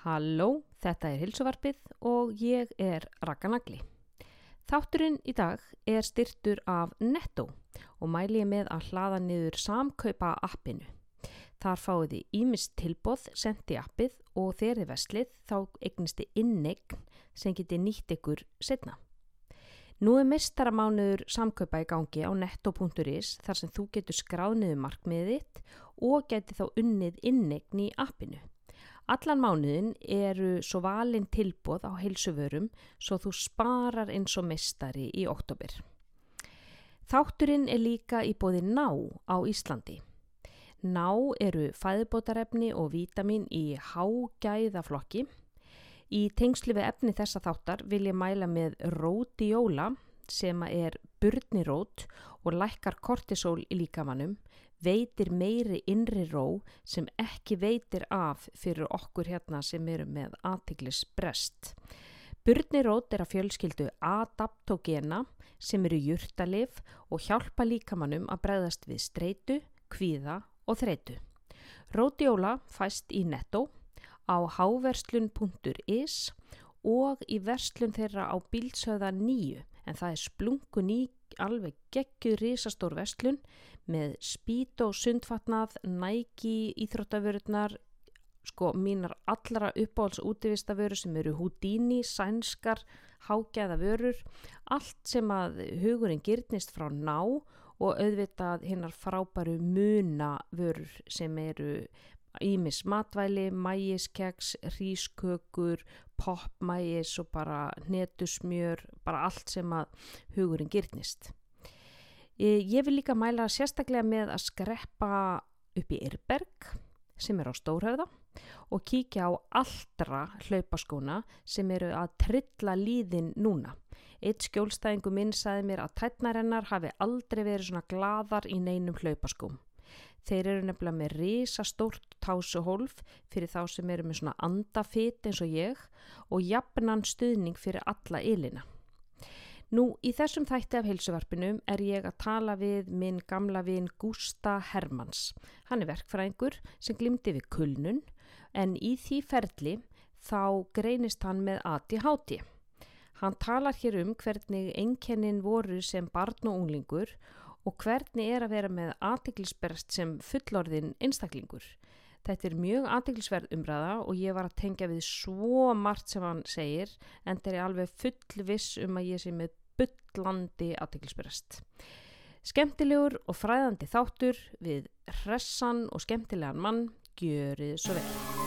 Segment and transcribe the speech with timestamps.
[0.00, 3.82] Halló, þetta er Hilsuvarpið og ég er Raka Nagli.
[4.70, 7.50] Þátturinn í dag er styrtur af Netto
[8.00, 10.86] og mæli ég með að hlaða niður samkaupa appinu.
[11.60, 17.02] Þar fáið þið ímist tilbóð sendi appið og þegar þið veslið þá eignisti innegn
[17.36, 18.96] sem geti nýtt ykkur setna.
[20.00, 25.60] Nú er mestaramánuður samkaupa í gangi á netto.is þar sem þú getur skráðniðu markmiðið
[26.08, 28.40] og geti þá unnið innegn í appinu.
[29.10, 32.68] Allan mánuðin eru svo valin tilbóð á heilsuvörum
[33.02, 35.72] svo þú sparar eins og mestari í oktober.
[37.10, 38.86] Þátturinn er líka í bóði ná
[39.26, 39.96] á Íslandi.
[40.86, 41.10] Ná
[41.42, 45.26] eru fæðbótarefni og vítamin í hágæðaflokki.
[46.14, 49.90] Í tengslu við efni þessa þáttar vil ég mæla með rótióla
[50.30, 52.06] sem er burnirót
[52.46, 54.38] og lækkar kortisol í líkamannum,
[54.84, 61.04] veitir meiri innri ró sem ekki veitir af fyrir okkur hérna sem eru með aðtiklis
[61.16, 61.74] brest.
[62.44, 65.24] Burnirót er að fjölskyldu adaptogena
[65.60, 66.80] sem eru júrtalif
[67.12, 69.58] og hjálpa líkamannum að bregðast við streitu,
[69.92, 71.18] kvíða og þreitu.
[71.92, 73.66] Rótióla fæst í netto
[74.24, 76.30] á háverslun.is
[76.86, 81.00] og í verslun þeirra á bílsöða nýju en það er splungu ný
[81.38, 83.38] alveg geggjur risastór verslun
[83.90, 87.76] með spít og sundfatnað, næki, íþróttavörurnar,
[88.46, 92.82] sko mínar allra uppáhalds útivistavörur sem eru Houdini, sænskar,
[93.28, 94.20] hágæða vörur,
[94.70, 97.18] allt sem að hugurinn gyrnist frá ná
[97.80, 101.72] og auðvitað hinnar frábæru muna vörur sem eru
[102.40, 105.82] ímis matvæli, mægiskeks, hrískökur,
[106.20, 109.88] popmægis og bara netusmjör, bara allt sem að
[110.36, 111.32] hugurinn gyrnist.
[112.40, 115.16] Ég vil líka mæla sérstaklega með að skreppa
[115.76, 116.70] upp í Yrberg
[117.20, 118.06] sem er á Stórhauða
[118.72, 123.74] og kíkja á allra hlaupaskóna sem eru að trilla líðin núna.
[124.20, 129.58] Eitt skjólstæðingu minn saði mér að tætnarennar hafi aldrei verið svona gladar í neinum hlaupaskóm.
[130.28, 133.00] Þeir eru nefnilega með risa stórt tásuhólf
[133.32, 135.80] fyrir þá sem eru með svona andafit eins og ég
[136.28, 138.66] og jafnan stuðning fyrir alla ylina.
[139.70, 144.56] Nú, í þessum þætti af heilsuvarpinum er ég að tala við minn gamla vinn Gústa
[144.72, 145.28] Hermanns.
[145.70, 148.00] Hann er verkfræðingur sem glimti við kulnun
[148.50, 149.76] en í því ferli
[150.26, 152.40] þá greinist hann með ADHD.
[153.20, 157.49] Hann talar hér um hvernig einkennin voru sem barn og unglingur og
[157.82, 161.64] hvernig er að vera með aðtiklisberst sem fullorðin einstaklingur.
[162.26, 166.42] Þetta er mjög aðtiklisverð umræða og ég var að tengja við svo margt sem hann
[166.48, 166.92] segir
[167.24, 171.62] en það er alveg full viss um að ég sé með bullandi aðtiklisberst.
[172.44, 174.88] Skemmtilegur og fræðandi þáttur við
[175.22, 176.86] hressan og skemmtilegan mann,
[177.20, 178.39] gjörið svo vel.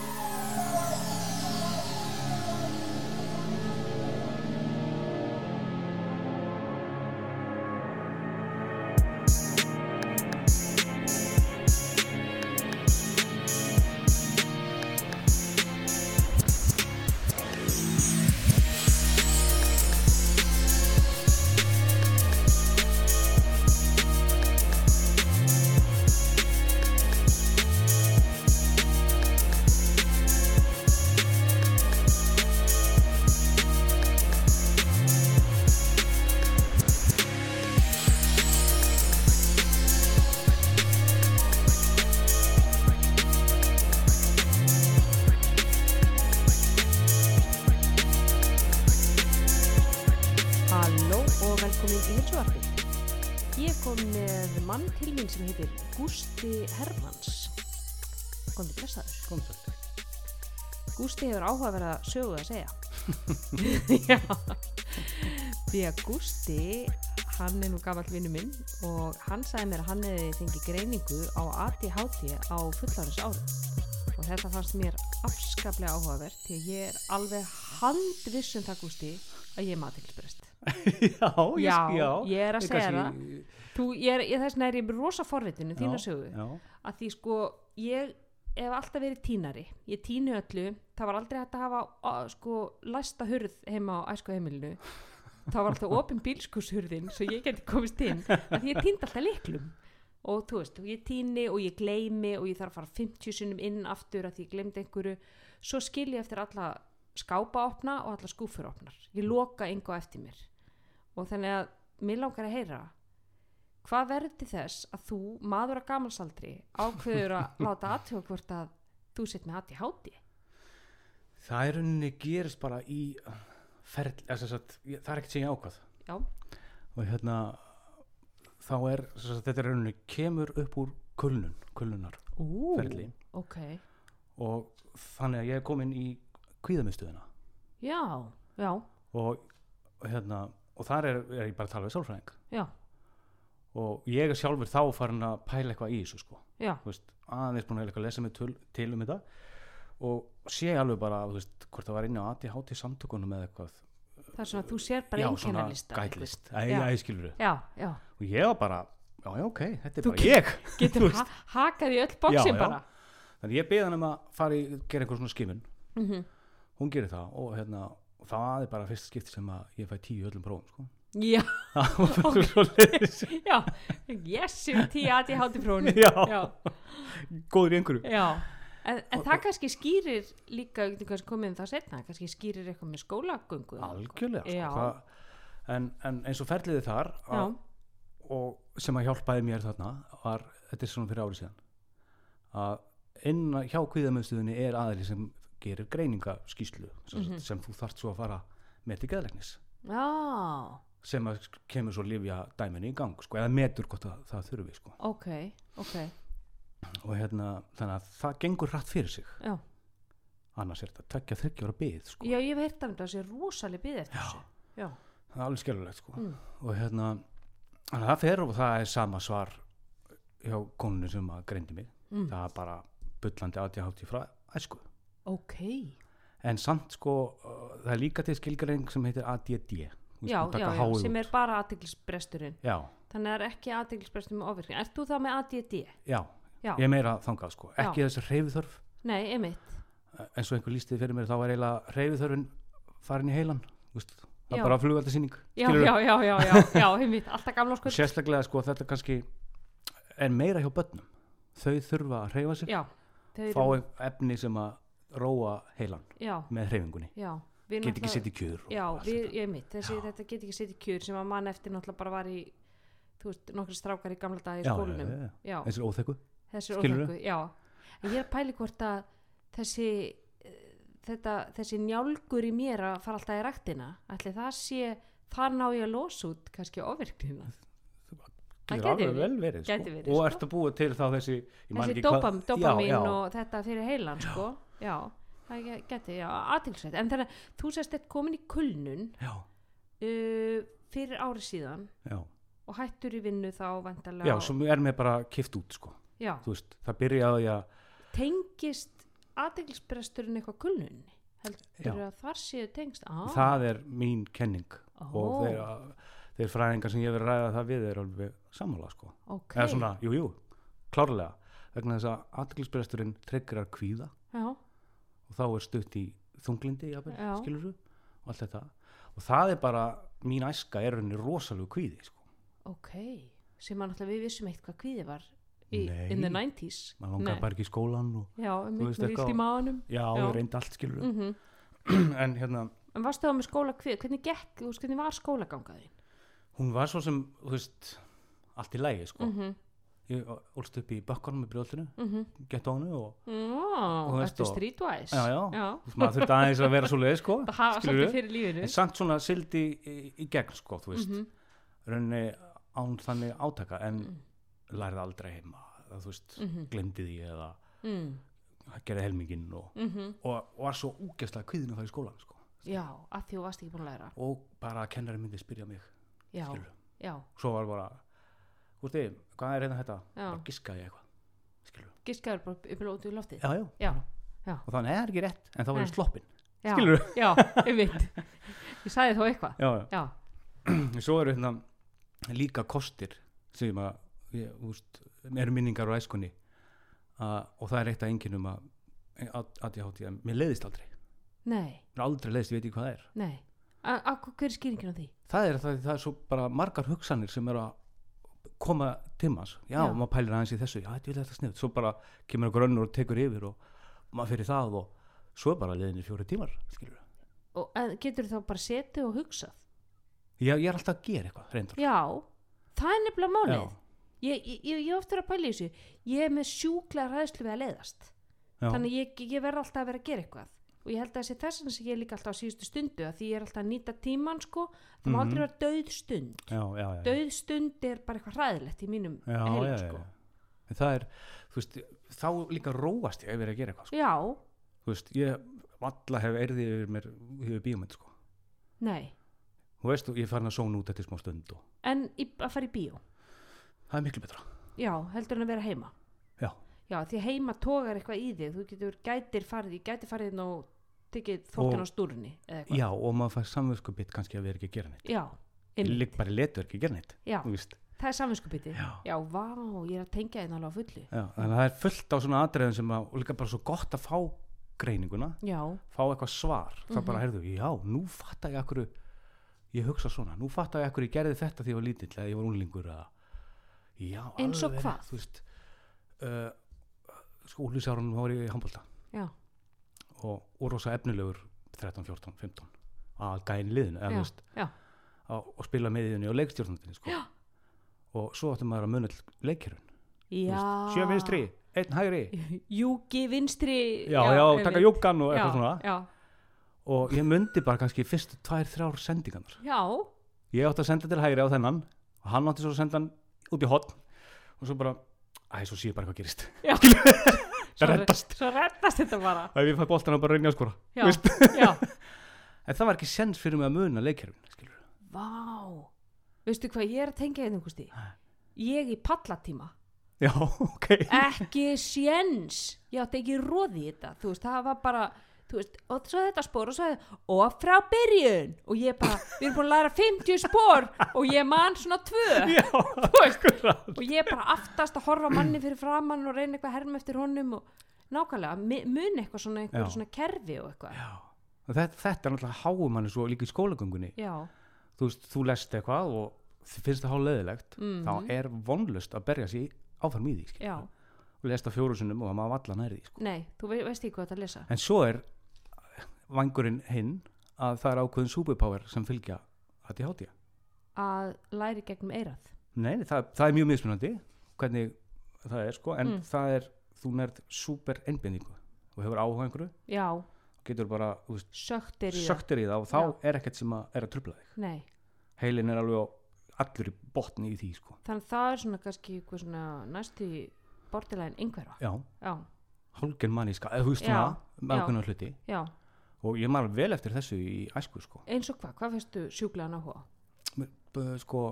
[62.14, 62.70] Sögu að segja.
[65.74, 66.58] Því að Gústi,
[67.40, 68.52] hann er nú gafall vinnu minn
[68.86, 73.48] og hann sagði mér að hann hefði fengið greiningu á ADHD á fullárins árum.
[74.14, 79.12] Og þetta fannst mér afskaplega áhugavert því að ég er alveg handviss um það Gústi
[79.58, 80.46] að ég er matilsbreyst.
[80.64, 83.42] já, Já, já, ég er að segja kannski-
[83.74, 86.46] Þú, ég er, ég þess vegna er ég rosa forvitinu þína sögu Já,
[86.86, 87.38] að því sko
[87.82, 88.14] ég
[88.58, 89.66] hef alltaf verið tínari.
[89.90, 90.68] Ég tínu öllu,
[90.98, 94.76] það var aldrei hægt að hafa á, sko læsta hurð heima á æsku heimilinu
[95.52, 98.22] það var alltaf opin bílskurshurðin svo ég geti komist inn.
[98.28, 99.72] Að ég tíndi alltaf liklum
[100.32, 103.36] og þú veist, og ég tíni og ég gleymi og ég þarf að fara 50
[103.36, 105.18] sinnum inn aftur að ég gleymdi einhverju.
[105.60, 106.70] Svo skil ég eftir alla
[107.20, 108.96] skápa opna og alla skúfur opnar.
[109.12, 110.38] Ég loka á eftir mér.
[111.20, 111.68] Og þannig að
[112.08, 112.80] mér langar að heyra
[113.88, 115.20] hvað verður þess að þú,
[115.54, 118.70] maður að gamalsaldri ákveður að láta aðtjóða hvort að
[119.18, 120.12] þú sitt með ADHD
[121.44, 123.02] það er rauninni gerist bara í
[123.94, 126.16] ferð, sagt, ég, það er ekkert sem ég ákvað Já.
[126.96, 127.38] og hérna
[128.64, 133.10] þá er, sagt, þetta er rauninni kemur upp úr kulnun, kulnunar Ú, Ferli.
[133.38, 133.58] ok.
[134.42, 134.72] og
[135.18, 136.08] þannig að ég er komin í
[136.66, 137.22] kvíðamistuðina
[137.84, 138.00] Já,
[138.58, 138.72] já,
[139.20, 139.44] og
[140.08, 140.46] hérna
[140.80, 142.64] og þar er, er ég bara að tala við sálfræðing já,
[143.76, 146.40] og ég er sjálfur þá farin að pæla eitthvað í þessu sko.
[146.86, 148.54] Veist, aðeins búin að eitthvað lesa mig til,
[148.94, 149.20] um þetta.
[150.04, 153.80] Og sé alveg bara veist, hvort það var inni á ADHD samtökunum eða eitthvað.
[154.24, 155.96] Það er svona að þú sér bara svona einkennalista.
[156.00, 157.52] gætlist, æ, skilur já,
[158.20, 158.78] og ég var bara,
[159.24, 160.52] já, já, ok, þetta er Þú bara ég.
[160.80, 161.34] getur Þú veist.
[161.54, 162.80] ha hakað í öll bóksin bara.
[163.42, 165.62] þannig ég beði hann um að fara í gera einhver svona skimun.
[165.98, 166.24] Mm
[166.80, 167.82] hún gerir það og hérna
[168.26, 170.86] það er bara fyrsta skipti sem að ég fæ tíu öllum prófum sko.
[171.14, 171.44] Já,
[172.78, 173.20] leiðis
[173.50, 173.58] já,
[174.26, 175.94] yes, ég tíu að ég hátti frónu.
[175.94, 176.42] Já.
[177.54, 178.26] góður í einhverju já.
[178.84, 183.04] En, en það kannski skýrir líka, kannski komið um það setna, kannski skýrir eitthvað með
[183.06, 183.78] skólagöngu.
[183.80, 184.74] algjörlega sko.
[184.76, 185.22] það,
[185.78, 187.54] en, en eins og ferliði þar að,
[188.34, 189.92] og sem að hjálpaði mér þarna
[190.26, 191.56] var, þetta er svona fyrir árið síðan
[192.64, 195.30] að inn hjá kvíðamöðstuðinni er aðli sem
[195.64, 197.40] gerir greiningaskíslu sem, Mhm.
[197.40, 198.42] sem þú þarft svo að fara
[198.90, 199.54] með til geðlegnis
[199.88, 200.04] já,
[201.04, 204.76] sem að kemur svo lifja dæminu í gang sko, eða metur hvort það, það þurfi
[204.78, 204.94] sko.
[205.10, 205.28] ok,
[205.84, 205.96] ok,
[207.04, 207.48] og hérna
[207.78, 209.58] þannig að það gengur hratt fyrir sig já.
[210.64, 212.26] annars er þetta tvekja þryggjóra byð sko.
[212.30, 214.42] Já, ég hef heyrt af þetta, þessi rosaleg byggð eftir þessu.
[214.78, 214.88] Já,
[215.34, 216.16] það er alveg skjálfilegt sko.
[216.20, 216.34] Mm.
[216.62, 217.10] og hérna
[217.94, 219.52] að það fer og það er sama svar
[220.44, 222.28] hjá konunni sem að greindi mig Mm.
[222.30, 222.74] það er bara
[223.24, 224.20] bullandi ADHD frá
[224.54, 224.78] æsku
[225.26, 225.56] ok,
[226.46, 227.14] en samt sko
[227.82, 229.72] það er líka til skilgreing sem heitir ADD
[230.30, 232.56] já, já, já, sem er bara aðtiklisbresturinn.
[232.64, 232.78] já,
[233.14, 234.76] Þannig að það er ekki aðtiklisbrestur með ofvirkni.
[234.82, 235.74] Ert þú þá með ADD?
[236.10, 236.20] já,
[236.64, 237.70] Já, ég er meira þangað sko.
[237.78, 238.22] Ekki þessi
[239.36, 239.74] einmitt.
[240.38, 242.46] eins og einhver lístið fyrir mér þá var eiginlega hreyfiþörfin
[243.04, 243.60] farin í heilan
[243.94, 247.90] það er bara flugaldasýning Já, já, já, já, já, já, einmitt, alltaf gamla sko.
[247.90, 249.24] sérstaklega sko þetta kannski
[250.18, 251.04] er meira hjá börnum.
[251.58, 253.64] Þau þurfa að hreyfa sig fá
[254.08, 254.74] efni sem að
[255.20, 256.04] róa heilan
[256.50, 257.10] með hreyfingunni.
[257.18, 257.34] Já.
[257.82, 261.04] Get ekki kjör og Já, við, ég mitt, þessi, þetta get ekki sitt í kjör
[261.04, 262.52] sem að mann eftir náttúrulega bara var í,
[263.22, 265.30] þú veist, nokkri strákar í gamla dag í Já, já, já, já.
[265.44, 266.16] Já, þessi óþekku
[266.54, 267.40] þessi óþekku, já.
[268.04, 269.04] En ég er að pæli hvort að
[269.58, 269.90] þessi,
[271.08, 274.96] þetta, þessi njálgur í mér að fara alltaf í ræktina, ætli það sé,
[275.34, 277.50] þar ná ég að losa út kannski ofirknina.
[278.64, 279.18] Það getur verið.
[279.20, 279.76] vel verið sko.
[279.84, 280.26] verið, og sko.
[280.30, 283.84] ertu búið til þá þessi Þessi ekki hvað- dopam, dopamin já, já, og þetta fyrir
[283.90, 284.46] heilan, sko.
[284.80, 284.96] Já,
[285.50, 286.94] það ge- geti, já, aðtilsveit.
[287.00, 290.60] En þannig að þú sérst eitt komin í kulnun já, uh,
[290.94, 292.20] fyrir ári síðan já,
[292.68, 295.94] og hættur í vinnu þá vantarlega já, sem er mér bara kift út sko.
[296.20, 296.38] já.
[296.46, 297.64] þú veist, það byrjaði að
[298.14, 299.08] tengist
[299.42, 301.14] aðeinsbresturinn eitthvað kulnunni
[301.44, 301.94] heldur Já.
[302.08, 305.06] að þar séu tengst ah, það er mín kenning Ó.
[305.12, 305.64] og þeir,
[306.38, 309.10] þeir fræðingar sem ég verið að ræða það við er alveg sammála sko.
[309.36, 310.28] ok, eða svona, jú, jú,
[310.94, 311.34] klárlega
[311.74, 314.46] vegna þess að aðglisbresturinn tryggrar kvíða já,
[315.34, 316.06] og þá er stutt í
[316.44, 318.64] þunglindi skilur og allt þetta
[319.14, 319.84] og það er bara,
[320.26, 322.20] mín æska er henni rosalegu kvíði sko.
[322.70, 322.92] ok
[323.64, 325.26] sem að náttúrulega við vissum eitt hvað kvíði var
[325.72, 326.06] í, Nei.
[326.14, 329.38] in the 90s maður langar bara ekki í skólan og já, Þú með illt í
[329.40, 330.22] maðanum já, Já.
[330.22, 331.36] ég reyndi allt skilur mm
[332.24, 335.92] en hérna, en varstu þá með skóla kvíði, hvernig gekk þú hvernig var skólagangaðin
[336.60, 337.96] hún var svo sem þú veist,
[338.56, 339.26] allt í lægi sko.
[339.26, 339.56] mm -hmm.
[340.10, 340.26] Ég
[340.58, 342.26] ólst upp í bakkanum í brjóðlinu, mm -hmm.
[342.50, 345.80] gett á hennu og ertu og- streetwise já, já, já.
[345.96, 350.28] Maður þurfti aðeins að vera svo leið sko, það en samt svona sildi í, í
[350.30, 351.26] gegn sko, þú veist, Mhm.
[351.88, 352.34] rauninni
[352.76, 354.78] án þannig átaka en Mm.
[354.80, 355.58] lærði aldrei heima
[355.94, 356.68] þú veist, Mhm.
[356.70, 358.18] glemdi því eða mm.
[358.86, 362.36] gerði helminginn og, Mm og, og var svo úgeslega kviðin að fara í skólan sko.
[362.66, 365.66] já, að því þú varst ekki búin að læra og bara að kennari myndi spyrja
[365.68, 365.80] mig
[366.34, 366.72] já, skilurðu.
[367.02, 367.90] já, svo var bara
[368.84, 369.04] Gústi,
[369.40, 369.98] hvað er hérna þetta?
[370.18, 371.92] Bara giskaði ég eitthvað skilur.
[372.08, 373.92] giskaður bara upp í lótu í loftið já, já.
[374.46, 376.26] já, og þannig er ekki rétt en þá ég sloppin
[376.64, 377.00] já, Skilurðu?
[377.16, 377.30] já,
[377.64, 378.20] einmitt
[378.84, 379.86] ég sagði þó eitthvað já, já.
[379.96, 380.04] já,
[381.06, 381.54] svo eru hérna
[382.36, 383.16] líka kostir
[383.56, 384.52] sem að ég,
[385.32, 386.32] eru minningar á æskunni
[387.22, 388.70] uh, og það er eitt af enginum að
[389.24, 390.88] að ég hátti að mér leiðist aldrei
[391.48, 393.34] nei, aldrei leiðist, ég veit ekki hvað það er nei
[393.84, 395.08] a, a, hver er skýringin á því?
[395.32, 397.80] það er, það, það er svo bara margar hugsanir sem eru að
[398.64, 399.58] koma til manns.
[399.70, 399.94] Já, Já.
[399.94, 401.94] maður pælir aðeins í þessu, já, þetta er þetta snið svo bara
[402.28, 403.70] kemur einhver önnur og tekur yfir og
[404.12, 404.90] maður fyrir það og
[405.36, 407.00] svo er bara leiðinni fjóri tímar skilur
[407.60, 409.54] og en, getur þá bara setið og hugsað?
[410.42, 411.78] Já, ég er alltaf að gera eitthvað, reyndar.
[411.80, 411.98] Já,
[412.80, 413.76] það er nefnilega málið.
[414.24, 415.86] Ég, ég, ég, ég ofta að pæla í þessu.
[416.10, 418.10] Ég er með sjúklega ræðslu við að leiðast.
[418.64, 420.50] Já, þannig ég, ég verð alltaf að vera að gera eitthvað
[420.84, 423.30] og ég held að þessi þess sem ég líka alltaf á síðustu stundu að því
[423.30, 425.22] ég er alltaf að nýta tíman sko það má Mhm.
[425.24, 429.20] aldrei vera döð stund já, já, já, döð stund er bara eitthvað hræðilegt í mínum
[429.28, 430.04] já, sko
[430.74, 431.06] það er,
[431.54, 431.78] þú veist,
[432.18, 433.96] þá líka róast ég ég er að gera eitthvað, sko.
[433.98, 434.36] já,
[434.84, 435.38] Þú veist, ég
[435.80, 437.06] valla hef erði yfir mér
[437.40, 438.08] yfir bíómynd, sko.
[438.82, 439.14] nei
[439.84, 442.66] Þú veist, ég farin að sóna út eftir smá stund og en í, að fara
[442.68, 443.00] í bíó
[443.92, 444.40] það er miklu betra.
[444.78, 445.92] já, heldur en að vera heima
[446.42, 446.50] Já.
[446.90, 450.40] Já, því heima tógar eitthvað í þig þú getur gætir farið, ég gæti farið inn
[450.44, 450.66] og
[451.14, 452.32] tekið þóttin á stúrunni
[452.74, 455.10] Já, og maður fær samvöskubitt kannski að vera ekki að gera neitt.
[455.10, 455.24] já,
[455.78, 457.40] ligg bara í letu ekki að gera neitt, já
[458.04, 458.90] það er samvinskupiti Já.
[459.06, 459.44] já, vá,
[459.88, 462.18] ég er að tengja einn alveg á fullu Já, þannig að það er fullt á
[462.26, 464.18] svona atriðum sem að, líka bara svo gott að fá
[464.84, 465.60] greininguna, já,
[465.94, 466.74] fá eitthvað svar.
[466.90, 467.06] Það Mhm.
[467.06, 468.88] bara, heyrðu, já, nú fatta ég akkur,
[469.74, 472.30] ég hugsa svona, nú fatta ég akkur ég gerði þetta því ég var lítill eða
[472.30, 473.06] ég var unlingur eða,
[474.02, 475.42] já, Eins og hvað?
[476.24, 476.50] uh,
[477.50, 478.82] sko, úlisárunum var ég í handbólta
[479.14, 479.26] já,
[480.24, 481.38] og, og rosa efnilegur
[481.78, 482.70] 13, 14, 15
[483.24, 483.44] að
[484.56, 484.68] Já, já.
[485.30, 487.10] að, og spila með í henni og leikstjórnandinni, sko.
[487.12, 487.22] Já.
[488.20, 489.10] Og svo áttum maður að muna
[489.46, 489.80] leikirun.
[490.30, 490.58] já.
[490.94, 491.42] Sjö vinstri,
[491.78, 492.24] einn hægri,
[492.82, 493.78] júki vinstri.
[494.12, 494.84] Já, já, taka einmitt.
[494.88, 495.74] jókan og já, eitthvað svona.
[495.84, 495.96] já,
[496.94, 499.56] og ég myndi bara kannski fyrstu tvær, þrjár sendingarnar.
[499.66, 499.80] Já,
[500.54, 501.82] ég átti að senda til hægri á þennan
[502.24, 503.10] og hann átti svo að senda hann
[503.54, 503.96] út í hotn
[504.60, 504.94] og svo bara,
[505.54, 506.48] æ, svo sé ég bara hvað gerist.
[506.64, 508.36] Það reddast.
[508.38, 509.46] svo reddast þetta bara.
[509.54, 510.74] Og ef ég fæ boltan að bara reyna að skora
[512.64, 514.70] en það var ekki sens fyrir mig að muna leikjörfin
[515.14, 515.30] vá.
[516.48, 517.88] Veistu hvað ég er að tengja einn einhversti
[518.60, 519.70] ég í pallatíma.
[520.22, 520.88] Já, ok.
[521.10, 522.78] Ekki séns.
[522.94, 524.14] Ég átti ekki róði í þetta.
[524.22, 525.04] Þú veist, það var bara
[525.54, 528.54] veist, og svo þetta spór og svo þetta og frá byrjun.
[528.68, 532.28] Og ég bara, við erum búin að læra 50 spór og ég man svona tvö.
[532.56, 532.66] Já,
[533.98, 537.20] og ég bara aftast að horfa manni fyrir framann og reyna eitthvað að herma eftir
[537.22, 537.64] honum og
[538.14, 538.56] nákvæmlega,
[538.88, 540.98] muni eitthvað svona, eitthvað svona kerfi og eitthvað.
[541.74, 544.12] Þetta, þetta er náttúrulega háum manni svo líka í skólagöngunni.
[544.20, 544.34] Já,
[545.00, 546.34] þú veist, þú lest eitthvað og
[546.68, 548.04] þið finnst það hálf leðilegt Mhm.
[548.08, 549.72] þá er vonlust að berja sér
[550.04, 553.22] áfram í því og lest það fjóru sinnum og það má valla næri því sko.
[553.26, 554.62] nei, þú vei, veist ekki hvað þetta að lesa.
[554.70, 555.18] En svo er
[556.34, 557.14] vangurinn hinn
[557.60, 559.40] að það er ákveðin superpower sem fylgja
[559.90, 560.28] ADHD
[561.00, 564.12] að læri gegnum eirað nei, það, það er mjög mismunandi
[564.62, 564.94] hvernig
[565.44, 566.22] það er sko en Mm.
[566.30, 566.68] það er,
[567.04, 568.54] þú nærð super einbindingu
[568.96, 569.70] og hefur áhuga einhverju.
[569.90, 570.06] Já,
[570.64, 574.06] getur bara, veist, söktir í söktir í það og þá er ekkert sem að er
[574.06, 574.52] að trubla þig.
[574.64, 574.84] Nei,
[575.42, 576.14] heilin er alveg
[576.64, 577.98] allur í botni í því sko.
[578.06, 580.28] Þannig að það er svona kannski svona næstu
[580.94, 581.76] bortilæðin einhverfa.
[581.82, 582.34] Já, já,
[583.02, 584.64] hálgen manníska, eða þú veist Já, svona já.
[584.64, 585.32] með ákveðna hluti.
[585.50, 585.62] Já,
[586.24, 588.22] og ég maður vel eftir þessu í æsku sko.
[588.32, 590.02] Eins og hvað, hvað fyrstu sjúklegan áhuga á?
[590.94, 591.44] B- sko,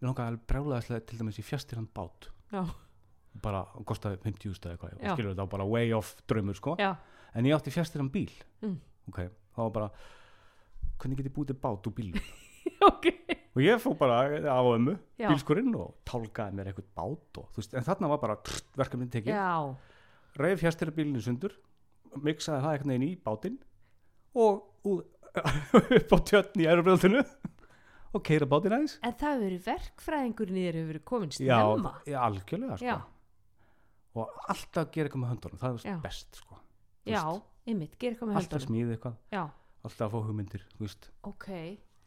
[0.00, 2.30] ég langaði alveg brjálæðislega til dæmis í fjastirhan bát.
[2.50, 2.64] Já,
[3.44, 6.74] bara hann kostaði 50 stæði eitthvað og skilur þetta var bara way off draumur sko.
[6.80, 6.94] Já,
[7.36, 8.32] en ég átti fjastirhan bíl.
[8.64, 8.78] Mm.
[9.12, 9.20] ok,
[9.54, 9.90] þá var bara
[11.00, 12.18] hvernig get ég búið til bát úr bílum
[12.90, 13.06] ok.
[13.56, 15.28] Og ég fór bara á ömmu Já.
[15.30, 19.32] bílskurinn og tálkaði mér eitthvað bát og, veist, en þarna var bara trrt, verkefni tekið.
[19.34, 19.74] Já,
[20.38, 21.56] reif fjastirhan bílinu sundur
[22.20, 23.58] miksaði það eitthvað inn í bátinn
[24.34, 25.06] og út,
[25.98, 27.22] upp á tjötn í ærubrjóðinu
[28.10, 28.96] og keira bátinn aðeins.
[29.06, 31.92] En það hefur verið verkfræðingurinn í þér hefur verið komin snemma.
[32.10, 32.86] já, algjörlega sko.
[32.88, 32.96] já,
[34.18, 36.58] og alltaf gera eitthvað með höndunum það er best sko.
[37.06, 37.22] Já,
[37.70, 38.72] einmitt, gera eitthvað með alltaf höndunum.
[38.74, 39.20] smíði eitthvað.
[39.36, 39.42] Já,
[39.86, 41.10] alltaf að fá hugmyndir þú veist.
[41.30, 41.48] ok,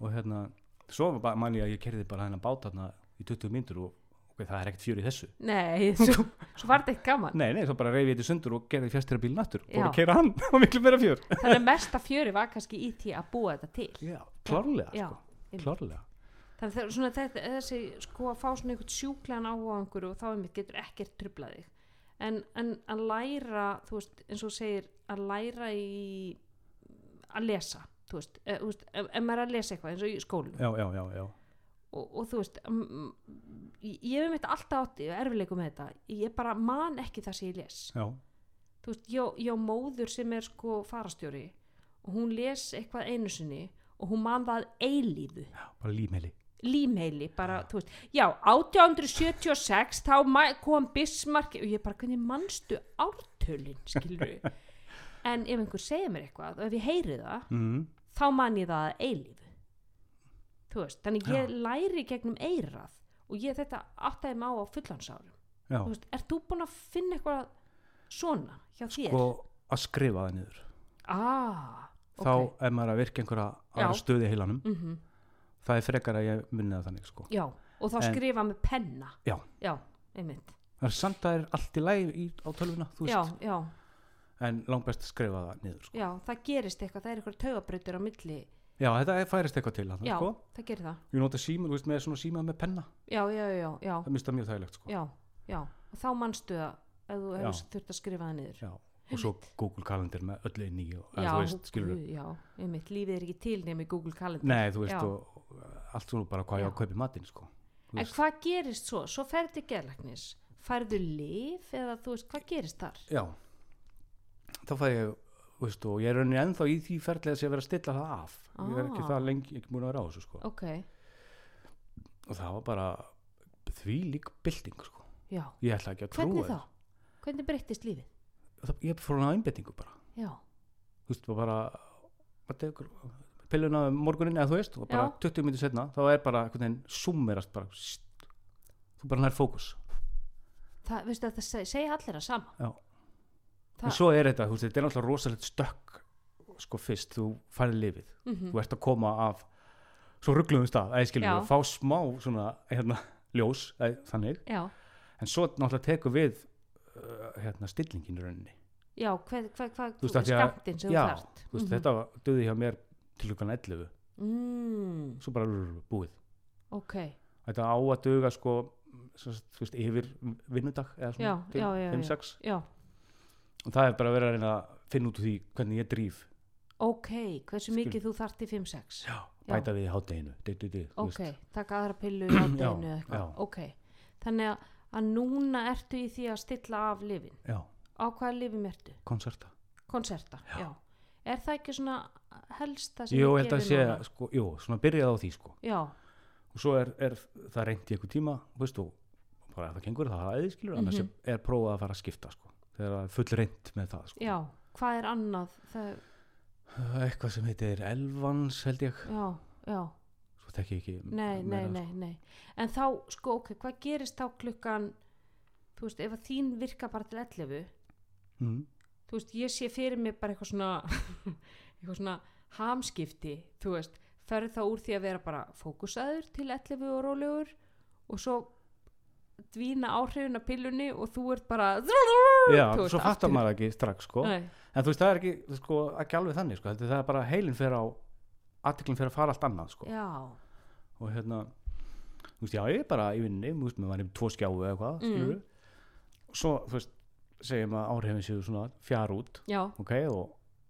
[0.03, 0.44] og hérna
[0.92, 3.94] svo man ég að ég kerði bara hennar bát þarna í 20 myndur og
[4.34, 5.28] ok, það er ekkert fjör í þessu.
[5.50, 6.25] Nei svo,
[6.60, 7.36] svo var þetta ekki gaman.
[7.40, 9.75] Nei, nei, svo bara reyfi ég þetta sundur og gerði fjastira bíl nattur Já.
[9.75, 10.32] og að kera hann.
[10.54, 11.22] Og miklu meira fjör.
[11.34, 13.92] Þannig að mesta fjöri var kannski í því að búa þetta til.
[14.13, 16.02] Já, klárlega sko, klárlega.
[16.63, 20.20] Þannig að svona þetta, þessi sko að fá svona einhvern sjúklegan áhuga á einhverju og
[20.22, 21.70] þá einmitt getur ekkert trublað þig.
[22.24, 26.38] En, en að læra þú veist, eins og segir að læra í
[27.34, 30.06] að lesa þú veist, e, þú veist ef, ef maður er að lesa eitthvað eins
[30.06, 31.24] og í skólum já, já, já, já,
[31.93, 32.59] og, og þú veist
[33.83, 37.59] ég hef mitt alltaf átti erfileikum með þetta, ég bara man ekki það sem ég
[37.62, 37.79] les.
[37.95, 38.05] Já,
[38.83, 41.47] þú veist, ég, á móður sem er sko farastjóri
[42.03, 43.65] og hún les eitthvað einu sinni
[44.00, 45.45] og hún man það eilífu.
[45.83, 46.33] Bara límheili
[46.63, 47.89] límheili, bara, þú veist.
[48.15, 50.15] Já, 1876 þá
[50.63, 54.38] kom Bismarck og ég bara, hvernig manstu ártölin, skilur
[55.29, 57.79] en ef einhver segir mér eitthvað og ef ég heyri það, mm.
[58.15, 59.35] þá man ég það að eilífu.
[59.35, 59.42] þú
[60.82, 63.00] veist, þannig ég læri gegnum eirað
[63.30, 65.32] og ég þetta áttaði mig á fullansárum
[65.70, 67.48] já, þú veist, ert þú búin að finna eitthvað
[68.10, 69.10] svona hjá þér?
[69.13, 69.24] Sko,
[69.74, 70.60] að skrifa það niður
[71.08, 72.34] ah, ok þá
[72.68, 74.00] er maður að virka einhverja aðra Já.
[74.03, 74.96] stöði í heilanum mm
[75.63, 77.25] það er frekar að ég munni það þannig sko.
[77.32, 77.44] já,
[77.80, 79.38] og þá En- skrifa með penna Já.
[79.63, 79.77] já,
[80.15, 80.50] einmitt
[80.82, 82.10] það er samt að það er allt í læg
[82.44, 83.56] á tölvuna þú já, veist, já,
[84.44, 85.98] en langt best að skrifa það niður sko.
[85.98, 88.39] já, það gerist eitthvað, það er eitthvað taugabrautur á milli,
[88.80, 90.32] já, þetta færist eitthvað til þarna, já, sko.
[90.58, 93.46] það gerir það ég nota síma, þú veist, með svona síma með penna já, já,
[93.53, 94.89] já, já, það minnst það mjög þægilegt sko.
[94.89, 95.03] já,
[95.51, 96.74] já og þá manstu það
[97.13, 97.44] ef þú Já.
[97.44, 98.72] hefur þurft að skrifa það niður Já,
[99.13, 102.06] og svo Google Calendar með öllu inn í og, já, eða, þú veist, skilur guð,
[102.13, 102.25] já,
[102.63, 105.03] einmitt, lífið er ekki til nefnir Google Calendar nei, þú veist, Já.
[105.03, 106.72] og, og allt svona bara hvað ég á Já.
[106.72, 107.50] að kaupa í matinn sko.
[107.92, 108.15] Þú en veist.
[108.18, 110.24] hvað gerist svo, svo ferði til geðlæknis
[110.63, 113.24] færðu lif eða þú veist, hvað gerist þar já,
[114.63, 115.13] þá fæ ég
[115.67, 118.36] veist, og ég er rauninni ennþá í því ferðlega að vera að stilla það af
[118.60, 119.08] ég er ekki Ah.
[119.12, 120.39] það lengi, ekki múin að vera á þessu sko.
[120.43, 120.63] ok,
[122.29, 122.88] og það var bara
[123.82, 125.03] því lík bylting sko.
[125.34, 126.60] ég ætla ekki að trúa hvernig þá
[127.24, 128.05] hvernig breyttist lífið
[128.63, 130.29] það, ég fór hann á einbettingu bara já,
[131.08, 131.58] þú veist, bara
[132.48, 132.89] maður tekur
[133.53, 135.17] pilluna um morgunin eða þú veist og bara Já.
[135.29, 136.50] 20 minnir setna þá er bara
[136.88, 138.01] summerast bara st,
[139.01, 139.75] þú bara nær fókus
[140.88, 142.72] það, veistu að það seg- segja allir að sama Já.
[143.84, 146.00] En svo er þetta, þú veist, þetta er náttúrulega rosalegt stökk
[146.63, 148.52] sko fyrst, þú færði lifið Mhm.
[148.54, 149.46] þú ert að koma af
[150.22, 151.40] svo ruggluðum stað, eða skilur Já.
[151.42, 152.98] að fá smá svona, hérna,
[153.36, 154.70] ljós eða, þannig, já,
[155.20, 156.38] en svo náttúrulega tekur við
[156.96, 158.54] uh, hérna, stillingin í rauninni.
[158.96, 161.44] Já, hvað, hvað, hvað að- skamtinn sem já, þú þarft.
[161.50, 162.78] þú veist, þetta döði hjá mér
[163.18, 163.90] til hlukan 11,
[164.22, 165.46] mm, svo bara
[165.92, 166.10] búið.
[166.72, 166.94] Ok,
[167.48, 168.54] þetta á að duga sko
[169.18, 170.08] svo, þú veist, yfir
[170.50, 172.62] vinnudag eða svona Já, til já, já, 5-6 já
[173.65, 175.89] og það er bara að vera að reyna að finna út úr því hvernig ég
[175.93, 176.22] drýf
[176.84, 177.10] ok,
[177.48, 179.17] hversu Skil- mikið þú þarft í 5-6 já,
[179.48, 180.34] bæta við í hátteginu
[180.98, 181.22] ok,
[181.53, 183.24] taka aðra pillu í hátteginu Já, já.
[183.38, 183.58] ok
[184.24, 184.58] þannig að,
[185.00, 187.60] að núna ertu í því að stilla af lifin, já,
[188.00, 188.93] á hvaða lifin ertu?
[189.03, 189.48] Konserta.
[189.88, 190.60] Konserta, já.
[190.63, 190.70] Já.
[191.34, 191.98] er það ekki svona
[192.60, 194.03] helsta sem þú ég sé, núna?
[194.08, 195.51] sko, jú, svona byrjað á því sko.
[195.63, 195.79] Já,
[196.53, 197.15] og svo er, er
[197.53, 198.93] það reynt í einhver tíma þú veist, og
[199.55, 201.10] bara ef það gengur það aðeins skilur, annars Mhm.
[201.36, 204.24] er prófað að fara að skipta sko þegar það er full reynt með það sko.
[204.24, 204.38] Já,
[204.80, 205.58] hvað er annað?
[205.74, 205.92] Það,
[207.03, 209.27] eitthvað sem heitir Elvans held ég, já,
[209.70, 209.82] já.
[210.44, 212.13] Svo þekki ég ekki nei, nei, meira, nei, nei.
[212.58, 214.91] En þá, sko, ok, hvað gerist þá klukkan
[215.78, 217.97] þú veist, ef að þín virka bara til 11 sko.
[218.45, 218.62] mm.
[219.10, 220.71] þú veist, ég sé fyrir mig bara eitthvað svona
[221.78, 222.17] eitthvað svona
[222.60, 227.56] hamskipti þú veist, ferð þá úr því að vera bara fókusaður til 11 og rólegur
[228.13, 228.38] og svo
[229.54, 231.76] dvína áhrifin af pillunni og þú ert bara
[232.51, 234.23] já, svo fattar maður ekki strax sko.
[234.27, 237.56] En þú veist, það er ekki, sko, ekki alveg þannig sko, það er bara heilin
[237.58, 237.84] fyrir á
[238.71, 239.88] aðteklinn fyrir að fara allt annað sko.
[241.03, 241.41] Og hérna,
[242.39, 245.41] þú veist, já, ég er bara í vinninni, með varum tvo skjáu eða hvað, Mm.
[246.29, 246.89] og svo, þú veist,
[247.43, 250.29] segjum að áhrifin séu svona fjár út, já, ok og,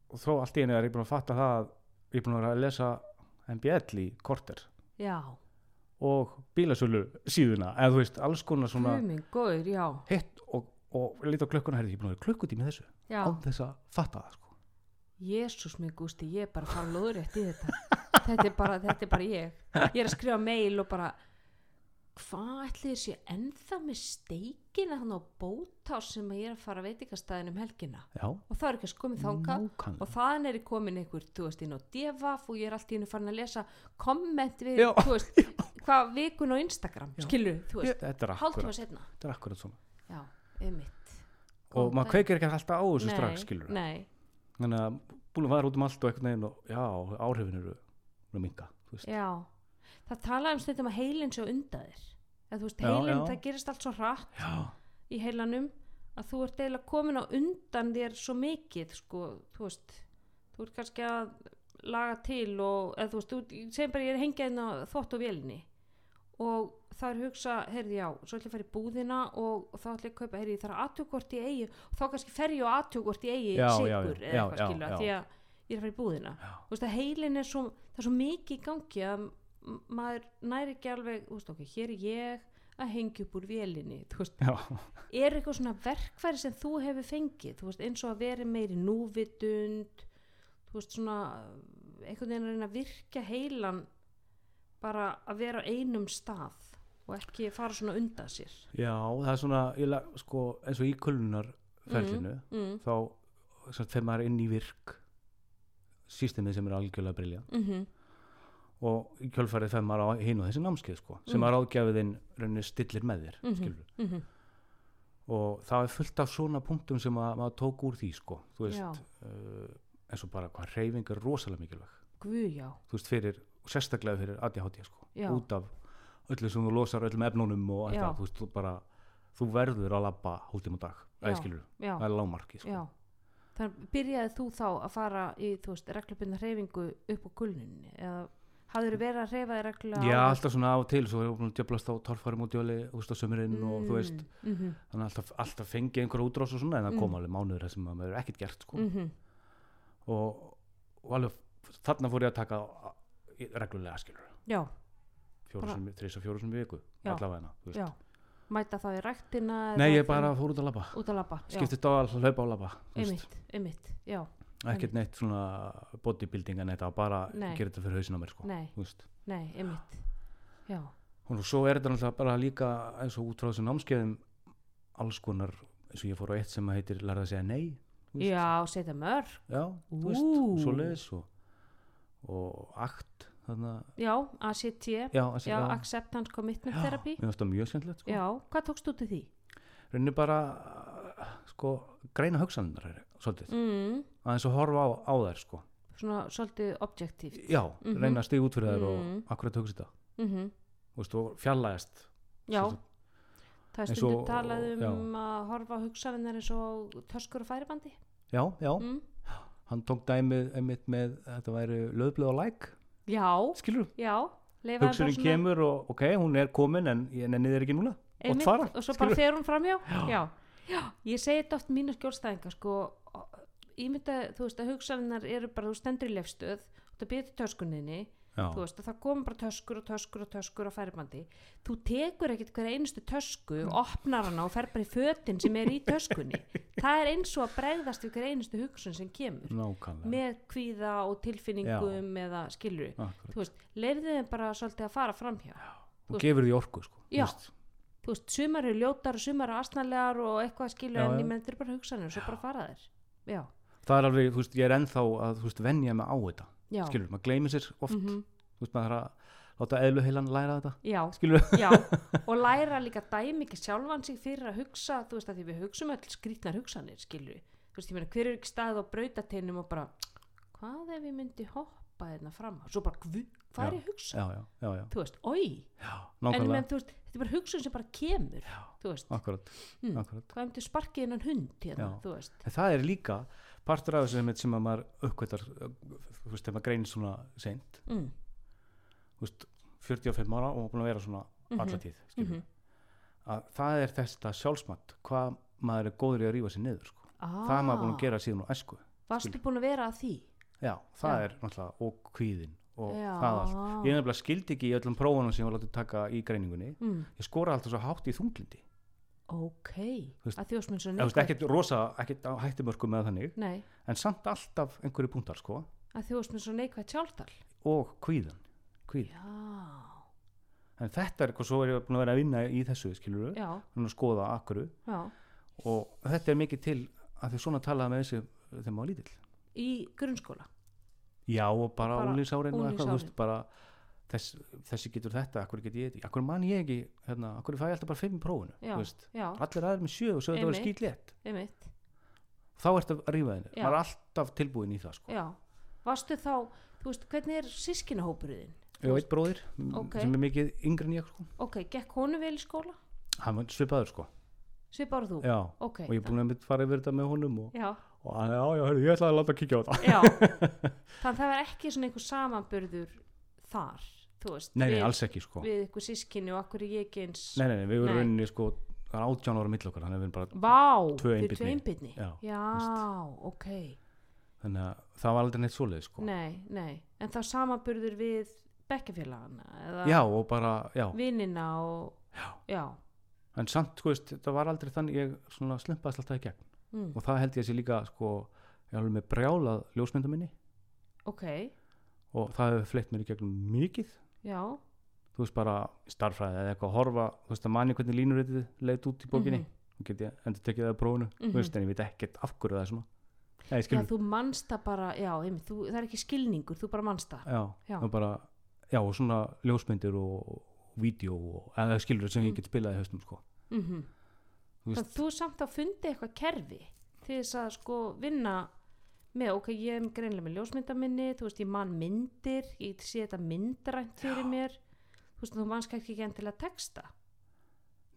[0.09, 1.67] og þó allt í einu er ég búin að fatta það að
[2.13, 2.87] ég er búin að vera að lesa
[3.53, 4.63] MBL í korter.
[4.97, 5.19] Já.
[6.03, 10.65] Og bílasölu síðuna eða þú veist, alls konar svona Guð minn góður, hitt og,
[10.99, 12.87] og lítið á klukkuna herri, ég búin að vera klukkutími í þessu.
[13.09, 13.21] Já.
[13.25, 14.55] Á þess að fatta það, sko.
[15.23, 17.99] Jésús minn gústi, ég er bara að fara lóðrétt í þetta.
[18.23, 19.61] Þetta er bara, þetta er bara ég.
[19.93, 21.13] Ég er að skrifa mail og bara
[22.13, 26.83] hvað ætli sé ennþá með steikina þannig á bótás sem að ég er að fara
[26.83, 28.03] að veitingastæðin um helgina?
[28.13, 29.63] Já, og það er ekki að skomið þangað.
[29.65, 30.05] Nákvæmlega.
[30.05, 32.95] Og þaðan er ég komin einhver, þú veist, inn á devaf og ég er alltaf
[32.99, 33.65] inn farin að lesa
[34.05, 34.89] komment við, Já.
[34.99, 35.41] þú veist,
[35.87, 39.63] hvað vikun á Instagram, skilur, þú veist, þetta er hálftíma akkurat, setna þetta er akkurat
[39.63, 39.81] svona.
[40.13, 40.21] Já,
[40.61, 41.15] einmitt.
[41.73, 44.05] Og maður kveikir ekki alltaf á þessu nei, strax, skilur nei,
[44.59, 44.99] þannig að
[45.33, 46.83] búin að fara út um allt og einhvern veginn og já,
[47.27, 47.75] áhrifin eru,
[48.29, 48.67] eru minga
[49.09, 49.27] já.
[50.09, 52.03] Það talaði um stundum að heilin á undaðir
[52.53, 53.25] eða þú veist, Já, heilin, já.
[53.31, 54.51] það gerist allt svo hratt já,
[55.09, 55.69] í heilanum
[56.13, 59.23] að þú ert eiginlega komin á undan þér svo mikið sko,
[59.55, 59.95] þú veist.
[60.53, 61.31] Þú ert kannski að
[61.89, 63.39] laga til og, eða þú veist, þú,
[63.73, 65.57] segjum bara ég er hengið inn á þvott og vélni
[66.43, 69.87] og það er hugsa, heyrði já svo ætla ég að fara í búðina og, þá
[69.93, 72.63] ætla ég að kaupa heyrði, það er aðtjókvort í eigi og þá kannski fer ég
[72.65, 74.97] á aðtjókvort í eigi sigur eða eitthvað já.
[74.97, 76.33] því að ég er að fara í búðina.
[76.67, 79.27] Þú veist að heilin er svo það er svo mikið í gangi að
[79.93, 82.49] maður næri ekki alveg, þú veist ok, hér er ég
[82.81, 84.53] að hengja upp úr vélinni þú veist, já,
[85.13, 88.77] er eitthvað svona verkfæri sem þú hefur fengið þú veist, eins og að vera meiri
[88.79, 90.05] núvitund
[90.69, 91.17] þú veist svona
[92.03, 93.83] einhvern veginn að reyna að virkja heilan
[94.83, 96.72] bara að vera á einum stað
[97.07, 102.35] og ekki fara svona undan sér já, það er svona sko, eins og í kulunarferlinu
[102.51, 102.93] mm, þá
[103.65, 104.95] sem sagt, fer maður inn í virk
[106.13, 107.85] systemið sem er algjörlega brilja mm -hmm,
[108.83, 111.43] og í kjölfarið fer maður á hinn og þessi námskeið sko, sem Mm.
[111.43, 112.17] mm.
[112.37, 113.55] rauninni stillir með þér Mhm.
[113.55, 113.85] skilurðu.
[113.97, 114.21] mm -hmm,
[115.27, 118.63] og það er fullt af svona punktum sem að, maður tók úr því sko, þú
[118.67, 118.79] veist
[119.23, 119.67] uh,
[120.09, 121.89] eins og bara hvað reyfing er rosalega mikilvæg
[122.19, 122.55] guð
[122.89, 125.63] þú veist fyrir, sérstaklega fyrir ADHD sko, út af
[126.29, 128.73] öllu sem þú losar öllum efnunum og það, þú veist, þú bara
[129.37, 132.87] þú verður að labba hóltíma dag, eða skilur það er lámarki sko.
[133.53, 135.57] Þannig byrjaði þú þá að fara í,
[135.93, 138.27] reglubinna hreyfingu upp á gulninni eða
[138.73, 141.93] hafður verið að hreyfa þig reglulega Já, alltaf svona á og til, svo djöflast á
[142.01, 146.01] torfærum og djöli, veist, á sömurinn og þú veist, mm -hmm, þannig alltaf, alltaf fengi
[146.01, 146.99] einhverja útrás og svona, en það Mm.
[146.99, 148.77] kom alveg mánuður sem að maður er ekkert gert, sko.
[148.77, 148.89] Mm
[150.07, 150.57] og,
[151.03, 151.31] og alveg
[151.83, 152.57] þarna fór ég að taka
[153.39, 154.65] í- reglulega, skilur já,
[155.53, 157.13] þrís og fjóru sem viku, Já.
[157.13, 157.91] allavega
[158.53, 160.85] mæta þá í ræktina Nei, ég bara fór út að labba,
[161.41, 162.71] að skiptist á að hlaupa á labba,
[164.63, 165.43] ekkert neitt svona
[166.03, 168.47] bodybuilding en þetta, bara gera þetta fyrir hausinn á mér, sko,
[169.27, 169.97] nei, einmitt
[170.69, 172.69] já, og svo er þetta náttúrulega bara líka
[173.03, 174.13] eins og út frá þessum námskeiðum
[175.03, 175.51] alls konar,
[175.91, 177.73] eins og ég fór á eitt sem að heitir lærða að segja nei
[178.13, 181.23] já, setja mörg já, þú veist, svoleiðis og,
[182.29, 183.27] og akt
[183.97, 188.11] já, ACT já, já, já, Acceptance Commitment Já, Therapy mér finnst það mjög skemmtilegt sko.
[188.11, 189.21] já, hvað tókst út í því?
[189.93, 190.37] rauninni bara
[191.51, 191.73] sko,
[192.15, 195.61] greina hugsanir svolítið, Mm, aðeins að horfa á, á þær sko.
[195.97, 198.01] svona svolítið objektíft já, Mhm.
[198.01, 199.17] reyna að stiga út fyrir þær Mhm.
[199.17, 200.51] og akkurat hugsa þetta mm
[200.93, 202.07] Þú veist, og fjallaðist
[202.47, 202.77] já, Svo-
[203.73, 204.91] það er og- talað já.
[204.91, 207.91] um að horfa á hugsafinnar eins og töskur og færibandi
[208.31, 209.01] já, já, mm.
[209.65, 212.69] hann tók dæmið einmitt með, þetta væri löðblöð og læk
[213.07, 214.15] já, skilur, já
[214.63, 218.69] hugsunin kemur og ok, hún er komin en ég nenni þér ekki núna Einmitt, fara,
[218.71, 218.99] og svo skilurðu.
[218.99, 219.77] bara fer hún framjá
[220.09, 220.29] já.
[220.69, 220.81] Já.
[221.05, 222.75] ég segi þetta oft mínu skjólstæðinga sko,
[223.75, 226.63] ég myndi að þú veist að hugsaninnar eru bara, þú stendur í lefstöð
[226.99, 230.73] þú byrði töskunniðni já, þú veist, það kom bara töskur og töskur og töskur á
[230.73, 231.23] færibandi.
[231.63, 235.55] Þú tekur ekkert hverja einustu tösku og opnar hana og fer bara í fötin sem
[235.61, 236.39] er í töskunni.
[236.83, 239.53] Það er eins og að bregðast við hverja einustu hugsun sem kemur.
[239.53, 240.09] Nákvæmlega.
[240.15, 243.29] Með kvíða og tilfinningum eða Akkurat.
[243.33, 245.53] þú veist, leifðu þeim bara svolítið að fara framhjá.
[246.09, 247.23] Og gefur því orku sko, Já.
[247.25, 247.51] veist.
[248.05, 251.19] veist, sumar eru ljótar og sumar eru asnalegar og eitthvað skilur Já, en já.
[251.21, 252.83] ég menn þetta er bara hugsanir og svo bara fara þér
[253.33, 253.43] já,
[253.87, 257.07] það er alveg, veist, ég er ennþá að veist, venja mig á þetta, já, skilur,
[257.13, 258.23] maður gleymir sér oft, Mhm.
[258.57, 259.11] þú veist, maður þarf að
[259.63, 261.69] láta eðluheilan læra þetta, já, skilur já.
[262.29, 265.61] Og læra líka dæmi ekki sjálfan sig fyrir að hugsa, þú veist að því við
[265.67, 267.39] hugsum öll skrýtnar hugsanir, skilur
[267.73, 269.87] þú veist, ég meina, hver er ekki staðið á brautateinum og bara,
[270.59, 272.59] hvað ef ég myndi hoppa hérna fram?
[272.61, 275.45] Á, svo bara, hvað er ég að hugsa, já, já, já, já, þú veist, oi
[275.83, 275.95] já
[276.33, 278.45] en menn, þú veist, þetta er bara hugsun sem bara kemur
[278.81, 279.49] þú veist, akkurat,
[279.83, 280.23] mm, akkurat.
[280.33, 282.33] Hvað myndi sparkið innan hund hérna, þú veist.
[282.43, 283.17] En það er líka
[283.65, 288.07] partur af þessu sem, að maður veist, þegar maður greinir svona seint, mm,
[289.19, 289.45] þú veist
[289.83, 291.23] 45 ára og búin að vera svona
[291.53, 291.59] Mhm.
[291.61, 292.43] alla tíð, skilur mhm.
[293.27, 297.07] að það er þetta sjálfsmatt hvað maður er góður í að rífa sér niður sko.
[297.19, 298.77] ah, það er maður búin að gera síðan á æsku
[299.09, 300.13] varstu búin að vera að því
[300.63, 301.23] já, það Já.
[301.23, 303.13] er náttúrulega og kvíðin og Já.
[303.21, 306.23] það allt ég nefnilega skildi ekki í öllum prófunum sem ég var látið taka í
[306.25, 308.61] greiningunni mm, ég skora alltaf svo hátt í þunglindi
[309.29, 309.71] ok,
[310.25, 310.47] veist- að
[311.07, 315.63] veist, ekkert rosa, ekkert á hættumörku með þannig nei, en samt alltaf einhverju punktar sko.
[315.95, 317.29] Að þjóðsminn svo neikvægt sjálftal
[317.65, 318.39] og kvíðan
[318.89, 319.09] kvíð.
[319.13, 319.23] já,
[320.79, 323.29] en þetta er eitthvað svo er ég búin að vera að vinna í þessu skilur
[323.29, 323.49] við, já,
[323.87, 325.11] að skoða akkur já.
[325.69, 326.79] Og þetta er mikið til
[327.21, 328.23] að því svona talaði með þessi
[328.57, 329.17] þegar maður lítill.
[329.55, 330.47] Í grunnskóla?
[331.29, 332.09] Já og bara, Bara
[333.15, 333.45] bara
[334.11, 334.35] þess,
[334.69, 337.75] þessi getur þetta, akkur get ég þetta akkur man ég ekki, hérna, akkur fæ ég
[337.77, 338.75] alltaf bara fimm í prófunu, já,
[339.13, 341.69] já, allir aðeir með sjö og svo þetta skýtlétt einmitt.
[342.63, 343.63] þá ertu að rífa þenni, Já.
[343.63, 345.11] maður er alltaf tilbúin í það sko.
[345.11, 345.23] já,
[345.85, 346.33] varstu þá
[346.83, 349.99] þú veist, hvernig er sískinahópurinn ég og eitt bróðir m- Ok.
[350.01, 351.25] sem er mikið yngri en ég sko.
[351.39, 352.73] ok, gekk honu vel í skóla?
[353.23, 354.07] Hann var svipaður sko.
[354.73, 357.51] Svipar þú, já, ok og ég er búin að fara yfir þetta með honum og,
[357.53, 357.67] já,
[358.03, 359.99] og hann, já, já, heyrðu, ég ætlaði að láta að kíkja á já.
[361.03, 362.89] Þannig að það var ekki svona einhver samanburður
[363.53, 363.87] þar,
[364.23, 365.41] veist nei, nei, við, alls ekki sko.
[365.45, 368.27] við einhver sískinni og akkur er ég ekki eins nei, nei, nei, við vorum rauninni
[368.29, 368.49] sko
[368.93, 370.27] það er átján ára mill okkar, þannig að við erum bara
[371.01, 371.39] fyrir einbirni.
[371.39, 372.41] tvö einbyrni Já, Já,
[373.31, 373.47] ok.
[374.43, 376.03] Þannig að það var aldrei neitt svoleið sko.
[376.03, 378.31] Nei, nei, en þá samanburður við
[378.69, 382.29] bekkjafélagana eða já, og bara, já, vinina og Já.
[382.47, 382.63] já.
[383.41, 386.45] en samt, sko það var aldrei þannig ég slumpaðist alltaf í gegn.
[386.73, 386.91] Mm.
[386.97, 388.11] og það held ég að sé líka, sko
[388.71, 390.29] ég alveg með brjálað ljósmynda minni
[391.09, 391.25] ok,
[392.13, 393.89] og það hefur fleitt mér í gegnum mikið
[394.23, 394.39] já
[395.13, 395.55] þú veist bara
[395.87, 399.39] starffræði eða eitthvað að horfa þú veist að manni hvernig línurritið leit út í bókinni
[399.39, 399.45] Mhm.
[399.79, 401.29] og get ég endur tekið það að prófunu Mhm.
[401.31, 402.83] þú veist en ég veit ekkert af hverju það er svona
[403.51, 406.83] Nei, Já, þú manst það bara, já, einmitt, þú, það er ekki skilningur, þú bara
[406.83, 407.87] manst það já, Já.
[407.91, 408.19] bara
[408.71, 410.41] já, og svona ljósmyndir og, og
[410.79, 412.35] vídeo og eða skilur sem ég Mm.
[412.35, 413.19] get spilað í haustum sko
[413.51, 413.83] mm
[414.65, 416.61] þú veist, þú samt að fundi eitthvað kerfi
[417.01, 418.47] til þess að sko vinna
[419.13, 423.03] með, ok, ég er greinlega með ljósmynda minni, þú veist, ég man myndir ég sé
[423.03, 424.59] þetta myndrænt fyrir mér.
[425.17, 426.85] Þú veist, þú manst kannski ekki enn til að texta.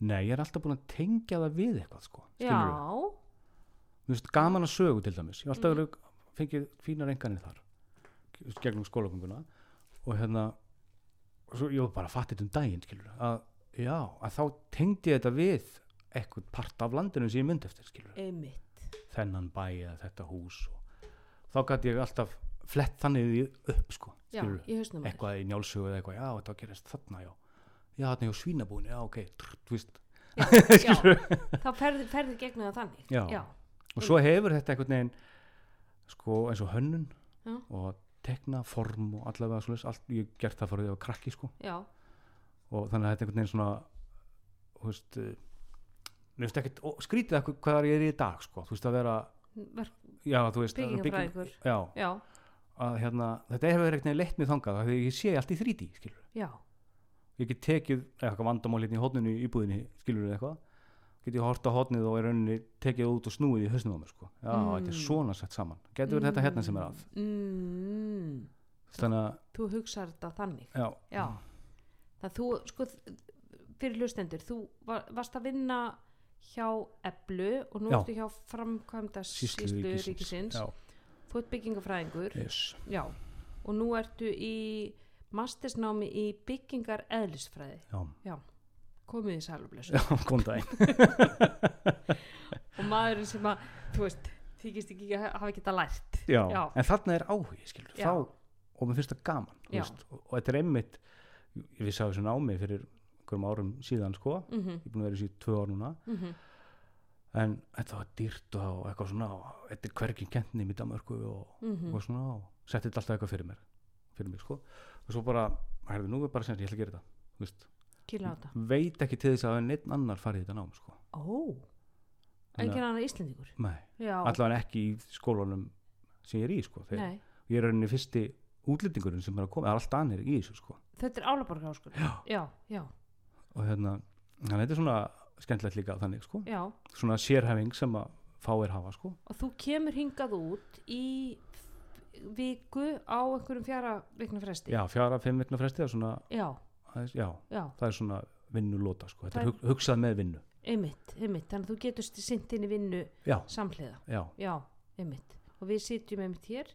[0.07, 3.07] Nei, ég er alltaf búin að tengja það við eitthvað sko Já, skilurðu.
[4.07, 5.41] Mér finnst gaman að sögu til dæmis.
[5.43, 5.97] Ég alltaf verið
[6.37, 7.63] fengið fínar enganir þar
[8.61, 9.41] gegnum skólagönguna.
[10.07, 10.51] Og hérna
[11.47, 13.41] og svo ég var bara þetta um daginn skilur að
[13.79, 14.43] já, að þá
[14.75, 15.69] tengdi ég þetta við
[16.17, 18.89] eitthvað part af landinu sem ég myndi eftir skilur einmitt.
[19.15, 20.86] Þennan bæ eða þetta hús og
[21.57, 22.35] þá gæti ég alltaf
[22.67, 23.43] flett þannig því
[23.75, 27.31] upp sko já, að eitthvað í njálsögu eða eitthvað, já þetta gerist þarna já.
[27.97, 30.01] Já þarna hjá svínabúinu, já ok trr, þú veist,
[30.37, 30.97] já,
[31.65, 33.15] þá ferði, ferði gegnum það þannig.
[33.33, 33.45] Já.
[33.97, 35.13] og svo hefur þetta einhvern veginn
[36.13, 37.07] sko eins og hönnun
[37.47, 37.55] Já.
[37.79, 41.51] og tekna form og allavega svoleiðis, allt, ég gert það fyrir því að krakki sko.
[41.63, 41.77] Já,
[42.75, 43.71] og þannig að þetta er einhvern veginn svona
[44.77, 45.31] þú veist uh,
[46.37, 49.15] mér finnst ekkert skrítið eitthvað hvað ég er í dag sko, þú veist að vera
[49.79, 49.95] verk,
[50.27, 51.51] já þú veist byggingafræðingur.
[51.65, 52.11] Já, já,
[52.87, 55.89] að hérna, þetta hefur einhvern veginn leitt mér þangað því ég sé allt í 3D
[55.97, 56.49] skilur já,
[57.41, 60.57] ég get tekið eitthvað vandamál hérna í hótninu í íbúðinni skilur eitthvað.
[61.27, 64.03] Get ég hort á hótnið og í rauninni tekið út og snúið í hausnum á
[64.05, 64.29] mér sko.
[64.45, 64.69] já, Mm.
[64.77, 65.79] þetta er svona sett saman.
[65.93, 67.01] Getur verið þetta hérna sem er að.
[67.17, 68.37] Mm,
[68.95, 70.69] þannig að, þú hugsar þetta þannig.
[70.77, 71.25] Já, já,
[72.23, 72.87] það þú sko
[73.81, 75.81] fyrir hlustendur, þú var, varst að vinna
[76.55, 76.69] hjá
[77.11, 77.99] Eblu og nú Já.
[78.01, 80.67] ertu hjá framkvæmda síslu ríkisins, ríkisins Já,
[81.31, 82.61] þú ert byggingafræðingur yes.
[82.91, 83.03] já,
[83.65, 84.93] og nú ertu í
[85.37, 87.81] mastersnámi í byggingar eðlisfræði
[88.25, 88.37] já,
[89.11, 89.43] komið í
[89.97, 90.71] já, góðan daginn
[92.79, 94.31] og maðurinn sem að, þú veist
[94.63, 96.43] þykist ekki að hafa geta lært já.
[96.53, 96.63] Já.
[96.73, 97.27] en þarna er
[97.97, 98.07] Já.
[98.07, 98.15] þá,
[98.77, 99.83] og mér finnst það gaman Já.
[100.11, 101.01] og, og þetta er einmitt
[101.81, 102.85] vissi á þessu námi fyrir
[103.27, 105.69] einhverjum árum síðan sko, mm -hmm, ég er búin að vera í í tvö ár
[105.69, 105.95] núna.
[107.37, 109.29] En þetta var dýrt og eitthvað svona
[109.69, 113.29] þetta er hvergin kentni í Danmörku og, mhm, og svona og setti þetta alltaf eitthvað
[113.35, 113.59] fyrir mér
[114.17, 114.55] fyrir mig sko.
[115.07, 115.51] Og svo bara,
[115.89, 117.05] herðu nú er bara sem ég ætla að gera þetta
[118.55, 120.93] veit ekki til þess að neitt annar farið þetta nám sko.
[122.57, 123.49] Þannig enginn annar Íslendingur?
[123.59, 125.71] Nei, allavega ekki í skólanum
[126.25, 128.23] sem ég er í sko Þeir, nei, ég er rauninni fyrsti
[128.67, 130.79] útlendingurinn sem er að koma, það er alltaf annir í þessu sko.
[130.97, 132.13] Þetta er Álaborg háskóli Já.
[132.27, 132.83] já, já,
[133.57, 133.97] og hérna,
[134.43, 134.97] þannig að þetta er svona
[135.45, 136.43] skemmtilegt líka þannig sko.
[136.49, 136.63] Já.
[136.97, 138.11] svona sérhæfing sem að
[138.47, 139.11] fáir hafa sko.
[139.31, 141.37] Og þú kemur hingað út í
[142.37, 144.73] viku á einhverjum fjara vikna fresti?
[144.73, 146.47] Já, fjara, fimm vikna fresti það er svona, já,
[146.93, 148.21] aðeins, já, já, það er svona
[148.57, 150.41] vinnulóta sko, þetta Það er er- hug, hugsað með vinnu.
[150.67, 151.45] Einmitt, einmitt.
[151.51, 153.99] Þannig að þú getur sint inn í vinnu já, samhliða.
[154.11, 154.55] Já, já,
[154.99, 155.37] einmitt.
[155.61, 156.73] Og við sitjum einmitt hér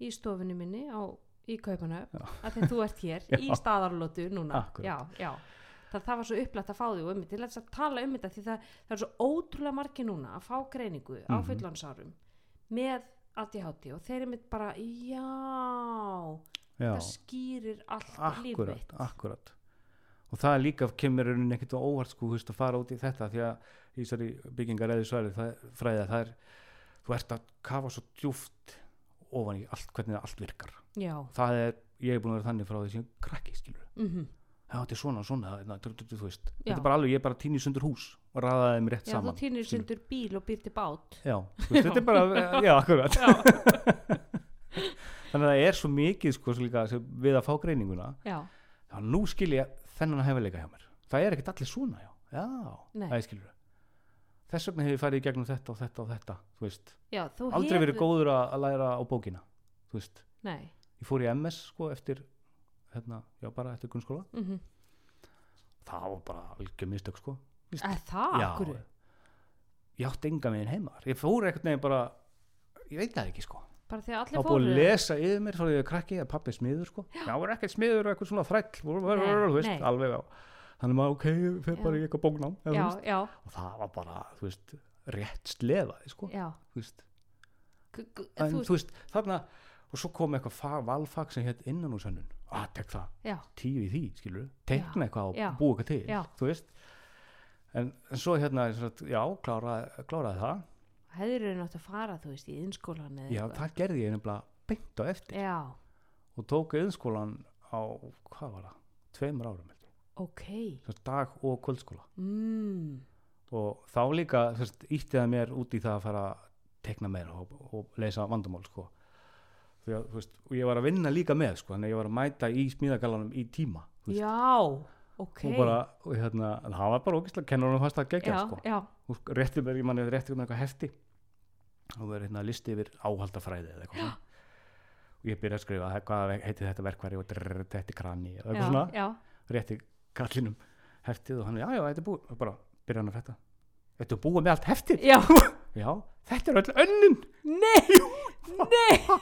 [0.00, 1.02] í stofunni minni á,
[1.48, 2.24] í Kaupanöf Já.
[2.44, 3.54] að því að þú ert hér í Já.
[3.60, 4.62] staðarlótu núna.
[4.62, 4.84] Akkúrat.
[4.84, 5.32] já, já.
[5.92, 8.12] Það, það var svo upplætt að fá því og einmitt til þess að tala um
[8.16, 11.46] þetta því það, það er svo ótrúlega margir núna að fá greiningu á Mhm.
[11.48, 12.10] fullonsárum
[12.70, 13.02] með
[13.38, 16.38] ADHD og þeir einmitt bara já,
[16.78, 16.92] já.
[16.94, 18.58] það skýrir allt líf
[18.98, 19.52] akkurat, mitt.
[20.32, 23.42] og það líka kemur rauninni ekkert á óvart sko, að fara út í þetta því
[23.46, 23.56] að
[23.96, 26.34] í þessari byggingar eða sværi að það er
[27.06, 28.76] þú ert að kafa svo djúft
[29.32, 30.70] ofan í allt, hvernig það allt virkar.
[30.98, 34.08] Já, það er, ég er búin að vera þannig frá því sem krakki skilur, mm
[34.08, 34.26] já
[34.68, 36.52] þetta er svona, svona na, þú, þú, þú, þú veist, Já.
[36.68, 39.12] þetta er bara alveg ég er bara tíni sundur hús og ræðaði þeim rétt já
[39.12, 39.70] þú saman týnir skilurðu.
[39.72, 41.18] sundur bíl og býr til bát.
[41.24, 42.22] Já, þú veist, þetta er bara,
[42.68, 43.16] já, akkurat.
[43.16, 43.28] Já,
[45.32, 46.84] þannig að það er svo mikið sko, svo líka,
[47.24, 48.10] við að fá greininguna.
[48.28, 48.38] Já,
[48.92, 50.84] já, nú skil ég þennan hefileika hjá mér.
[51.08, 52.44] Það er ekkert allir svona, já, já
[52.98, 53.08] Nei.
[53.08, 53.54] það er skilur
[54.48, 57.22] þess vegna hef ég farið í gegnum þetta og þetta og þetta þú veist, já
[57.36, 59.40] þú aldrei verið hefur- góður að, að læra á bókina
[59.92, 60.70] þú veist, nei,
[61.02, 62.22] ég fór í MS sko eftir
[62.98, 64.26] hérna, já bara eftir grunnskóla.
[64.34, 64.58] Mm
[65.88, 67.36] það var bara algjör mistök sko.
[67.78, 68.34] Er það?
[68.40, 68.74] Já, akkur
[69.98, 71.08] ég átti enga megin heima þar.
[71.10, 72.02] ég fór ekkert neginn bara
[72.88, 73.62] ég veit það ekki sko.
[73.88, 76.20] Bara því að þá allir búið fóru að lesa yfir mér frá því að krakki
[76.20, 77.04] að pappi er smiður sko.
[77.16, 79.86] Já, var ekkert smiður og eitthvað svona þræll þú veist, nei.
[79.90, 80.20] alveg á
[80.78, 81.78] þannig maður ok, Já.
[81.82, 84.74] bara í eitthvað bóknám eða, og það var bara, þú veist,
[85.16, 86.44] rétt slefaði sko, já.
[86.70, 87.02] Þú veist.
[88.38, 89.40] En þú veist, þarna
[89.88, 92.28] og svo kom eitthvað fag, valfag sem hétt innan úr sönnun.
[92.48, 96.20] Að tek það, já, tíu í því skilur, teikna eitthvað og búa eitthvað til já.
[96.38, 96.70] þú veist.
[97.76, 98.68] En, en svo hérna,
[99.04, 100.62] já, kláraði, kláraði það.
[101.18, 104.68] Hefur þau nátt að fara þú veist í innskólan eða já, það gerði ég nefnilega
[104.68, 105.38] beint á eftir.
[105.44, 105.58] Já,
[106.38, 107.36] og tók yðinskólan
[107.68, 107.80] á,
[108.32, 108.80] hvað var það,
[109.18, 109.94] tveimur árum held ég.
[110.24, 110.44] ok.
[110.48, 112.04] Sem sagt, dag og kvöldskóla.
[112.16, 113.00] Mm.
[113.56, 116.46] og þá líka þú veist, ítti það mér út í það að fara að
[116.88, 118.88] tekna meira og, og leysa vandamál sko.
[119.86, 122.08] Að þú veist, og ég var að vinna líka með sko, þannig að ég var
[122.10, 124.36] að mæta í smíðagalanum í tíma veist, já,
[125.24, 125.42] ok.
[125.48, 128.60] Og bara, og hérna, það var bara ógislega kennurinn fast að gegja sko.
[129.08, 130.90] og rétti mér, ég manni rétti mér eitthvað hefti.
[131.96, 134.16] Og verið hérna listi yfir áhaldafræði eða eitthvað svona.
[135.18, 138.50] og ég byrja að skrifa hvað heiti þetta verkværi og drrr, þetta krani eða já,
[138.52, 138.84] eitthvað svona.
[138.92, 139.06] já,
[139.56, 139.78] rétti
[140.18, 140.56] kallinum
[141.08, 142.26] heftið og hann, já, já, þetta er búið.
[142.28, 143.38] Og bara byrja hann að þetta
[143.98, 145.00] Þetta er búið með allt heftið?
[145.08, 145.16] Já,
[145.82, 145.88] já,
[146.30, 147.16] þetta er öll önnin.
[147.42, 147.98] Nei,
[148.70, 148.92] nei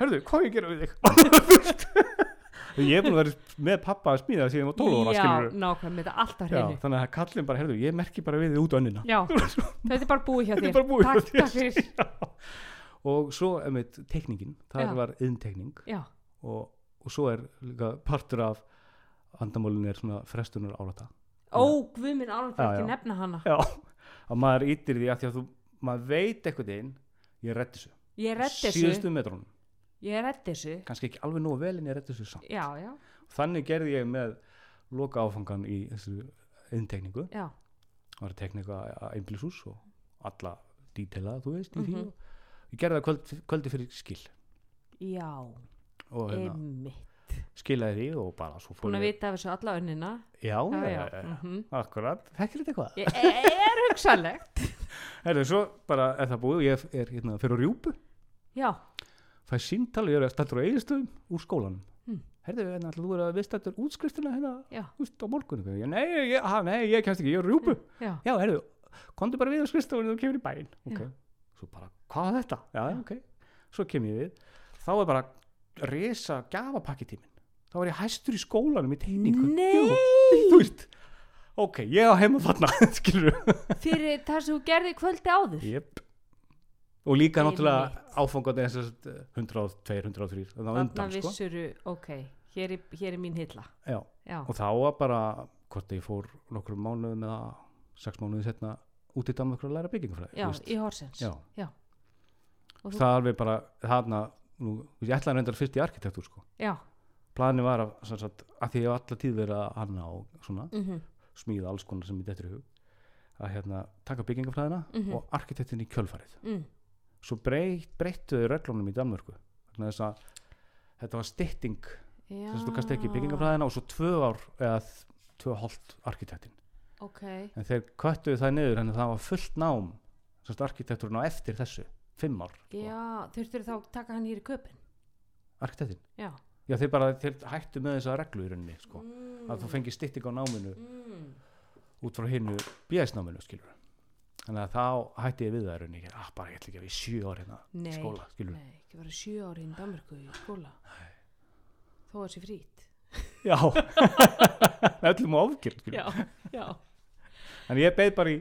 [0.00, 0.92] herðu, hvað á ég gera við þig?
[2.80, 3.32] Ég er búin að vera
[3.66, 5.58] með pappa að smíða síðan á 12 ára Já, skilurðu.
[5.60, 6.76] nákvæm, þetta er alltaf hreinu.
[6.84, 9.02] þannig að kallin bara, herðu, ég merki bara við þig út önnina.
[9.10, 9.18] Já,
[9.90, 10.70] þetta er bara búið hjá Þetta þér.
[10.70, 11.40] er bara búið hjá takk, þér.
[11.40, 12.48] Takk fyrir.
[13.10, 14.90] Og svo, einmitt, tekningin það Já.
[15.00, 16.58] var yðntekning og,
[17.00, 18.58] og svo er líka partur af
[19.40, 21.06] andamálin er svona frestunar álata
[21.50, 21.64] ó,
[21.96, 23.40] guð minn alveg Já, ekki nefna hana.
[23.48, 23.56] Já,
[24.30, 25.44] að maður ítir því að því að þú
[25.88, 26.90] maður veit eitthvað einn
[27.48, 29.46] ég reddi þessu, síðustu metrónum,
[30.02, 30.76] ég reddi þessu.
[30.88, 32.48] Kannski ekki alveg nógu vel en ég reddi þessu samt.
[32.50, 32.92] Já, já,
[33.36, 34.36] þannig gerði ég með
[34.96, 36.16] loka áfangan í þessu
[36.72, 37.48] yðntekningu já,
[38.20, 39.76] var eitthvað einbílisús og
[40.28, 40.56] alla
[40.94, 41.94] dítelað, þú veist, Mhm.
[41.94, 42.12] og
[42.72, 44.18] ég gerði það kvöld, kvöldi fyrir skil.
[45.00, 45.30] Já.
[46.10, 47.06] Og hérna, Einmitt.
[47.54, 50.10] skilaði því og bara svo fór Búin að ég vita af þessu alla önnina.
[50.42, 51.42] Já, Já, já, já, já, já.
[51.42, 51.64] mhm.
[51.72, 52.96] akkurat, þekkir þetta eitthvað?
[52.96, 54.60] Ég er hugsanlegt.
[55.24, 57.94] Herðu, svo bara er það búið ég er hérna fyrir rjúpu.
[58.56, 58.74] Já,
[59.50, 61.80] fæ síntal og ég er að stættur á eiginstöðum úr skólanum.
[62.06, 62.20] Hmm.
[62.46, 64.52] herðu, hérna, ætla þú er að við stættur útskriftina hérna,
[64.98, 65.64] veist, á morgun?
[65.78, 67.76] Ég, nei, ég, ha, nei, ég kemst ekki, ég er á rjúpu.
[68.00, 68.12] Já.
[68.26, 68.62] Já, herðu,
[69.18, 70.70] komdu bara við á skrifstofunni þú kemur í bæinn.
[70.90, 71.10] Ok, Já.
[71.60, 72.60] svo bara, hvað er þetta?
[72.74, 73.12] Já, já, ok,
[73.76, 74.46] svo kem ég við.
[74.80, 75.26] Þá er bara
[75.90, 77.30] resa gafapakkitímin
[77.70, 79.90] þá var ég hæstur í skólanum í teiningu Nei,
[80.50, 80.86] þú veist,
[81.60, 82.70] ok, ég á heima þarna
[83.84, 85.66] fyrir það sem þú gerði kvöldi áður?
[85.70, 86.02] Jep.
[87.06, 88.90] Og líka náttúrulega áfangandi eins og
[89.36, 91.20] 102, 103 þannig á Þarna undan sko.
[91.30, 92.08] vissuru, ok,
[92.56, 94.02] hér er, hér er mín hilla Já.
[94.26, 95.20] Já, Og þá var bara,
[95.70, 97.54] hvort ég fór nokkrum mánuðum eða
[97.96, 98.76] sex mánuðum setna
[99.16, 100.34] út í Danmark að læra byggingafræði.
[100.36, 100.68] já veist.
[100.68, 101.20] í Horsens
[101.56, 101.68] Já.
[102.84, 104.20] Og þú, Það er alveg bara, þarna,
[104.60, 106.42] nú, ég ætlaði reyndar fyrst í arkitektúr sko.
[106.58, 106.76] já,
[107.34, 110.68] Plani var að, sagt, að því ég hef alla tíð verið að hanna og svona,
[110.72, 111.00] mhm,
[111.36, 112.62] smíða alls konar sem ég dettur í hug,
[113.40, 115.12] að hérna, taka byggingafræðina Mhm.
[115.14, 116.34] og arkitektin í kjölfarið.
[116.42, 116.64] mm,
[117.20, 119.34] Svo breytt, breyttu þau reglunum í Danmörku.
[119.74, 120.44] Þannig að þess að
[121.02, 121.90] þetta var stytting
[122.30, 124.78] þess að þú kannst ekki byggingafræðina og svo tvö ár eða
[125.40, 126.54] tvö hálft arkitektin.
[127.00, 129.90] Ok, en þeir köttuðu það niður en það var fullt nám
[130.58, 131.84] arkitekturinn á eftir þessu
[132.20, 133.00] fimm ár sko, já,
[133.34, 134.80] þurftur þá taka hann hér í köpinn
[135.64, 136.00] arkitektin?
[136.18, 136.30] Já.
[136.70, 139.96] Já þeir bara þeir hættu með þessa reglu í rauninni sko, mm, að þú fengir
[139.96, 141.24] stytting á náminu mm,
[142.06, 142.56] út frá hinnu
[142.90, 143.70] bíæsnáminu skilur
[144.50, 144.84] þannig að þá
[145.22, 146.02] hætti ég við það í rauninni.
[146.02, 148.56] Ég, ah, bara ég ætla ekki að við sjö ár hérna í Nei, skóla skilur
[148.56, 150.72] nei, ekki vera sjö ári í Danmarku í skóla.
[152.10, 152.86] Þó er sér frýtt
[153.46, 153.56] já.
[155.10, 156.66] Öllum á ofgjörn skilur Já, já,
[157.70, 158.40] en ég beið bara í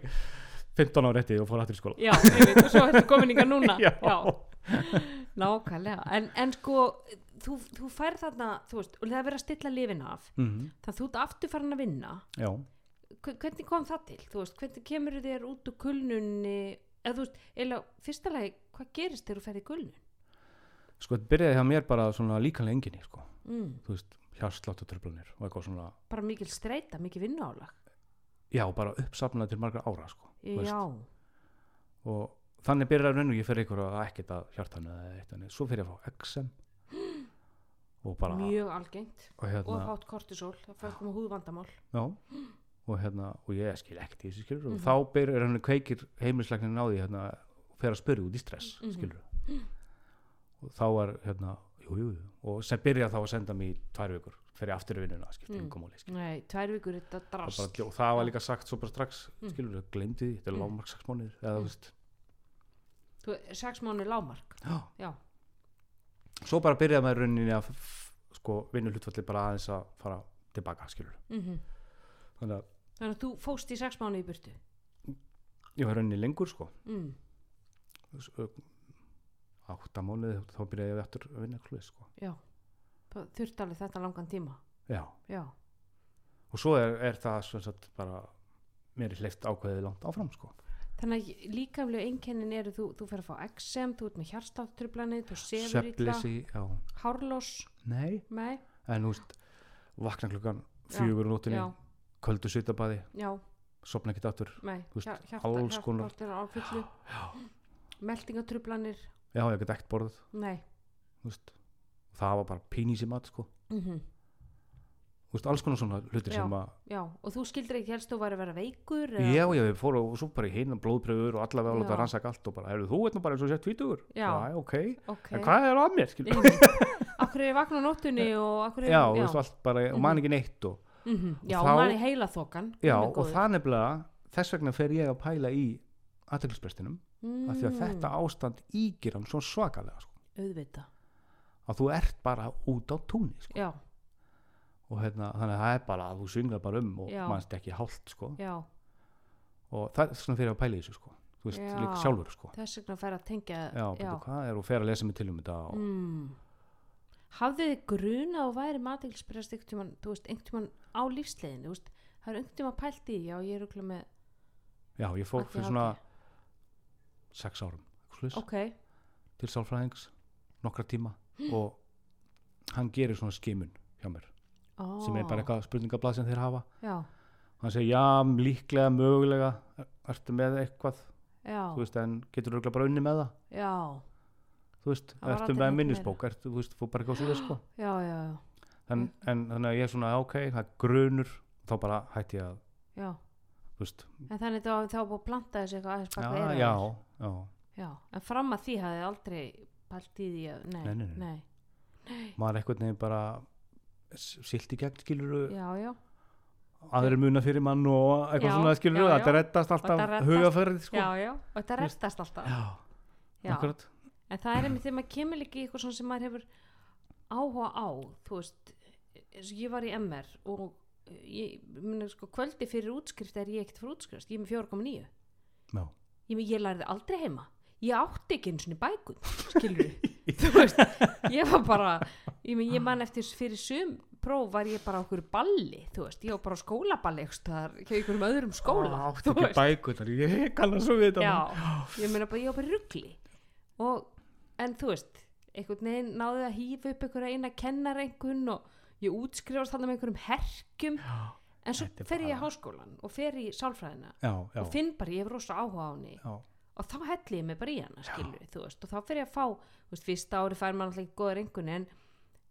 [0.80, 1.98] 15 ára rétti og fór aftur í skóla.
[2.02, 3.76] Já, einmitt, og svo ertu komin ykkar núna.
[3.84, 4.18] Já.
[5.40, 6.04] nákvæmlega.
[6.16, 6.84] En, en sko,
[7.44, 10.30] þú, þú fær þarna þú veist, og það er verið að stilla lifin af.
[10.38, 12.14] Mhm, þannig að þú ert aftur farin að vinna.
[12.40, 12.50] Já
[13.24, 16.60] hvernig kom það til, þú veist, hvernig kemur þér út úr kulnunni
[17.04, 19.98] eða þú veist, eða fyrsta lagi, hvað gerist þegar þú ferð í kulnun?
[21.00, 25.46] sko þetta byrjaði hjá mér bara svona líkanlega enginni sko, Mm, þú veist, hjarsláttutröflunir og
[25.48, 27.72] eitthvað svona, bara mikil streita, mikil vinnuálag?
[28.54, 30.80] Já, bara uppsafnað til margra ára sko, já,
[32.06, 35.52] og þannig byrjaði raun og ég fyrir ykkur að ekkert að hjartanu eða eitt annað,
[35.56, 36.50] svo fyrir ég að fá XM
[38.06, 39.26] og bara mjög algengt.
[39.38, 41.68] Og og hérna, hátt kortisol, það fyrir koma húðvandamál.
[41.94, 42.04] Já
[42.90, 46.78] og hérna, og ég skil ekkert í þessu skilur og þá byrjar hann kveikir heimilislegnin
[46.80, 47.24] á því hérna,
[47.80, 48.92] fyrir að spyrja út í stress Mhm.
[48.98, 49.22] skilur
[50.62, 54.12] og þá var hérna, jú, jú, og sem byrjaði þá að senda mig í tvær
[54.18, 55.66] vikur fyrir aftur í vinnuna, skilur Mm.
[55.66, 55.70] mm.
[55.72, 58.78] komáli skilur nei, tvær vikur þetta og, drast bara, og það var líka sagt svo
[58.78, 59.50] bara strax Mm.
[59.54, 60.60] skilur glemdi því, þetta er Mm.
[60.60, 61.64] lágmark sex mánuðir eða þú Mm.
[61.64, 61.92] veist,
[63.54, 64.82] sex mánu lámark já.
[65.00, 65.14] já,
[66.46, 67.70] svo bara byrjaði maður rauninni að
[68.34, 70.22] sko vinnu hlutfalli bara aðeins að fara
[70.54, 71.60] tilbaka skilur mm
[72.40, 72.64] þannig að
[73.00, 74.52] þannig að þú fóst í sex mánu í burtu?
[75.80, 76.68] Ég var rauninni lengur sko.
[76.86, 77.14] Mm.
[78.20, 78.48] S- ö,
[79.70, 82.08] átta mánuði þá byrjaði ég aftur að vinna eitthvað sko.
[82.22, 82.32] já,
[83.14, 84.56] það þurfti alveg þetta langan tíma?
[84.90, 85.44] Já, já,
[86.50, 88.24] og svo er, er það sem sagt bara
[88.98, 90.50] mér er hleyft ákveðið langt áfram sko.
[91.00, 95.22] Þannig að líkamlega einkennin eru þú, þú fer að fá XM, þú ert með hjarstáttrublanið
[95.30, 96.02] þú sefur
[96.50, 96.64] já,
[97.04, 97.52] hárlós
[97.88, 98.18] nei.
[98.30, 98.58] Nei,
[98.90, 99.38] en þú veist,
[100.10, 100.60] vakna klukkan
[100.92, 101.70] fjögur nóttunni, já,
[102.24, 103.30] köldu svitabæði já,
[103.84, 104.52] sopna ekkert aftur.
[105.44, 106.14] Alls konar.
[108.00, 109.00] meldingatrublanir
[109.36, 110.12] já, ég get ekkert
[111.24, 111.52] veist.
[112.16, 113.48] það var bara pínís í mat sko.
[113.70, 114.00] mm
[115.30, 116.40] Þú veist, alls konar svona hlutir Já.
[116.42, 119.62] sem að já, og þú skildir ekki helst þú væri að vera veikur já, já,
[119.62, 121.98] við fórum og svo bara í heina blóðpröfur og allavega að láta Já.
[122.00, 124.02] rannsaka allt og bara, heyrðu, þú nú bara eins og sett tvítugur.
[124.18, 124.32] Já.
[124.58, 124.74] ok,
[125.14, 126.16] ok, en hvað er að mér,
[127.20, 130.02] akkur er ég vakna á nóttunni og akkur er já, þú veist, allt bara, og
[130.02, 134.54] man ekki neitt og, mm já, þá- manni heila þokan já, og það nefnilega þess
[134.54, 135.66] vegna fer ég að pæla í
[136.30, 140.16] aðteglisbrestinum mm, af því að þetta ástand ígir hann svo svakalega sko.
[141.70, 143.54] að þú ert bara út á túnni sko.
[143.58, 143.70] já,
[144.90, 147.72] og hérna, þannig að það er bara að þú synglar bara um og mannst ekki
[147.78, 148.34] hálft sko.
[149.72, 151.16] og það er svona fyrir að pæla í þessu sko.
[151.40, 152.52] þú veist, líka sjálfur sko.
[152.56, 154.14] þess vegna fær að tengja já, já.
[154.26, 156.30] hvað er og fer að lesa mig til um þetta og, mm.
[157.38, 161.92] Hafðið þið gruna og væri matilsprest einhvern þú tímann á lífsleiðinu, þú veist,
[162.24, 164.06] það er einhvern tímann pælt í, já, ég er örugglega með,
[164.98, 165.86] já, ég fór fyrir svona
[167.40, 167.84] sex árum
[168.20, 168.34] okay.
[168.42, 168.56] ok,
[169.40, 170.10] til sálfræðings
[170.66, 171.14] nokkra tíma
[171.56, 171.78] og
[172.76, 173.72] hann gerir svona skimun
[174.02, 174.26] hjá mér
[174.80, 176.64] ó, sem er bara eitthvað spurningablað sem þeir hafa.
[176.84, 176.98] Já,
[177.62, 178.04] hann segir já,
[178.40, 181.02] líklega, mögulega er- ertu með eitthvað?
[181.44, 183.34] Já, þú veist, en getur örugglega bara unni með það.
[183.60, 183.74] Já,
[184.84, 187.58] þú veist, ertu með minnisbók ertu, þú veist, fór bara eitthvað svo þess sko?
[187.84, 188.64] Já, já, já,
[188.96, 191.34] en, en þannig að ég er svona, ok, það er grunur
[191.70, 192.58] þá bara hætti ég að,
[193.04, 193.10] já,
[193.78, 194.06] þú veist.
[194.30, 196.72] En þannig þá, þá búið að planta þessu eitthvað aðeins baka já, eyrað já,
[197.20, 197.32] já,
[197.84, 199.44] já, en fram að því hafið aldrei
[199.90, 201.38] pælt í því að, nei, Nei, nei, nei.
[202.10, 203.22] nei, maður eitthvað nefn bara
[204.18, 205.92] silt í gegn skiluru já, já,
[206.98, 210.98] aðrir muna fyrir mann og eitthvað Já, svona skiluru þetta reddast alltaf hugafærið sko.
[210.98, 212.62] Já, já, og þetta rettast alltaf, já,
[213.46, 213.84] já, akkurat
[214.30, 216.48] en það er einmitt þegar maður kemur líka í eitthvað svona sem maður hefur
[217.30, 217.88] áhuga á
[218.30, 218.74] þú veist,
[219.36, 220.66] eins og ég var í MR og
[221.10, 224.54] eh, ég, minna, sko, kvöldi fyrir útskrift er ég ekkert fyrir útskrift, ég er með
[224.56, 224.94] 4,9
[225.78, 225.86] já,
[226.34, 227.48] ég, ég lærði aldrei heima.
[227.80, 229.20] Ég átti ekki eins og bækun
[229.56, 229.92] skilur
[230.42, 230.82] þú veist,
[231.32, 231.92] ég var bara
[232.44, 236.26] ég, men- ég man eftir fyrir sum próf var ég bara okkur balli þú veist,
[236.28, 240.84] ég var bara á skólaballi hjá einhverjum öðrum skóla átti þú ekki bækunar ég kannar
[240.84, 241.24] svo við þetta
[242.04, 243.06] ég meina bara ég var bara í rugli.
[243.80, 244.04] Og,
[244.60, 245.24] en þú veist
[245.58, 248.68] einhvern veginn náði að hýfa upp einhverja eina kennarengun og
[249.04, 251.00] ég útskrifast þannig með einhverjum herkjum.
[251.70, 254.94] En svo er fer ég í háskólan og fer í sálfræðina já, já, og finn
[254.98, 256.16] bara, ég hef rosa áhuga á henni.
[256.16, 256.32] Já,
[256.80, 259.28] og þá helli ég mig bara í hana skilur þú veist, og þá fer ég
[259.28, 261.88] að fá þú veist, fyrsta ári fær maður alltaf ekki góða rengunni en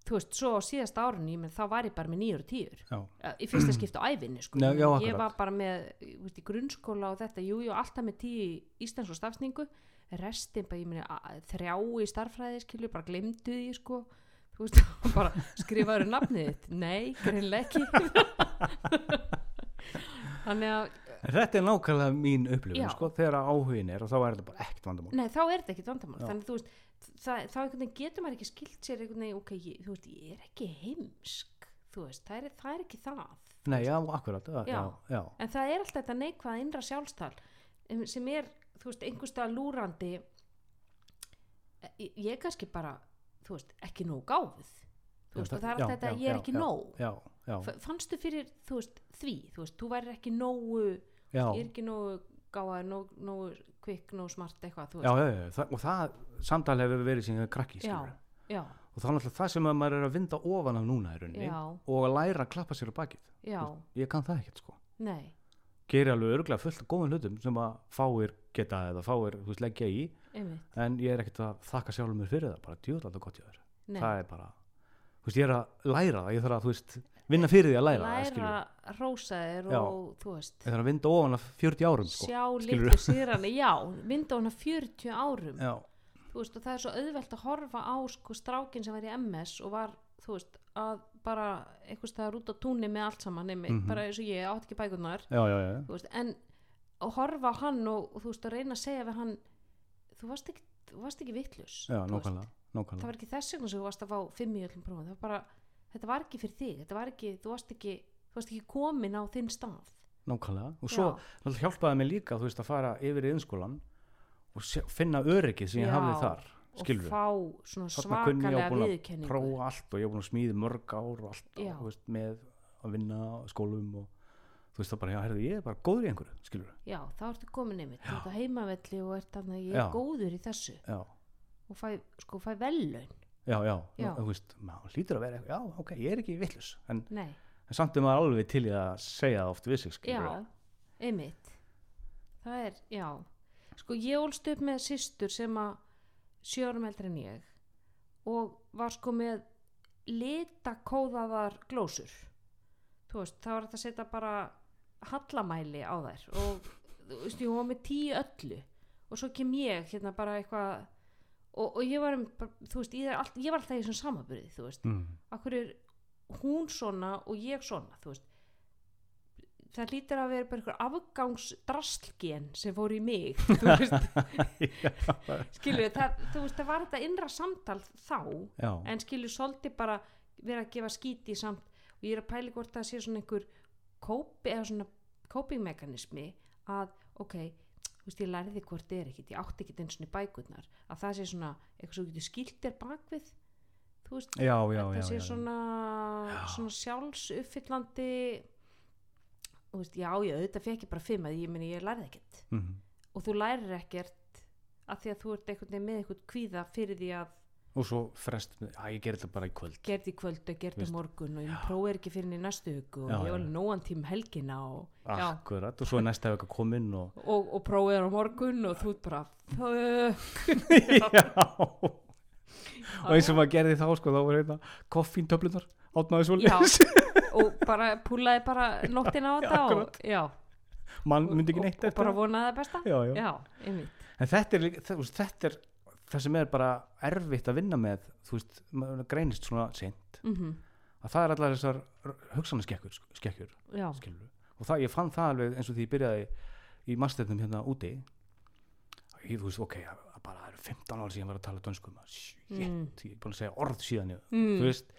[0.09, 2.52] þú veist, svo á síðasta árunni menn, þá var ég bara með nýjur og
[2.92, 4.61] já, uh, í fyrsta skipta á æfinni sko.
[4.61, 4.70] Já,
[5.04, 8.52] ég var bara með veist, grunnskóla og þetta, jú, jú, alltaf með tíu í
[8.84, 9.66] íslensku stafsningu
[10.22, 11.02] restin bara, ég meni,
[11.50, 14.00] þrjá í starffræði skilur, bara glemdu því sko.
[14.56, 14.78] Þú veist,
[15.16, 16.70] bara skrifaður nafnið þitt.
[16.74, 17.82] Nei, greinlega ekki.
[20.48, 20.88] Þannig að
[21.34, 24.90] þetta er nákvæmlega mín upplifun sko, þegar áhugin er og þá er þetta bara ekkert
[24.90, 25.14] vandamál.
[25.18, 26.20] Nei, þá er þetta ekkit vandamál.
[26.22, 26.26] Já.
[26.30, 26.72] þannig þú veist,
[27.24, 27.61] það, þá
[28.00, 31.59] getur maður ekki skilt sér veginn, ok, ég, þú veist, ég er ekki heimsk
[31.94, 33.36] þú veist, það er, það er ekki það.
[33.68, 34.82] Nei, já, akkurat, já, já,
[35.12, 35.20] Já.
[35.42, 37.32] en það er alltaf þetta neikvæða innra sjálfstal
[37.90, 38.46] em, sem er,
[38.79, 40.12] þú veist, einhverstað lúrandi
[41.99, 42.97] ég, ég er kannski bara
[43.47, 44.72] þú veist, ekki nóg gáfuð.
[45.33, 46.99] Þú veist, og það er alltaf þetta, ég er ekki já, nóg.
[47.01, 47.11] Já,
[47.49, 49.37] já, fannstu fyrir, þú veist, því?
[49.55, 52.18] Þú veist, þú væri ekki nógu ég er ekki nógu
[52.55, 53.49] gáða, nógu, nógu
[53.85, 55.57] kvikk, nógu smart eitthvað, þú veist.
[55.57, 56.18] það, og það
[56.49, 58.14] samtal hefur verið sem krakki, skilur
[58.99, 61.18] og það er náttúrulega það sem að maður er að vinda ofan af núna í
[61.22, 63.20] rauninni og að læra að klappa sér á bakið.
[64.01, 64.74] Ég kann það ekkert sko.
[65.07, 65.38] Nei
[65.89, 69.89] geri alveg örgulega fullt af góðum hlutum sem að fáir geta eða fáir veist, leggja
[69.89, 70.09] í.
[70.36, 73.59] Einmitt, en ég er ekkert að þakka sjálfur mér fyrir það bara alltaf gott ég
[73.89, 74.01] nei.
[74.01, 74.49] Það er bara,
[75.22, 76.97] þú veist, ég er að læra það ég þarf að, þú veist,
[77.28, 80.57] vinna fyrir því að læra, læra skilur rósa þér og þú veist.
[80.59, 82.28] Ég þarf að vinda ofan af 40 árum sko.
[82.28, 83.72] sjá litlu sigrani, já
[84.12, 85.62] mynda hana 40 árum.
[85.64, 85.74] Já,
[86.32, 89.14] þú veist, og það er svo auðvelt að horfa á sko, strákin sem var í
[89.16, 91.49] MS og var þú veist, að bara
[91.87, 93.87] eitthvað staðar út á túnni með allt saman einmitt, Mhm.
[93.89, 95.20] bara eins og ég átt ekki bækurnar.
[95.31, 96.35] Já, já, já, veist, en
[97.01, 99.37] að horfa á hann og, og þú veist, að reyna að segja við hann
[100.18, 104.03] þú varst ekki, þú varst ekki vittlus það var ekki þess vegna sem þú varst
[104.03, 105.45] að fá fimm í öllum prófum, bara
[105.95, 107.95] þetta var ekki fyrir þig, var ekki, þú varst ekki
[108.29, 109.87] þú varst ekki komin á þinn stað.
[110.29, 111.07] Nákvæmlega og svo
[111.62, 113.81] hjálpaði mér líka þú veist að fara yfir í innskólan
[114.57, 116.43] og finna öryggið sem ég hafði þar
[116.85, 117.24] skilur og fá
[117.72, 121.26] svona svakalega að viðurkenningu prófa allt og ég er búin að smíði mörg ár og
[121.33, 121.72] allt Já.
[121.74, 122.39] og, veist, með
[122.85, 123.20] að vinna
[123.53, 124.07] skólum og
[124.72, 127.24] þú veist það bara, já, herrðu, ég er bara góður í einhverju skilur já, þá
[127.33, 129.83] ertu komin einmitt, þú ert á heimavelli og ert þannig, ég Já.
[129.85, 130.76] er góður í þessu.
[130.87, 130.99] Já,
[131.68, 131.89] og fæ,
[132.22, 133.11] sko, fæ vellaun
[133.49, 134.11] já, já, Já.
[134.20, 137.97] þú veist maður hlýtur að vera, já, ok, ég er ekki vittlus en, en samt
[137.99, 140.22] er maður alveg til að segja það oft við sig já,
[141.01, 141.51] einmitt.
[142.45, 143.09] Það er, já.
[143.79, 145.74] Sko, ég ólst upp með systur sem að
[146.49, 147.46] sjórum eldri en ég
[148.28, 149.44] og var sko með
[150.09, 152.12] litakóðaðar glósur.
[153.09, 154.32] Þú veist, þá var þetta að setja bara
[155.09, 156.68] hallamæli á þær og
[157.09, 158.61] þú veist, ég var með tíu öllu
[159.09, 160.86] og svo kem ég hérna bara eitthvað
[161.59, 162.24] og, og ég var um,
[162.68, 164.88] þú veist, ég, all, ég var alltaf í þessum samaburði, þú veist.
[164.88, 165.05] Mm.
[165.36, 165.70] akkur er
[166.42, 168.28] hún svona og ég svona þú veist
[169.77, 174.07] það lítur að vera bara einhver afgangsdraslgen sem fór í mig þú veist,
[175.59, 178.21] skilur það, þú veist, það var þetta innra samtal þá,
[178.59, 179.99] já, en skilur svolítið bara
[180.45, 181.73] vera að gefa skíti samt.
[181.99, 183.47] Og ég er að pæli hvort það sé svona einhver
[184.05, 184.87] kópi eða svona
[185.33, 186.27] coping-mekanismi
[186.71, 186.93] að,
[187.23, 187.35] ok,
[187.89, 190.69] þú veist, ég lærði hvort er ekkit, ég átti ekkit eins og bækurnar.
[190.89, 193.33] Að það sé svona, eitthvað svo getur skilt er bakvið,
[194.07, 194.39] þú veist.
[194.39, 195.57] Já, já, já, sé svona,
[196.55, 198.12] svona sjálfsuppfyllandi
[199.73, 202.45] þú veist, já, já, þetta fekk ég bara fimm að ég meni, ég lærði ekkert.
[202.51, 202.75] Mhm.
[203.14, 204.14] og þú lærir ekkert
[204.89, 207.35] að því að þú ert einhvern veginn með einhvern kvíða fyrir því að
[207.79, 209.77] og svo frest, að ég ger þetta bara í kvöld.
[209.87, 210.91] Gerði í kvöld og gerði Veist.
[210.91, 213.53] á morgun og ég prófi ekki fyrir henni næstu hugu og Já, ég var alveg
[213.55, 218.03] nógan tím helgina og, akkurat, og svo er næsta vega komin og og, og prófið
[218.03, 219.23] á morgun og þú ert bara
[221.14, 221.25] já.
[223.05, 224.57] Og eins og maður gerði þá sko, þá var hérna
[224.91, 225.66] koffíntöflunar
[225.99, 226.57] átnaði svo Já.
[227.39, 230.22] Og bara púlaði bara nóttina á þetta og, já,
[231.09, 232.84] mann myndi ekki og, neitt og eftir bara vonaði það besta.
[232.84, 233.14] Já, já.
[233.18, 233.74] já,
[234.18, 235.59] en þetta er, þetta er
[236.09, 236.70] það sem er bara
[237.11, 240.22] erfitt að vinna með þú veist, maður greinist svona seint.
[240.22, 240.57] Mm
[241.05, 241.80] að það er allar þessar
[242.34, 246.24] hugsanaskekkjur skekkjur, og það, ég fann það alveg eins og því ég byrjaði
[246.89, 247.93] í mastefnum hérna úti.
[249.28, 251.62] Ég, þú veist, ok, að bara það eru 15 ár síðan ég var að tala
[251.64, 252.84] dönsku maður, shit, Mm.
[253.05, 254.55] ég er búin að segja orð síðan mm.
[254.59, 254.93] þú veist,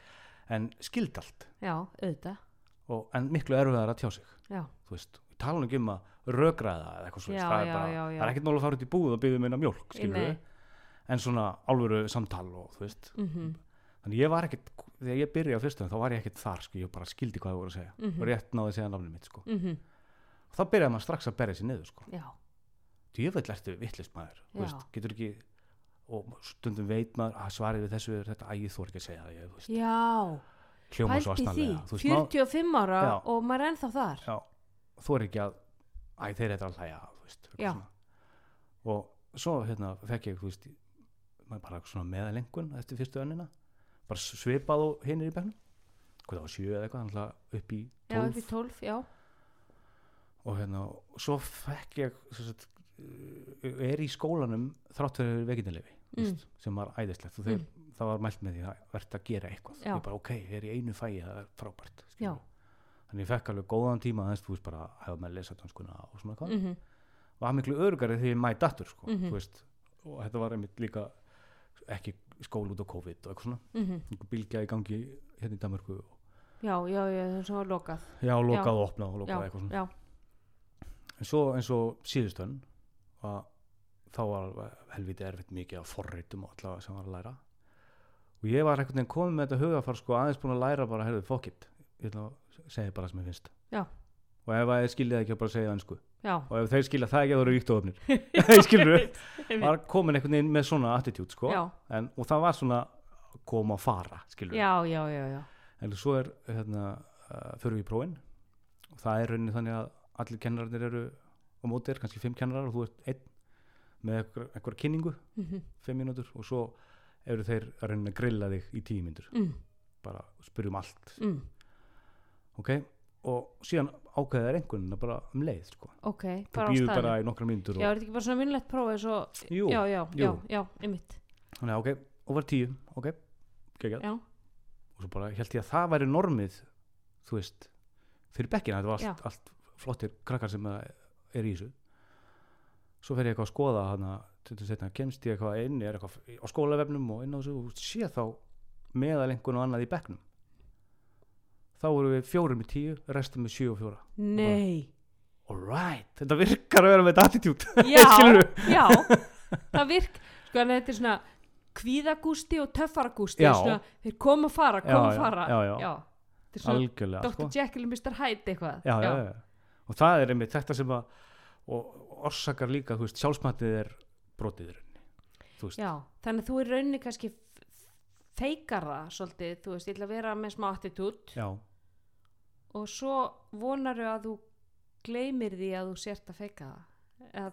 [0.49, 2.37] en skild allt já, auðvitað.
[2.89, 4.29] Og, en miklu erfiðar að tjá sig.
[4.49, 8.15] Já, þú veist, tala nú ekki um að rökraða eða eitthvað svo, Já, það, það
[8.19, 10.25] er ekkert nálega að fara út í búð og byggja meina mjólk, skilur Nei.
[10.25, 13.11] við en svona álveru samtal og þú veist.
[13.17, 13.47] Mhm,
[14.03, 14.67] þannig ég var ekkert,
[14.99, 17.53] þegar ég byrjaði á fyrstum þá var ég ekkert þar, sko, ég bara skildi hvað
[17.53, 17.93] það voru að segja.
[17.97, 18.21] Mhm.
[18.21, 19.43] og rétt náði að segja nafnið mitt, sko.
[19.45, 19.77] Mhm,
[20.49, 22.03] og þá byrjaði maður strax að berja sér niður, sko.
[23.13, 25.29] Djöfell ertu vittlist maður, veist, getur ekki
[26.09, 29.05] og stundum veit maður að svarið við þessu er þetta, æ, ég þór ekki að
[29.05, 29.99] segja það, ég, já.
[30.89, 33.13] Pælti því, veist, maður, 45 ára Já.
[33.29, 34.23] og maður er ennþá þar.
[34.25, 34.37] Já,
[35.05, 35.57] þór ekki að
[36.17, 37.71] æ, þeir eitthvað að hlæja, þú veist Já.
[38.89, 40.67] og svo, hérna, fekk ég, veist
[41.61, 43.45] bara svona meðalengun eftir fyrstu önnina.
[44.09, 45.53] Bara svipað og hinn er í bekknum.
[46.25, 47.21] Hvað það var sjö eða eitthvað,
[47.59, 47.79] upp í
[48.09, 48.81] já, upp í tólf.
[48.81, 48.97] 12, já,
[50.49, 52.67] og hérna, og svo fekk ég sagt,
[53.85, 56.37] er í skólanum þrátt fyrir veikindalefi Mm.
[56.57, 57.59] sem var æðislegt og þeir,
[57.97, 59.75] það var mælt með því að verðt að gera eitthvað.
[59.85, 59.93] Já.
[59.95, 62.31] ég bara ok, ég er í einu fæi, það er frábært já.
[63.09, 65.55] Þannig ég fekk alveg góðan tíma þess, þú veist, bara að hafa með að lesa
[65.55, 66.53] danskuna og svona eitthvað.
[66.57, 66.75] Mhm,
[67.39, 69.29] var miklu örugari þegar ég mæti aftur sko, Mhm.
[69.29, 69.63] þú veist,
[70.05, 71.11] og þetta var einmitt líka
[71.89, 74.99] ekki skól út á COVID og eitthvað svona, einhver bylgja í gangi
[75.41, 76.05] hérna í Danmarku og
[76.61, 77.99] já, já, já, það sem var lokað.
[78.21, 78.73] Já, lokað Já.
[78.73, 79.71] og opnað og já, lokað eitthvað svona.
[79.71, 79.89] já,
[81.19, 82.59] en svo eins og síðustönn
[83.23, 83.45] að
[84.15, 87.33] þá var helviti erfitt mikið af forritum og allavega sem var að læra.
[88.39, 91.07] Og ég var einhvern veginn komið með þetta hugafar sko aðeins búin að læra bara,
[91.07, 91.67] heyrðu, fuck it.
[91.99, 93.49] Ég ætla að segja bara sem ég finnst.
[93.73, 93.83] Já.
[94.49, 95.95] og ef að ég skilja ekki að bara segja önsku
[96.25, 96.33] já.
[96.39, 97.99] Og ef þeir skilja það ekki að það eru ríkt og öfnir
[98.67, 99.19] skilur Einmitt.
[99.61, 101.51] var komin einhvern veginn með svona attitude sko.
[101.93, 102.79] En, og það var svona
[103.49, 105.43] koma og fara skilur já.
[105.85, 108.17] en svo er hérna uh, fyrir við í prófin.
[108.89, 109.91] Og það er rauninni þannig að
[110.23, 111.03] allir kennararnir eru
[111.61, 113.21] á móti er kannski fimm kennarar og þú ert einn
[114.05, 116.61] með einhver, einhver kynningu, Mhm, fimm mínútur og svo
[117.25, 119.53] eru þeir að rauninni að grilla þig í tíu mínútur, mm,
[120.03, 121.13] bara spyrjum allt.
[121.19, 121.41] Mm,
[122.59, 122.69] ok,
[123.29, 125.89] og síðan ákveða þær einhvern bara um leið, sko.
[126.03, 126.23] Ok,
[126.53, 126.95] bara á staðnum.
[126.95, 129.17] bara í nokkra mínútur já, er þetta ekki bara svona vinnlegt prófið svo,
[129.51, 130.17] jú, já, já, jú.
[130.23, 131.19] já, já, einmitt.
[131.59, 131.97] Þannig ok,
[132.27, 133.11] og var tíu, ok
[133.79, 136.61] geggjað, já, og svo bara held ég að það væri normið
[137.29, 137.67] þú veist,
[138.35, 138.79] fyrir bekkina.
[138.81, 141.71] Þetta var allt, allt flottir krakkar sem er í þessu
[142.99, 144.13] svo fer ég eitthvað að skoða hana
[144.49, 148.09] að kemst ég eitthvað inn er eitthvað á skólavefnum og inn á þessu og sé
[148.09, 148.23] þá
[148.99, 150.21] meðalengun og annað í bekknum
[151.79, 154.89] þá voru við fjórum í tíu restum með sjö og fjóra nei
[155.49, 158.05] alright, þetta virkar að vera með þetta attitude já,
[158.69, 158.85] já
[159.75, 160.19] það virk,
[160.49, 161.15] sko en þetta er svona
[161.79, 163.53] kvíðagústi og töffaragústi Já.
[164.03, 165.91] þeir koma og fara, Já, koma og já, fara já, já.
[166.49, 167.35] þetta er svona algjörlega Dr.
[167.35, 167.47] sko.
[167.55, 168.17] Jekyll og Mr.
[168.19, 169.33] Hyde eitthvað já, já, já.
[169.87, 171.25] og það er einmitt þetta sem að
[171.69, 173.91] og orsakar líka, þú veist, sjálfsmatið er
[174.39, 175.05] brotið í rauninni
[175.61, 175.91] veist, Já,
[176.25, 177.31] þannig að þú er rauninni kannski
[178.39, 181.33] feikar það svolítið, þú veist, ég ætla að vera með smá attitút.
[181.35, 181.47] Já,
[182.77, 183.15] og svo
[183.59, 184.35] vonaru að þú
[185.09, 186.85] gleymir því að þú sért að feika það.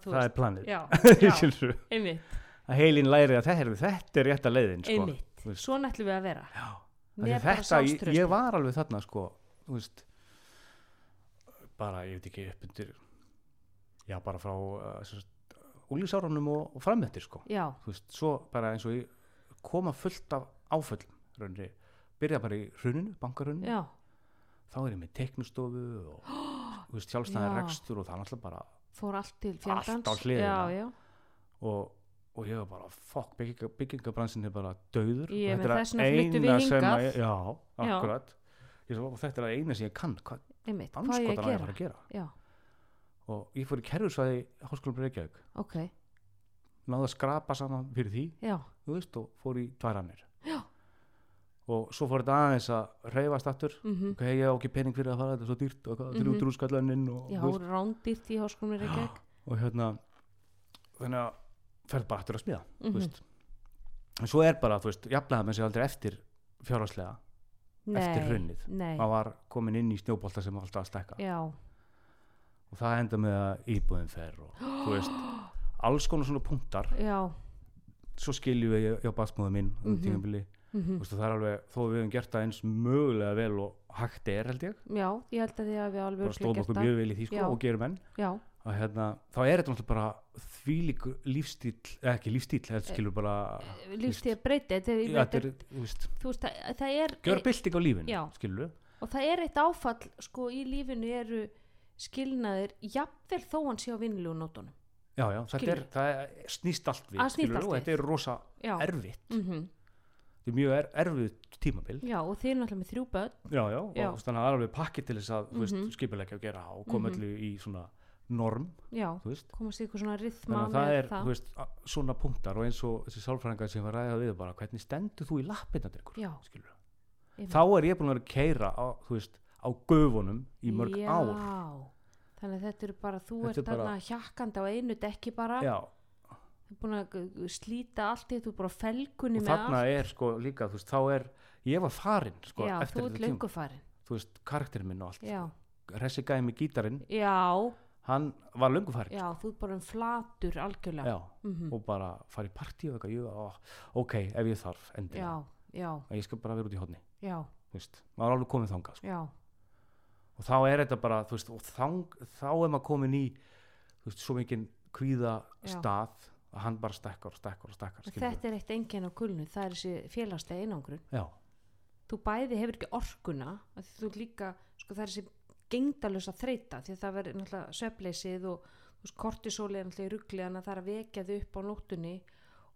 [0.07, 0.67] Það er planið.
[0.67, 0.79] já,
[1.27, 2.35] já, einmitt,
[2.67, 4.93] að heilin læri að þetta er, þetta er rétta leiðin sko.
[4.95, 5.43] einmitt.
[5.47, 5.63] Veist.
[5.63, 6.45] svona ætlum við að vera.
[6.55, 6.67] Já,
[7.17, 9.25] þetta, ég, ég var alveg þarna sko,
[9.65, 10.03] þú veist
[11.77, 12.95] bara, ég veit ekki upp undir
[14.07, 15.25] já, bara frá uh,
[15.93, 19.07] úlísárunum og, og frammettir sko, já, þú veist, svo bara eins og ég
[19.63, 21.69] koma fullt af áföllum rauninni,
[22.19, 23.83] byrja bara í hruninu, bankarhruninu já,
[24.73, 25.83] þá er ég með teknustofu
[26.13, 27.59] og sjálfstæðan Já.
[27.61, 28.63] rekstur og það er alltaf bara
[28.97, 30.47] fór allt til fjandans Allt á hliðina.
[30.47, 30.87] já, já,
[31.67, 31.91] og,
[32.37, 36.57] og ég var bara, fokk, bygginga, byggingabransin er bara döður Ég og þetta er eina
[36.63, 37.31] sem að já,
[37.77, 37.87] Já.
[37.87, 38.33] akkurat.
[38.87, 40.15] Ég svo, þetta er eina sem ég kann.
[40.23, 41.67] Hvað hvað ég að að gera?
[41.67, 41.97] að gera?
[42.13, 42.25] Já,
[43.27, 45.37] og ég fór í kerfisvæði háskólanum Reykjavík.
[45.55, 45.75] Ok,
[46.87, 50.61] náði að skrapa saman fyrir því já, þú veist, og fór í tværannir Já.
[51.67, 53.73] og svo fór þetta aðeins að reyfast aftur.
[53.83, 54.11] Mhm.
[54.15, 56.13] Ok, ég á ekki pening fyrir að fara þetta er svo dýrt og Mhm.
[56.15, 56.39] þrjú mm -hmm.
[57.09, 59.17] og, já, þú veist, rándýrt í háskólum Reykjavík.
[59.47, 59.97] Og hérna
[60.99, 61.33] þannig að
[61.87, 62.93] ferð bara aftur að smíða Mhm.
[62.93, 63.21] veist.
[64.21, 66.17] En svo er bara, þú veist, jafnlega með sig aldrei eftir
[66.63, 67.17] fjárhagslega,
[67.87, 68.57] eftir hrunnið.
[68.97, 71.15] maður var komin inn í snjóbolta sem var alltaf að stækka.
[71.19, 71.53] Já,
[72.71, 75.17] og það enda með að íbúðin fer og þú veist,
[75.87, 76.89] alls konar svona punktar.
[76.99, 77.19] Já.
[78.17, 80.01] Svo skiljum við hjá basmóðu mín um Mhm.
[80.03, 80.43] tímabili,
[80.73, 80.97] mhm.
[80.97, 83.97] þú veist, og það er alveg þó við hefum gert það eins mögulega vel og
[83.97, 86.81] hægt er held ég, já, ég held að því að við alveg bara stóðum okkur
[86.83, 87.47] mjög vel í því sko Já.
[87.49, 87.97] og gerum enn.
[88.17, 88.29] Já,
[88.67, 90.07] og hérna, þá er þetta náttúrulega bara
[90.57, 93.35] þvílíkur lífstíl, eða ekki lífstíl þetta skilur bara
[93.95, 97.81] lífstíð að breyta þetta er, ég þú veist, veist, það, það er gjör bylting á
[97.85, 101.41] lífinu skilur og það er eitt áfall sko í lífinu eru
[101.97, 104.73] skilnaðir jafnvel þó hann sé á vinnlegu nótunum.
[105.17, 106.11] Já, já, þetta er, það
[106.53, 107.79] snýst allt við Það snýst skilur, allt og við.
[107.81, 109.23] þetta er rosa já, erfitt.
[109.33, 109.43] Mm
[110.47, 111.95] þetta er mjög er, erfið tímabil.
[112.07, 113.31] Já og þið er náttúrulega með þrjú börn.
[113.51, 114.11] Já, já, og Já.
[114.13, 115.89] veist, þannig að það er alveg pakki til þess að þú veist, Mhm.
[115.91, 117.17] skipulegja og gera og koma Mhm.
[117.17, 117.89] öllu í svona
[118.29, 119.19] norm já,
[119.51, 121.43] komast í eitthvað svona rithma þannig að það er, þú veist,
[121.85, 125.39] svona punktar og eins og þessi sálfræðingar sem var ræðað við bara, hvernig stendur þú
[125.43, 126.73] í lappinna til ykkur skilur
[127.47, 129.37] þá er ég búin að vera að keira á, þú veist,
[129.67, 131.91] á göfunum í mörg já, ár.
[132.39, 135.31] þannig að þetta er bara þú Þetta ert er bara- þarna hjakkandi á einu dekki
[135.35, 135.61] bara.
[135.61, 135.77] Já,
[136.67, 139.81] þú er búin að slíta allt í þú er bara á felgunni og með þarna
[139.87, 141.29] er sko líka, þú veist, þá er
[141.65, 144.87] ég var farin, sko, já, eftir þú ert þetta tíma löngu farin þú veist, karakterinn
[144.87, 145.21] minn og allt.
[145.23, 145.49] Já,
[145.87, 147.73] Ressi gæði með gítarinn, já,
[148.07, 151.05] hann var löngu farin já, þú ert bara um flatur algjörlega.
[151.07, 151.73] Já, Mhm.
[151.73, 153.51] og bara fara í partí og eitthvað, ég, ó,
[153.95, 155.43] ok, ef ég þarf endilega, já,
[155.73, 157.39] já, að ég skal bara vera út í hodni já,
[157.71, 159.07] þú veist, maður er alveg komið þangað sko.
[159.07, 159.27] já
[160.37, 162.03] og þá er þetta bara, veist, þang,
[162.37, 163.25] þá er maður komin í,
[164.05, 164.67] veist, svo mikið
[164.97, 165.33] kvíða
[165.65, 165.71] Já.
[165.75, 169.45] stað að hann bara stekkar og stekkar og stekkar þetta er eitt enginn á kulnu,
[169.51, 171.01] það er þessi félagslega einangrun.
[171.11, 171.25] já,
[172.07, 173.57] Þú bæði hefur ekki orkuna,
[173.99, 175.23] þú líka, sko það er þessi
[175.73, 178.69] gengdalösa þreita, því að það verður náttúrulega svefleysið og
[179.19, 182.13] kortisóli er náttúrulega í ruggli, þannig að það er að vekja þau upp á nóttunni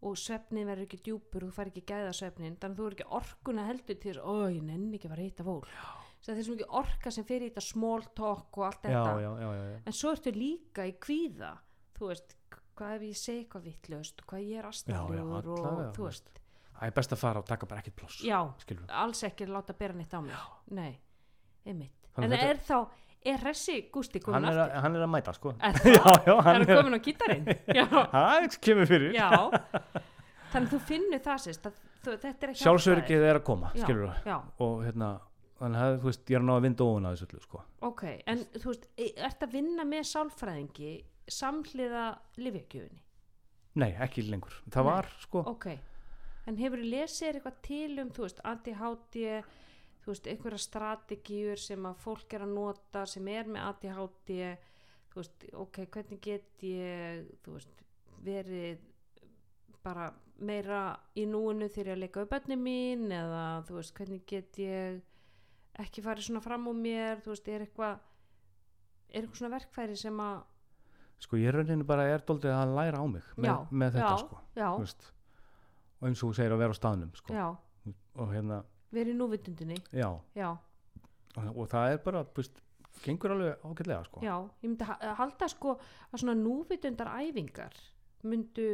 [0.02, 3.10] og svefnin verður ekki djúpur, þú fær ekki gæða svefnin, þannig að þú er ekki
[3.22, 5.72] orkuna heldur til þess, ó, ég nenni ekki að fara að hitta fólk.
[6.22, 9.14] Að það er svo mikið orka sem fyrir í þetta small talk og allt þetta.
[9.24, 9.80] já, já, já.
[9.90, 11.56] En svo ertu líka í kvíða,
[11.98, 12.36] þú veist,
[12.78, 16.30] hvað ef ég segi eitthvað vittlust, hvað ég er aðstæðlegur og þú veist,
[16.78, 19.76] það er best að fara og taka bara ekkert pláss já, skilur alls ekki láta
[19.78, 20.38] bera neitt á mig
[20.78, 20.94] nei,
[21.66, 21.98] einmitt.
[22.16, 22.78] Þannig en þetta- er þá,
[23.32, 24.62] er Ressi hann komin aftur?
[24.62, 25.54] að, hann er að mæta sko.
[25.62, 25.86] Það?
[25.86, 27.52] Er hann hann er komin á gítarinn?
[27.80, 29.14] Já, það kemur fyrir.
[29.16, 29.30] Já.
[30.52, 32.50] Þannig að þú finnur það sérst að þetta
[33.30, 33.70] er að koma,
[34.66, 35.12] og hérna,
[35.62, 37.62] þannig að þú veist, ég er að ná að vinda ofan að þessu öllu sko.
[37.88, 38.04] Ok,
[38.34, 40.92] en þú veist e- ertu að vinna með sálfræðingi
[41.32, 42.06] samhliða
[42.42, 43.02] livjakjöfunni
[43.80, 44.92] nei, ekki lengur, það Nei.
[44.92, 45.44] var sko.
[45.48, 45.68] Ok,
[46.50, 49.20] en hefur lesið þér eitthvað til um, þú veist, ADHD
[50.02, 54.34] þú veist, einhverja strategíur sem að fólk er að nota sem er með ADHD
[55.12, 57.86] þú veist, ok, hvernig get ég þú veist,
[58.26, 58.82] verið
[59.86, 60.10] bara
[60.42, 60.82] meira
[61.18, 65.00] í núinu þegar ég leika við bönni mín eða þú veist, hvernig get ég
[65.80, 68.00] ekki farið svona fram á mér þú veist, er eitthvað
[69.12, 70.42] er eitthvað svona verkfæri sem að
[71.22, 74.18] sko ég rauninni bara er doldið að læra á mig með, Já, með þetta já,
[74.24, 75.08] sko já, veist,
[76.02, 77.34] og eins og þú segir að vera á staðnum sko.
[78.22, 79.78] og hérna, verið núvitundinni.
[79.96, 82.58] Og, það er bara, þú veist,
[83.06, 84.20] gengur alveg ágætlega sko.
[84.26, 85.78] Já, ég myndi ha- halda sko
[86.12, 87.78] að svona núvitundar æfingar
[88.28, 88.66] myndu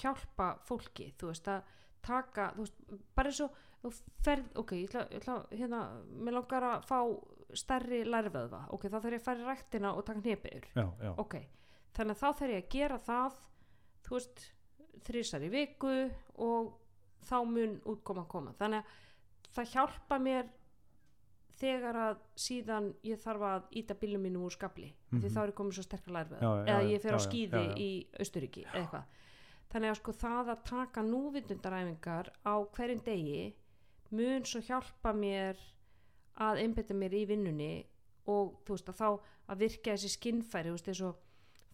[0.00, 1.62] hjálpa fólki, þú veist, að
[2.02, 2.82] taka, þú veist,
[3.14, 3.90] bara eins og þú
[4.24, 5.80] ferð, ok, ég ætla, ég ætla hérna,
[6.22, 6.98] mér langar að fá
[7.54, 10.22] stærri lærveðva, ok, þá þarf ég að fara í ræktina og taka
[11.02, 11.34] já, ok
[11.92, 13.40] þannig að þá þarf ég að gera það
[14.06, 14.44] þú veist,
[15.04, 15.94] þrísar í viku
[16.46, 16.72] og
[17.28, 20.46] þá mun útkoma koma, þannig að það hjálpa mér
[21.62, 25.34] þegar að síðan ég þarf að íta bílum mínum úr skabli mm því Mhm.
[25.36, 27.20] þá er ég komið svo sterkar lærveð Já, já, eða ég fer á
[27.68, 27.74] já.
[27.76, 29.04] í Austuríki eða eitthvað.
[29.72, 33.54] Þannig að sko það að taka núvitundaræfingar á hverjum degi
[34.12, 35.58] mun svo hjálpa mér
[36.42, 37.72] að einbytta mér í vinnunni
[38.30, 39.08] og þú veist að þá
[39.52, 41.20] að virka þessi skinnfæri þú veist eins og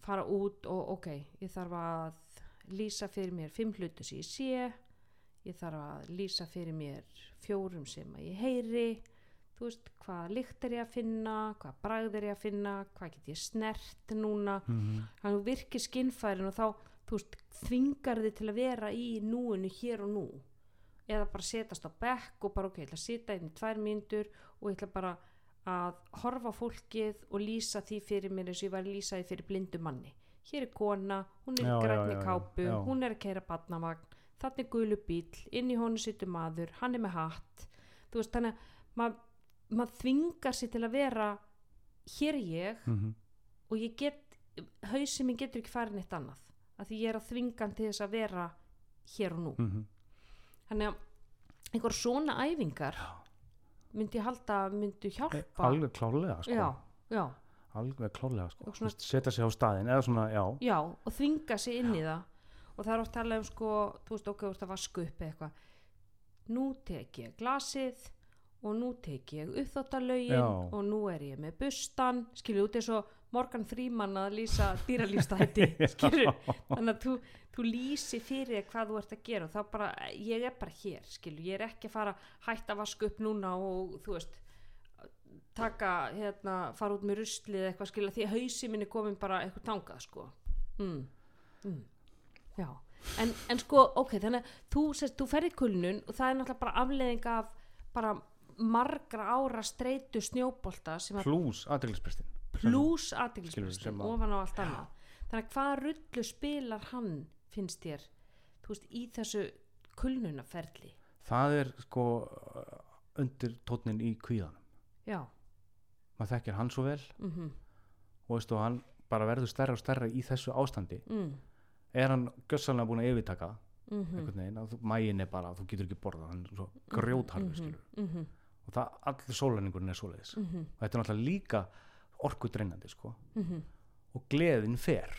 [0.03, 1.07] fara út og ok,
[1.43, 4.73] ég þarf að lýsa fyrir mér fimm hlutu sem ég sé
[5.49, 7.03] ég þarf að lýsa fyrir mér
[7.43, 8.87] fjórum sem að ég heyri
[9.59, 13.11] þú veist, hvað lykt er ég að finna hvað bragð er ég að finna hvað
[13.15, 15.01] get ég snert núna Mhm.
[15.21, 16.67] þannig að þú virkir skinnfærin og þá
[17.09, 20.27] þú veist, þvingar þið til að vera í núinu hér og nú
[21.09, 23.77] eða bara setast á bekk og bara ok, ég ætla að sita inn í tvær
[23.81, 24.29] mínútur
[24.61, 25.13] og ég ætla bara
[25.69, 29.27] að horfa fólkið og lýsa því fyrir mér eins og ég var að lýsa því
[29.31, 30.13] fyrir blindu manni
[30.49, 32.77] hér er kona, hún er já, kápu já.
[32.85, 34.05] hún er að keira badnavagn
[34.39, 37.67] þannig er gulu bíl, inn í honu situr maður hann er með hatt
[38.11, 38.57] þú veist, þannig að
[38.95, 39.15] maður
[39.77, 41.27] mað þvingar sér til að vera
[42.19, 43.13] hér er ég Mhm.
[43.69, 44.37] og ég get
[44.89, 46.37] hausinn minn getur ekki farið neitt annað
[46.79, 48.49] af því ég er að þvinga hann til þess að vera
[49.17, 49.85] hér og nú Mhm.
[50.69, 52.97] Þannig að einhver svona æfingar
[53.97, 55.63] myndi halda að myndu hjálpa.
[55.65, 56.53] Alveg klárlega sko.
[56.53, 56.67] já,
[57.09, 57.23] já,
[57.79, 58.73] alveg klárlega sko.
[58.77, 62.21] Svona- setja sig á staðin svona, já, já og þvinga sig inn í það.
[62.77, 63.71] Og það er oft talað um sko
[64.05, 65.51] þú veist ok, þú ert að vaska upp eitthvað.
[66.49, 68.09] Nú tek ég glasið
[68.59, 70.43] og nú tek ég uppþóttalögin Já.
[70.45, 75.67] og nú er ég með bustan skilju út eins og Morgan Freeman að lýsa dýralífstætti
[75.93, 77.13] skilju þannig að þú,
[77.55, 81.07] þú lýsi fyrir hvað þú ert að gera og þá bara, ég er bara hér
[81.07, 84.39] skilju, ég er ekki að fara að hætta að vaska upp núna og þú veist
[85.59, 89.17] taka, hérna, fara út með ruslið eða eitthvað skilja því að hausi minn er komin
[89.19, 90.25] bara eitthvað tangað sko
[90.79, 90.99] mm.
[91.67, 91.79] Mm.
[92.59, 92.69] já,
[93.23, 94.83] en, en sko ok, þannig að þú,
[95.21, 97.55] þú ferði kulnun og það er náttúrulega bara afleðing af
[97.95, 98.13] bara
[98.59, 104.87] margra ára streitu snjóbolta plús aðdeglisprestin plús Skilurðu, aðteglisbrestin sem að- ofan á allt annað.
[105.29, 108.01] Þannig að hvaða rullu spilar hann finnst þér
[108.69, 109.51] veist, í þessu
[109.95, 110.91] kulnunaferli
[111.29, 112.03] það er sko
[113.19, 114.61] undir tónnin í kvíðanum.
[115.05, 115.25] Já,
[116.19, 117.01] maður þekkir hann svo vel.
[117.19, 117.49] Mhm.
[118.29, 121.01] Og veistu hann bara verður stærra og stærra í þessu ástandi.
[121.09, 121.33] Mm,
[121.93, 123.55] er hann gössalega búin að yfirtaka
[123.91, 124.17] mhm.
[124.19, 127.55] Einhvern veginn að þú- maginn er bara, þú getur ekki borðað hann er svo grjótharður
[127.55, 128.25] skilur mhm,
[128.69, 130.35] og það, allir sólæningurinn er svoleiðis.
[130.37, 131.63] Mhm, og þetta er náttúrulega líka
[132.29, 133.15] orku dreinandi sko.
[133.35, 133.63] Mhm.
[134.15, 135.11] Og gleðin fer.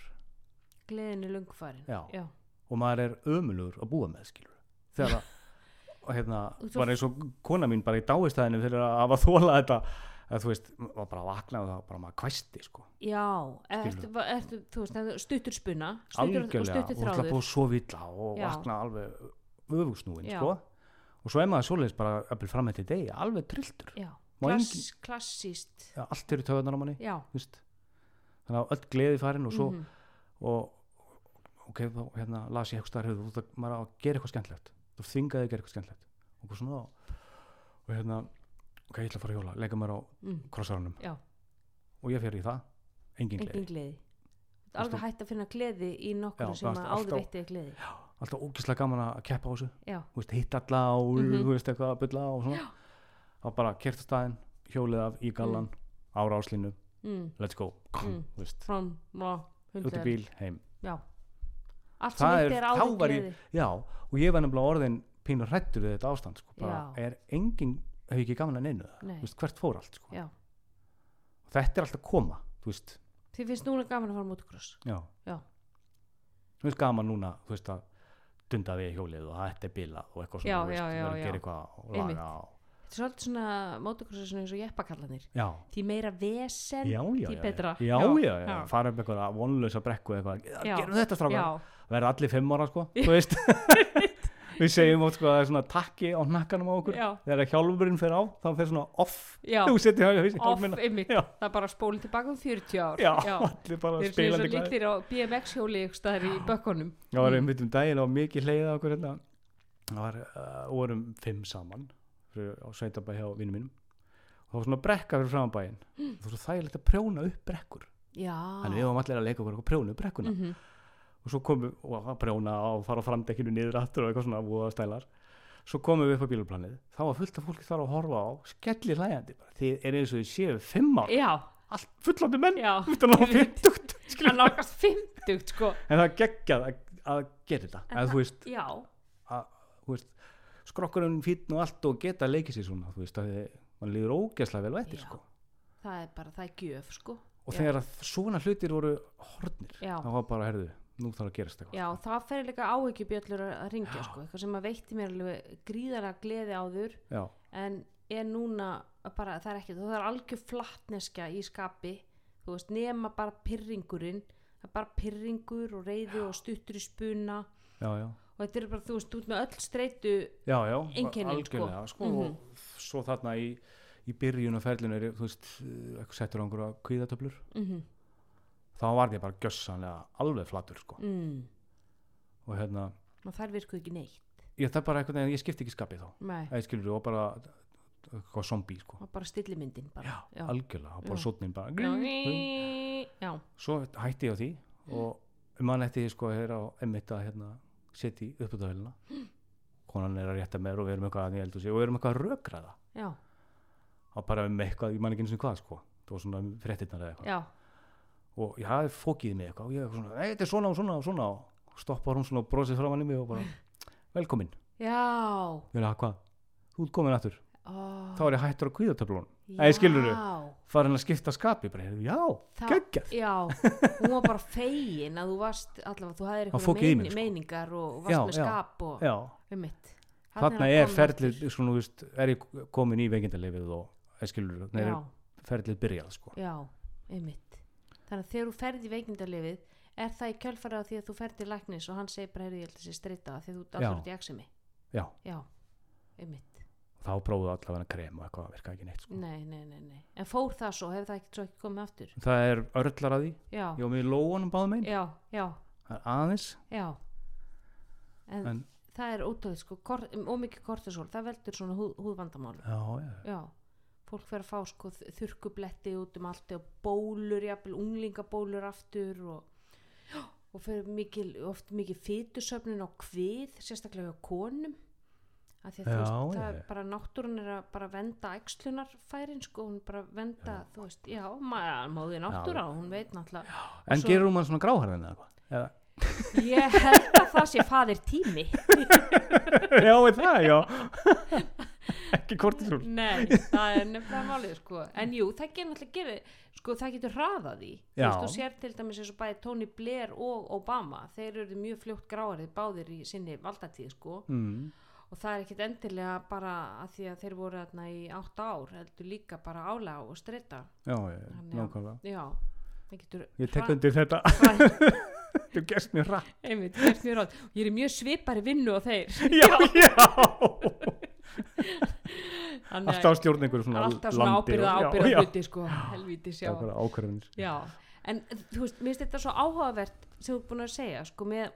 [0.90, 2.00] Gleðin er lungfarin Já.
[2.12, 2.24] já,
[2.70, 4.56] og maður er ömulugur að búa með skilur
[4.96, 5.28] þegar að
[6.10, 9.54] og hérna, Og bara eins og kona mín bara í dáistæðinu fyrir að hafa þólað
[9.60, 9.76] þetta
[10.30, 13.24] að þú veist, var bara að vakna og það var bara maður kvæsti sko, já
[13.70, 17.30] ertu, ertu, þú veist, stuttur spunna stuttur, og algjörlega stuttur og alltaf þráður.
[17.34, 18.44] búið svo villa og Já.
[18.48, 19.24] vakna alveg
[19.70, 20.38] öfugsnúin Já.
[20.38, 20.52] sko
[21.20, 24.10] og svo er maður svoleiðis bara að byrja fram eftir degi alveg trilltur, já,
[24.40, 29.52] Klass, klassíst ja, allt eru töðunar á manni já, þannig að öll gleði farin og
[29.52, 29.88] svo mhm,
[30.40, 34.70] og ok, þá hérna las ég eitthvað starf þú veist að gera eitthvað skemmtilegt.
[34.96, 36.06] Þú þvingaði að gera eitthvað skemmtilegt.
[36.40, 38.20] Og svona og hérna,
[38.88, 41.12] ok, ég ætla að fara hjóla leika mér á mm, krossarunum já,
[42.00, 42.62] og ég fer í það,
[43.18, 43.50] engin gleði.
[43.50, 43.96] Engin gleði.
[44.80, 47.72] Alveg hægt að finna gleði í nokkur Já, sem að áður veitti gleði
[48.20, 49.68] alltaf ógislega gaman að keppa á þessu.
[50.32, 51.42] Hitt alla og Mhm.
[51.42, 52.70] þú veist eitthvað að bylla og svona.
[53.42, 54.36] Þá bara kert á staðinn,
[54.70, 55.68] hjólið af í gallan
[56.14, 56.72] á ráslínu,
[57.04, 57.72] mm, let's go.
[57.94, 58.24] Mm.
[58.36, 58.80] þú veist, frá,
[59.14, 59.44] ná,
[59.74, 60.60] út í bíl, heim.
[60.82, 60.98] Já.
[62.00, 63.34] Allt sem er- veitti er áður gleði.
[63.52, 66.98] Já, og ég var nefnilega orðin pínur hrættur við þetta ástand sko, bara, Já.
[66.98, 68.84] er engin, hef ég ekki gaman að neinu.
[68.84, 69.20] Það Nei.
[69.20, 70.08] Veist, hvert fór allt sko.
[70.16, 70.30] og
[71.52, 72.98] þetta er alltaf koma þú veist,
[73.32, 75.02] þið finnst núna gaman að fara motocross já.
[75.26, 75.40] Já,
[76.60, 77.82] þú veist gaman núna, þú veist að
[78.50, 81.84] dunda við hjólið og þetta er bilað og eitthvað svona, já, verður að gera eitthvað
[81.84, 82.48] og laga og,
[82.80, 83.46] þetta er svolítið svona
[84.26, 87.74] svona eins og jeppakallanir já, því meira vesen því betra.
[87.78, 91.60] já, já, Já, fara upp eitthvað vonlösa brekku eitthvað, gerum þetta strákar.
[91.90, 93.36] Verða allir fimm ára sko, þú veist
[94.60, 97.50] við segjum oft sko að það er svona takki á hnakkanum á okkur já, þegar
[97.54, 101.20] hjálmurinn fer á, þá fer svona off já þú setið á off hjálmina ymmit, Já.
[101.40, 104.52] það er bara spólið tilbaka um 40 ár já, allir bara þeir séu svo spilandi
[104.58, 107.36] litlir á BMX hjóli ykkur staðar í bökkunum Já, var Mm.
[107.40, 109.18] einmitt um daginn og mikið hleyða okkur hérna.
[109.90, 111.88] Það var, uh, vorum fimm saman
[112.34, 113.70] fyrir, á sveitabæ hjá vinnum mínum.
[114.46, 115.76] Og það var svona brekka fyrir framan bæinn.
[115.98, 116.12] Mm.
[116.20, 117.82] Það var svo þægilegt að prjóna upp brekkur.
[118.14, 120.30] já, Þannig við varum allir að leika okkur og prjóna upp brekkuna.
[120.30, 120.54] Mhm.
[121.24, 124.26] Og svo komum við og að prjóna og fara á framdekkinu niður aftur og eitthvað
[124.28, 125.04] svona búið stælar.
[125.68, 126.76] Svo komum við upp á bíluplanið.
[126.96, 129.52] Það var fullt af fólki þar að horfa á, skellir hlæjandi bara.
[129.60, 131.10] Þið er eins og þið séu fimm ár.
[131.12, 131.30] já,
[131.70, 132.56] Allt fullandi menn.
[133.30, 133.92] fymtugt.
[134.24, 137.82] hann nálgast 50 sko En það geggjað að, að gera þetta.
[137.90, 138.64] En það- þú veist, já,
[139.30, 139.44] að
[139.84, 140.08] þú veist,
[140.70, 143.30] skrokkurinn fítn og allt og geta að leiki sér svona þú veist að
[143.80, 145.04] mann líður ógeðslega vel vættir Já.
[145.06, 145.20] sko.
[145.84, 147.14] það er bara, það er gjöf sko
[147.46, 148.90] og þegar svona hlutir voru
[149.30, 150.66] hornir þá var bara, herðu,
[151.00, 154.54] nú þarf að gerast eitthvað Já, það fer líka áhyggjubjöllur að ringja sko, eitthvað sem
[154.58, 156.96] að veitti mér alveg gríðarlega gleði áður.
[157.10, 157.22] Já,
[157.52, 158.70] en er núna
[159.16, 161.94] bara, það er ekki, það er algjör flattneskja í skapi,
[162.44, 164.22] þú veist, nema bara pyrringurinn,
[164.60, 167.44] það er bara pyrringur og reyði og stuttur í spuna.
[167.80, 170.14] Já, já, og þetta er bara, þú veist, út með öll streitu
[170.96, 171.68] Einkennin, sko.
[171.86, 172.18] sko, Mhm.
[172.26, 172.36] og
[172.80, 173.58] svo þarna í,
[174.08, 177.32] í byrjun og ferlinu er, þú veist, eitthvað settur á einhverja kvíðatöflur.
[177.54, 177.82] Mm
[178.80, 180.98] þá var ég bara gjössanlega alveg flatur sko.
[181.04, 181.38] mm.
[182.48, 182.90] og hérna,
[183.24, 184.44] og þær virkuð ekki neitt.
[184.60, 186.60] Ég það eitthvað, ég skipti ekki skapið þá.
[186.66, 187.24] Skilur og bara
[188.44, 188.98] zombie sko.
[189.00, 190.24] og bara stillimyndin bara.
[190.34, 191.22] já, algjörlega, og bara Já.
[191.22, 193.06] sotnin já.
[193.20, 194.56] já, svo hætti ég á því
[194.96, 195.20] og
[195.60, 197.50] mann eftir því sko að heyra á emitt að hérna
[197.92, 198.92] setja í uppöldavélina
[199.86, 202.14] konan er að rétta með og við erum eitthvað að ég og við erum eitthvað
[202.16, 203.08] að rökraða já,
[204.14, 205.80] og bara um eitthvað, ég man ekki eins og hvað sko.
[206.06, 207.28] Það var svona um fréttinnar eða eitthvað.
[207.30, 207.38] Já,
[208.36, 209.66] og ég hafði fókið mig eitthvað.
[209.66, 211.28] Og ég eitthvað svona, "Nei, þetta er svona og svona og svona.
[211.70, 213.44] Og stoppar hún svona og brosið frá manni mig og bara
[214.14, 215.62] velkomin, já.
[215.74, 216.14] Ég er að hvað?
[216.76, 217.34] Þú ert komin aftur,
[217.66, 219.26] Ó, þá er ég hættur á kvíðatöflunum.
[219.48, 220.14] Nei, skilurðu?
[220.14, 220.50] já.
[220.68, 223.10] farin að skipta skapi, bara, já, Það- geggjað.
[223.10, 223.48] Já,
[224.00, 227.14] hún var bara fegin að þú varst allavega, þú Hann í eitthvað mig, sko.
[227.20, 229.02] meiningar og varst Já, með já, skap og
[229.52, 229.94] um mitt
[230.36, 233.88] þarna er ferlið svona, þú veist, er ég komin í veikindalefið og
[234.22, 236.32] eh, skilur, þannig Já, er ferlið byrjað sko.
[236.36, 236.54] já,
[237.10, 237.49] um mitt
[238.10, 239.64] Þannig að þegar þú ferð í veikindalifið
[240.00, 242.46] er það í kjölfarið á því að þú ferð til læknis og hann segir bara,
[242.48, 244.46] heyrðu, ég held sé streyta því þú alltaf út í exemi
[244.90, 245.36] já, Já,
[246.20, 246.50] um mitt
[247.00, 249.16] þá prófuðu allavega krem og eitthvað virka ekki neitt sko.
[249.16, 250.00] Nei, nei, nei, nei.
[250.20, 252.10] En fór það svo, hefur það ekki, svo ekki komið aftur?
[252.26, 255.00] Það er örlar að því, Já, ég var með í lóanum báðum einn, já,
[255.32, 255.46] já,
[255.88, 256.48] það er aðeins.
[256.76, 256.84] Já.
[258.30, 258.60] En, En-
[259.00, 259.78] það er ótöð, sko,
[260.34, 263.40] ómikið kortisol, það veldur svona húð, húðvandamálu já, já, Já,
[264.10, 264.90] fólk fer að fá sko
[265.20, 269.72] þurkubletti út um allt og bólur, jafnvel unglingabólur aftur og,
[270.12, 270.20] já,
[270.54, 274.74] og fer mikil, oft mikið fytusöfnun á kvið, sérstaklega á konum.
[275.60, 276.50] Að því að þú Já, veist, já, það já.
[276.56, 281.24] er bara náttúrun er að bara venda æxlunarfærin sko, hún bara venda, þú veist, já,
[281.36, 283.58] ma- móðið náttúra, hún veit náttúrulega.
[283.92, 285.70] En svo- gerur mann svona gráharðin eða Eða-
[286.40, 288.46] ég held að það sé faðir tími.
[289.84, 290.58] Já, er það, já
[292.16, 294.84] ekki kortisol Nei, það er nefnilega málið sko.
[295.02, 298.58] en jú, það getur náttúrulega gerir sko, það getur hraðað í þú veist, þú sér
[298.60, 302.92] til dæmis eins og bæði Tony Blair og Obama, þeir eru mjög fljótt gráarið báðir
[302.94, 304.20] í sinni valdatíð sko.
[304.28, 304.70] mm.
[305.10, 308.74] og það er ekkit endilega bara að því að þeir voru þarna í átt ár
[308.76, 310.98] heldur líka bara álega og streyta já,
[311.54, 311.96] nákvæmlega.
[312.04, 312.24] Já,
[312.90, 314.22] það getur ég tek undir þetta,
[315.54, 316.50] þú gerst mér rætt
[317.54, 319.08] ég er mjög svipari vinnu og þeir.
[319.30, 319.54] Já,
[319.84, 321.08] já
[322.80, 326.52] alltaf stjórn einhverju svona alltaf svona ábyrða ábyrða hluti sko, helvíti já, sjá.
[326.54, 327.54] ákvarðanir Já,
[328.10, 328.22] en
[328.52, 331.50] þú veist, mér finnst þetta svo áhugavert sem þú er búin að segja, sko, með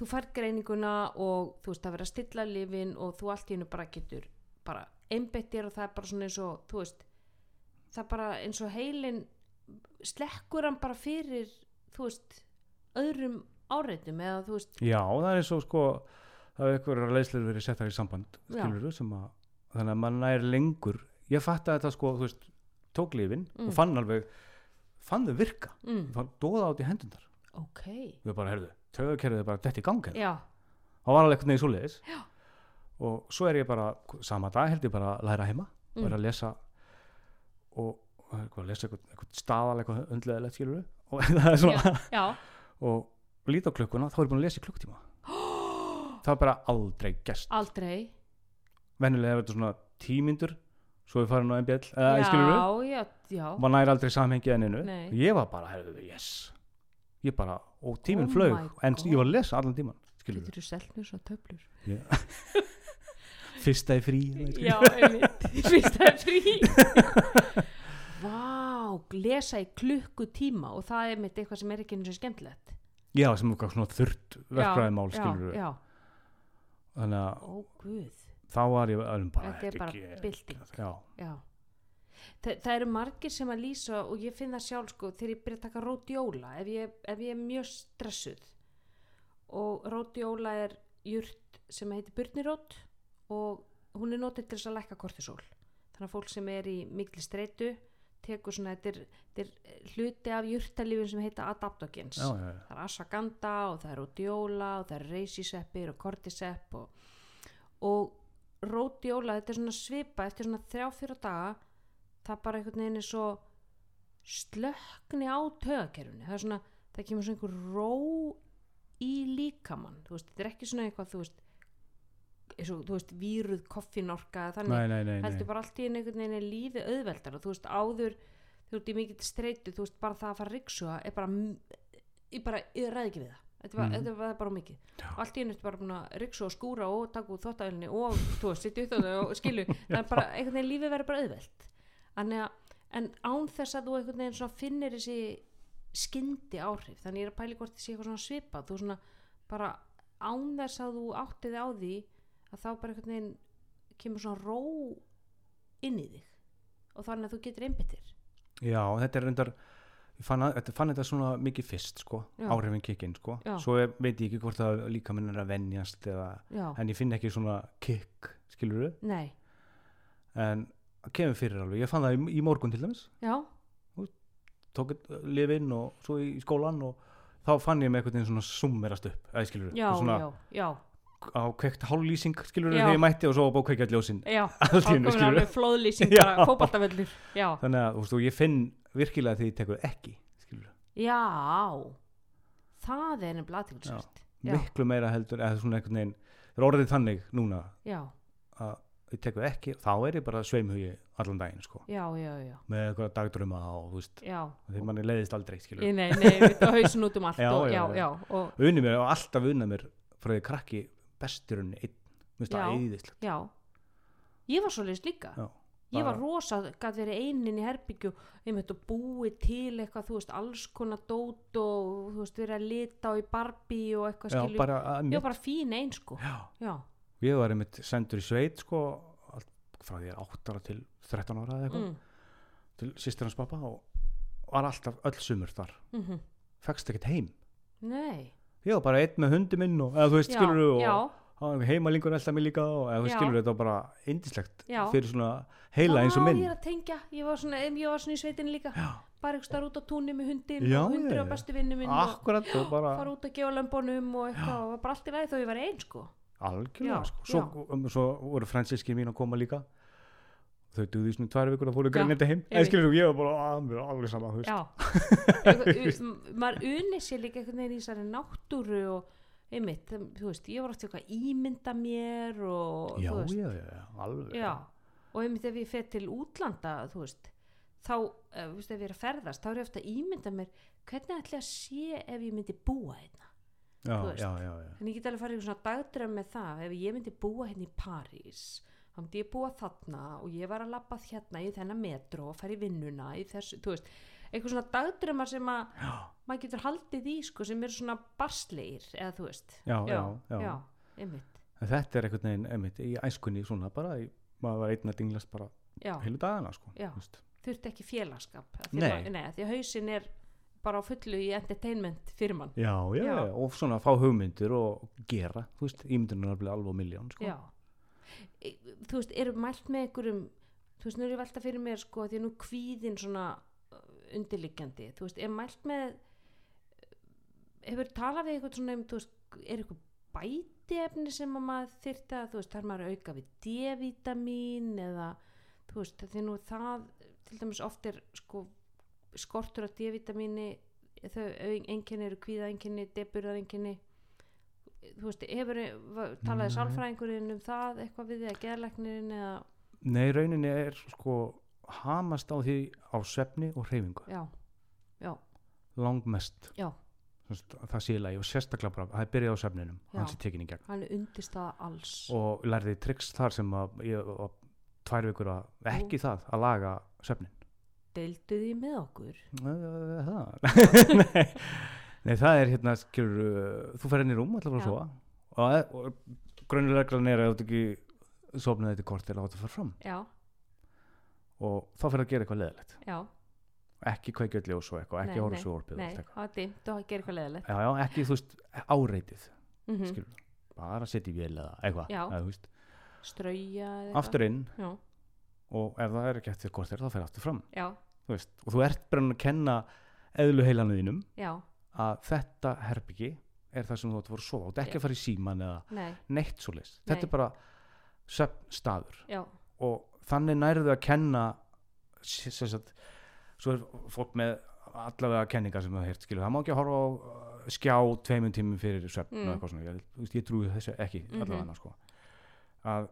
[0.00, 3.88] þú fær greininguna og þú veist, að stilla lifin og þú allt í hennu bara
[3.92, 4.26] getur
[4.64, 7.04] bara einbettir og það er bara svona eins og þú veist,
[7.90, 9.20] það er bara eins og heilin
[10.06, 11.50] slekkur hann bara fyrir,
[11.94, 12.40] þú veist
[12.98, 15.84] öðrum áreitum eða þú veist, já, það er eins og sko
[16.68, 18.64] er einhverjar leyslir verið settar í samband Já.
[18.66, 19.26] skilur sem að
[19.74, 20.98] þannig að mann er lengur.
[21.30, 22.48] Ég fatt að þetta sko, veist
[22.96, 23.68] tók lífin Mm.
[23.68, 24.24] og fann alveg
[25.00, 27.22] fann þau virka, mm, fann dóða átt í hendundar
[27.54, 27.84] ok.
[28.24, 30.18] Við bara, herðu, töðakerfið er bara dett í gang hérna.
[30.20, 30.32] Já,
[31.06, 32.00] það var alveg eitthvað neginn svoleiðis.
[32.08, 32.20] Já.
[33.00, 36.20] og svo er ég bara, sama dag held ég bara að læra heima mm, að
[36.20, 36.50] lesa
[37.80, 37.96] og
[38.36, 41.94] eitthvað, lesa eitthvað, eitthvað staðal eitthvað undleðilegt skilur og það er svona
[42.90, 43.08] og
[43.50, 44.98] líta á klukkuna, þá er ég búin að lesa í klukktíma
[46.24, 48.10] það er bara aldrei gest aldrei.
[49.00, 50.56] Venjulega er þetta svona tímyndur
[51.10, 52.52] svo er farin á MBL eða Já, skilur
[52.86, 53.02] já,
[53.34, 53.46] já.
[53.58, 54.82] Maður næri aldrei samhengi enninu
[55.16, 56.28] ég var bara, herðu, yes.
[57.26, 59.06] Ég bara, og tíminn Oh flög en God.
[59.10, 61.62] ég var að lesa allan tíman Getur þú selt mér svo töflur?
[63.64, 64.20] fyrsta í frí
[64.62, 66.54] Já, einmitt, fyrst það er frí.
[68.20, 72.74] Vá, lesa í klukkutíma og það er mitt eitthvað sem er ekki eins og skemmtilegt.
[73.16, 75.68] Já, sem eitthvað svona þurrt verkfræðimál já, skilur já,
[76.96, 77.54] þannig að ó
[78.50, 80.62] þá var ég alveg bara Þetta er bara bylting.
[80.78, 81.32] já, Já.
[82.42, 85.42] Þa, það eru margir sem að lýsa og ég finn það sjálf sko þegar ég
[85.44, 88.42] byrja að taka rótjóla ef, ég- ef ég er mjög stressuð.
[89.56, 90.74] Og rótjóla er
[91.04, 92.76] jurt sem heitir burnirót
[93.30, 93.64] og
[93.94, 95.40] hún er notið til þess að lækka kortisol
[95.94, 97.70] þannig að fólk sem er í mikli streitu
[98.24, 99.44] tekur svona, þetta er, þetta
[99.74, 102.62] er hluti af jurtalífin sem heita adaptogens já, já, já.
[102.68, 107.06] það er ashwagandha og það er rótjóla og það er reisiseppir og kortisepp og,
[107.90, 111.54] og rótjóla þetta er svona svipa eftir svona þrjá fjóra daga
[112.28, 113.26] það bara einhvern veginn er svo
[114.30, 116.60] slökni á tögakerfinu það er svona,
[116.94, 117.92] það kemur svona einhver ró
[119.00, 121.39] í líkamann þú veist, þetta er ekki svona eitthvað þú veist,
[122.58, 126.50] og, þú veist, víruð koffinorka þannig, nei, nei, nei, heldur bara allt í einhvern veginn
[126.50, 128.16] lífið auðveldar og þú veist, áður
[128.70, 131.30] þú veist, í mikill streitu, þú veist, bara það að fara að ryksuga er bara,
[132.30, 133.46] ég bara, ég ræði ekki við það.
[133.60, 134.76] Þetta var, þetta var bara mikið.
[135.04, 137.90] Og allt í hennu ertu bara búin að ryksa og skúra og taka út þóttaðilni
[137.92, 141.08] og þú veist, sitja upp það og skilu það er bara, einhvern veginn lífið verður
[141.10, 141.66] bara auðvelt.
[142.14, 145.18] Þannig að, en án þess að þú einhvern veginn svona finnir þessi
[146.00, 148.98] skyndi áhrif, þannig ég er að pæli hvort þessi eitthvað svona svipað, þú svona
[149.50, 149.70] bara
[150.20, 151.94] án þess að þú áttið á því
[152.50, 153.34] að þá bara einhvern veginn
[154.00, 154.60] kemur svona ró
[155.86, 156.24] inn í þig.
[156.96, 158.16] Og þannig að þú getur einbyttir
[158.60, 159.52] já, þetta er reyndar
[160.20, 163.38] ég fann, að, þetta, fann þetta svona mikið fyrst sko, áhrifin kikkin sko.
[163.46, 163.54] Já.
[163.62, 166.92] svo er, veit ég ekki hvort það líka minn er að venjast eða, Já, en
[166.92, 169.30] ég finn ekki svona kikk, skilur nei,
[170.36, 170.66] en
[171.16, 173.06] kemur fyrir alveg, ég fann það í, í morgun til dæmis.
[173.24, 173.38] Já,
[174.76, 174.92] tók
[175.26, 177.08] lifinn og svo í skólan og
[177.46, 180.28] þá fann ég með einhvern veginn svona summerast upp eða skilur já, svona já,
[180.60, 180.66] já,
[181.36, 183.88] á kveikt hálflýsing skilur þegar ég mætti og svo búið kveikja
[184.86, 185.24] skilurðu.
[185.26, 186.14] alveg flóðlýsing,
[187.40, 188.58] já, þannig að veist, ég finn
[188.96, 190.14] virkilega því ég tekur ekki
[190.44, 191.20] skilur já,
[192.86, 198.00] það er nefnilega aðtilsvært, miklu meira heldur það er orðið þannig núna já,
[198.60, 198.74] að
[199.10, 200.90] ég tekur ekki þá er ég bara sveimhugi
[201.20, 201.82] allan daginn sko.
[201.90, 206.36] Já, já, já, með eitthvað dagdröma og þú veist þegar manni leiðist aldrei nei, nei,
[206.40, 209.84] við hausin út um allt og, unni mér og alltaf unna mér
[210.20, 210.82] frá því krakki
[211.20, 211.96] besturinn einn.
[212.40, 212.76] Mér finnst það Já.
[212.76, 213.36] eðislegt já,
[214.50, 215.46] ég var svoleiðis líka, Já,
[215.98, 218.12] ég var rosa, gæti verið einin í herbyggju,
[218.46, 222.68] einmitt og búið til eitthvað, þú veist, alls konar dót og þú veist, verið að
[222.70, 226.36] lita á í Barbie og eitthvað skilju, að ég var bara fín einn sko, já,
[226.64, 226.74] já,
[227.26, 228.84] ég var einmitt sendur í sveit sko
[229.80, 231.94] frá því ég er 8 ára til 13 ára eða eitthvað mm,
[232.80, 233.80] til sýstir hans pappa og
[234.50, 235.72] var alltaf öll sumur þar.
[235.96, 236.20] Mm
[236.60, 237.30] fegst ekkert heim.
[237.80, 238.32] Nei,
[238.66, 240.94] ég var bara einn með hundi minn og eða þú veist já, skilur já,
[241.40, 243.14] og heimalingur alltaf mig líka og eða þú Já.
[243.16, 243.76] skilur þetta var bara
[244.12, 244.82] indislegt Já.
[244.92, 245.30] fyrir svona
[245.76, 248.16] heila eins og Já, minn ég er að tengja, ég var svona, ég var svona
[248.18, 248.90] í sveitin líka Já.
[249.22, 251.30] bara eitthvað starf út á túnni með hundin Já, og hundur já, á já.
[251.32, 254.80] bestu vinnu minn og akkurat og bara fara út að gefa lömbunum og eitthvað og
[254.84, 256.06] bara allt í lagi þó ég var einn sko
[256.40, 257.24] algjörlega Já, sko.
[257.24, 258.04] svo, um, svo
[258.34, 259.62] voru fransískir mín að koma líka
[260.76, 262.68] þau duði svona tvær vikur og fóru grænandi heim eða einmitt.
[262.70, 264.28] skilur þú, ég var bara að, mér er alveg sama
[266.42, 269.16] maður unni sér líka einhvern veginn í þessari náttúru og
[269.50, 274.36] einmitt, þú veist, ég var alltaf eitthvað að ímynda mér og já, já, já, alveg
[274.38, 274.52] já,
[275.10, 277.30] og einmitt ef ég fer til útlanda, þú veist,
[277.82, 280.34] þá, uh, þú veist, ef ég er að ferðast, þá er ég ofta að ímynda
[280.36, 283.26] mér hvernig ætli að sé ef ég myndi búa hérna.
[283.90, 284.72] já, já, já, já.
[284.78, 287.66] En ég get alveg farið í svona dagdrömm með það, ef ég myndi búa hérna
[287.66, 288.44] í París,
[288.94, 292.36] þá myndi ég búa þarna og ég var að labba hérna í þennan metro og
[292.40, 293.90] fara í vinnuna í þessu, þú veist,
[294.30, 295.84] eitthvað svona dagdrömmar sem að
[296.30, 300.40] maður getur haldið í sko sem eru svona barsleir eða þú veist Já, já, já.
[300.46, 300.54] já,
[300.98, 304.06] einmitt En þetta er einhvern veginn einmitt, í æskunni svona bara, í,
[304.40, 305.50] maður var einn að dinglast bara
[305.82, 306.72] já, heilu dagana sko,
[307.44, 309.10] þurft ekki félagskap Nei.
[309.10, 310.08] nei, því að hausin er
[310.64, 313.20] bara á fullu í entertainment fyrir mann já, já, Já.
[313.32, 317.24] og svona fá hugmyndir og gera, þú veist, ímyndunar er alveg alveg miljón sko.
[317.24, 317.36] já
[318.40, 320.22] þú veist, eru mælt með einhverjum
[320.80, 323.82] þú veist, nú er ég velta fyrir mér sko því að nú kvíðin svona uh,
[324.16, 325.96] undirliggjandi, þú veist, er mælt með
[327.66, 329.82] hefur talað við eitthvað svona um, þú veist, er eitthvað
[330.14, 335.10] bætiefni sem að maður þyrfti að, þú veist, þarf maður að auka við D-vitamin eða,
[335.70, 336.88] þú veist, því nú það
[337.28, 338.46] til dæmis oft er sko
[339.18, 340.48] skortur af D-vitamini
[341.14, 341.26] þau
[341.70, 343.76] einkenni eru kvíða einkenni deburðar einkenni
[344.96, 345.60] þú veist, hefur
[346.26, 346.56] talaði Nei.
[346.56, 349.32] sálfræðingurinn um það eitthvað við því að geðlæknirinn eða,
[349.80, 351.16] Nei, rauninni er sko
[351.80, 352.58] hamast á því
[352.92, 354.22] á svefni og hreyfingu, já,
[355.00, 355.12] já,
[355.80, 356.52] langmest.
[356.58, 356.70] Já.
[357.30, 359.98] Það sé í lagi og sérstaklega bara, það er byrjað á svefninum Já.
[360.00, 360.64] hans er tekin í gegn.
[360.66, 361.92] Hann er undirstaða alls.
[362.10, 364.32] Og lærði tricks þar sem að ég var
[364.90, 366.72] tvær vikur að ekki það að laga
[367.06, 367.30] svefnin
[367.96, 369.20] deildu því með okkur.
[369.40, 371.30] Það
[372.06, 374.88] nei, það er hérna skilur, þú fer inn í rúm alltaf að sofa.
[375.40, 379.54] Og, og grunnuleglan er að þú ert ekki sofnaði þetta kort eða áttu að fara
[379.56, 379.74] fram.
[379.84, 379.98] Já,
[381.40, 382.96] og þá fyrir að gera eitthvað leðilegt já,
[383.90, 386.70] ekki kveikja öll ljós og eitthvað, ekki horfa svo orpið nei, það var dimmt og
[386.70, 389.26] það gerir eitthvað leðilegt já, já, ekki þú veist áreitið
[389.70, 390.08] mm -hmm.
[390.60, 392.40] bara setja í vél eða eitthvað,
[393.02, 394.42] strauja aftur inn.
[394.58, 394.76] Já,
[395.50, 397.42] og ef það er ekki eftir kort þá fer aftur fram.
[397.56, 397.72] Já,
[398.06, 399.64] þú og þú ert bara að kenna
[400.14, 401.02] eðlu heilanu þínum.
[401.16, 401.40] Já,
[401.78, 403.10] að þetta herbyggi
[403.52, 404.78] er það sem þú átt að fara að sofa og ekki Já.
[404.78, 406.94] að fara í síman eða nei, neitt svo leist Nei.
[406.94, 407.32] þetta er bara
[408.10, 409.22] söfnstaður já,
[409.60, 411.24] og þannig nærðu að kenna
[412.02, 412.72] s- sem sagt,
[413.38, 414.38] svo er fólk með
[414.74, 418.32] allavega kenningar sem það heirt skilur, það má ekki að horfa á uh, skjá tveimum
[418.34, 419.28] tímum fyrir söfn Mm.
[419.28, 421.22] og eitthvað svona, ég, þú veist, ég trúi þessu ekki Mhm.
[421.22, 421.74] allavega sko.
[422.64, 422.88] að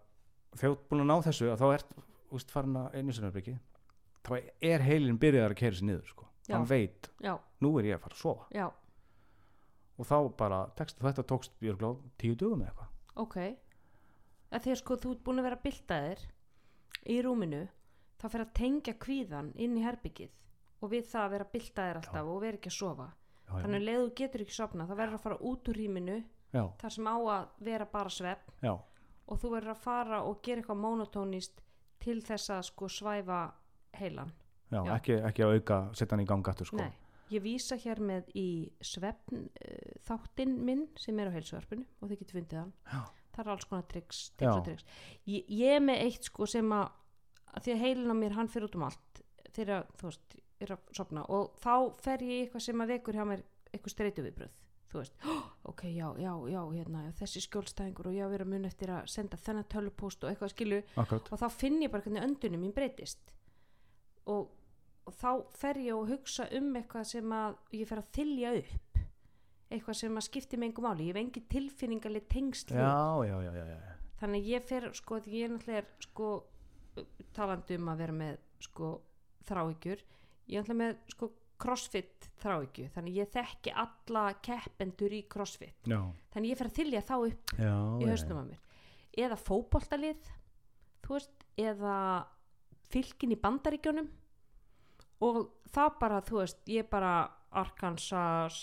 [0.56, 1.90] þegar þú ert búin að ná þessu að þá ert
[2.28, 3.58] þú veist, farin að einu sinnarbyggi
[4.24, 6.24] þá er heilin byrjaðar að keira sér niður sko.
[6.48, 6.54] Já.
[6.56, 8.46] hann veit, já, nú er ég að fara að sofa.
[8.56, 8.66] Já,
[9.98, 12.92] og þá bara text, þetta tókst örugglega á tíu dögum eða eitthvað.
[13.18, 13.36] Ok.
[14.48, 16.24] Að því að sko þú ert búin að vera byltaðir
[17.12, 17.62] í rúminu
[18.18, 20.34] þá fer að tengja kvíðan inn í herbyggið
[20.80, 23.08] og við það að vera byltaðir alltaf og vera ekki að sofa.
[23.48, 26.18] Þannig að leðu getur ekki sofna þá verður að fara út úr rýminu
[26.52, 28.74] já, þar sem á að vera bara svepp já,
[29.28, 31.62] og þú verður að fara og gera eitthvað monotónist
[32.02, 33.40] til þess að sko svæfa
[33.98, 34.32] heilan
[34.70, 34.94] já, Já.
[34.96, 36.80] Ekki, ekki að auka setja hann í gang aftur sko.
[36.82, 36.92] Nei,
[37.32, 38.48] ég vísa hér með í
[38.84, 42.74] svefn uh, þáttinn minn sem er á heilsuvarpinu og þið getur fundið hann.
[42.92, 43.00] Já.
[43.38, 44.52] það er alls konar triks, Já.
[44.66, 44.84] triks
[45.30, 46.88] ég, ég er með eitt sko sem að,
[47.54, 49.20] að því að heilin á mér hann fyrir út um allt
[49.54, 53.24] þegar þú veist, er að sopna og þá fer ég eitthvað sem að vekur hjá
[53.30, 54.56] mér eitthvað streytu viðbröð
[54.88, 55.14] þú veist,
[55.70, 59.08] ok, já, já, já, hérna, þessi skjólstæðingur og ég á að vera mun eftir að
[59.12, 62.74] senda þennan tölupóst og eitthvað skilu akkurat, og þá finn ég bara hvernig öndunum mín
[62.76, 63.34] breytist.
[64.28, 64.48] Og,
[65.08, 69.00] og þá fer ég að hugsa um eitthvað sem að ég fer að þylja upp.
[69.68, 71.08] Eitthvað sem að skipti með engum máli.
[71.08, 72.84] Ég hef engin tilfinningarleg tengsl við.
[72.84, 73.96] já, já, já, já, já.
[74.20, 76.30] þannig ég fer sko því ég náttúrulega er sko
[77.36, 78.94] talandi um að vera með sko
[79.48, 80.00] þráhyggjur
[80.48, 82.86] ég er náttúrulega með sko crossfit þráhyggju.
[82.94, 85.74] Þannig ég þekki alla keppendur í crossfit.
[85.90, 85.98] Já,
[86.30, 88.60] þannig ég fer að þylja þá upp já, í hausnum að mér.
[89.18, 89.38] Eða
[91.08, 91.96] veist, eða
[92.92, 94.08] fylkin í bandaríkjónum
[95.24, 95.40] og
[95.74, 97.12] það bara, þú veist, ég bara
[97.58, 98.58] Arkansas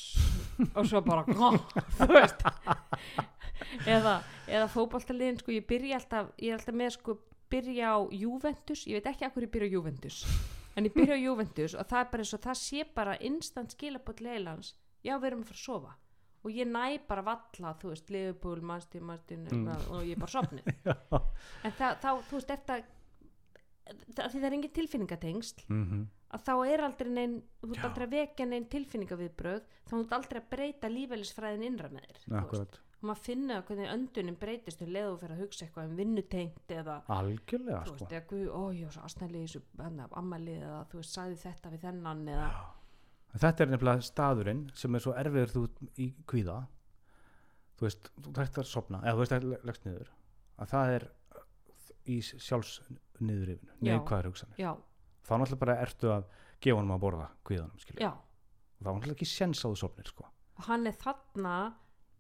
[0.76, 1.24] og svo bara
[1.98, 2.44] þú veist.
[3.90, 7.18] Eða, eða fótboltaliðin sko, ég byrja alltaf, ég er alltaf með sko
[7.52, 10.18] byrja á Juventus, ég veit ekki að hverju byrja á Juventus
[10.76, 13.76] en ég byrja á Juventus og það er bara eins og það sé bara instant
[13.76, 14.74] skilabot leilans,
[15.06, 15.94] já við erum að fara að sofa.
[16.46, 19.70] Og ég næ bara valla þú veist, Liverpool, Manchester, Manchester Mm.
[19.90, 20.68] og ég er bara sopnið
[21.66, 22.84] en það, þá, þú veist, eftir að
[23.86, 25.66] það, því það er engin tilfinningatengsl.
[25.70, 26.06] Mm
[26.36, 30.16] að þá er aldrei neinn þú ert aldrei að vekja neinn tilfinningaviðbröð þá þú ert
[30.18, 35.18] aldrei að breyta lífælisfræðin innra með þér og maður finna hvernig öndunin breytist og leðu
[35.22, 37.98] fyrir að hugsa eitthvað um vinnutengt eða algjörlega þú sko.
[38.00, 38.96] veist, eða guð, ó, ég var
[39.52, 42.48] svo hennar, ammalið eða þú veist, sagði þetta við þennan eða,
[43.44, 45.66] þetta er nefnilega staðurinn sem er svo erfiður þú
[46.02, 46.58] í kvíða.
[47.76, 50.14] Þú veist, þú þarft að sopna eða þú veist að
[50.56, 51.10] að það er
[53.80, 53.96] Já.
[53.96, 54.60] neikvæður hugsanir.
[54.62, 54.72] Já,
[55.26, 56.28] þá náttúrulega bara ertu að
[56.62, 60.28] gefa honum að borða og þá náttúrulega ekki sens á þú sopnir, sko,
[60.68, 61.56] hann er þarna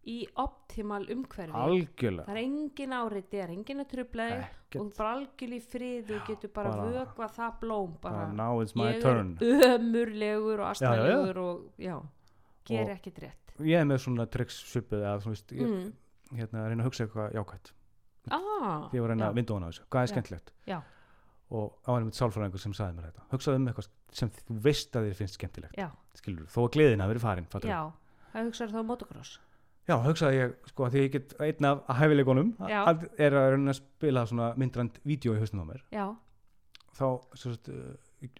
[0.05, 1.55] í optimal umhverfi.
[1.57, 2.27] Algjörlega.
[2.27, 4.27] Það er engin áriti, það er engin að trubla
[4.75, 8.61] og bara algjörlega í frið og getur bara, bara- vökva það blóm bara, bara now
[8.61, 9.37] it's my ég turn.
[9.41, 11.95] er ömurlegur og astnælegur og já,
[12.65, 13.55] ger ekkit rétt.
[13.59, 16.37] ég er með svona triks svipið eða þú veist, ég, mm.
[16.37, 17.73] hérna að reyna að hugsa eitthvað jákvætt
[18.33, 20.53] ah, því ég var að reyna að vinda hana á þessu, hvað er skemmtilegt?
[20.69, 20.77] Já.
[21.55, 23.25] og á hann mitt sálfræðingur sem sagði mér þetta.
[23.31, 25.77] Hugsaðu um eitthvað sem þú veist að þér finnst skemmtilegt.
[25.77, 27.81] Já, skilur, þó að gleðin hafi verið farin já.
[28.33, 29.35] það hugsaður þá um motocross?
[29.85, 33.77] Já, hugsaði ég, sko, að því ég get einn af að er að reyna að
[33.77, 35.85] spila svona myndrand vídeo í hausnum á mér.
[35.93, 36.05] Já,
[36.97, 37.05] þá,
[37.37, 38.33] svo sagt, uh,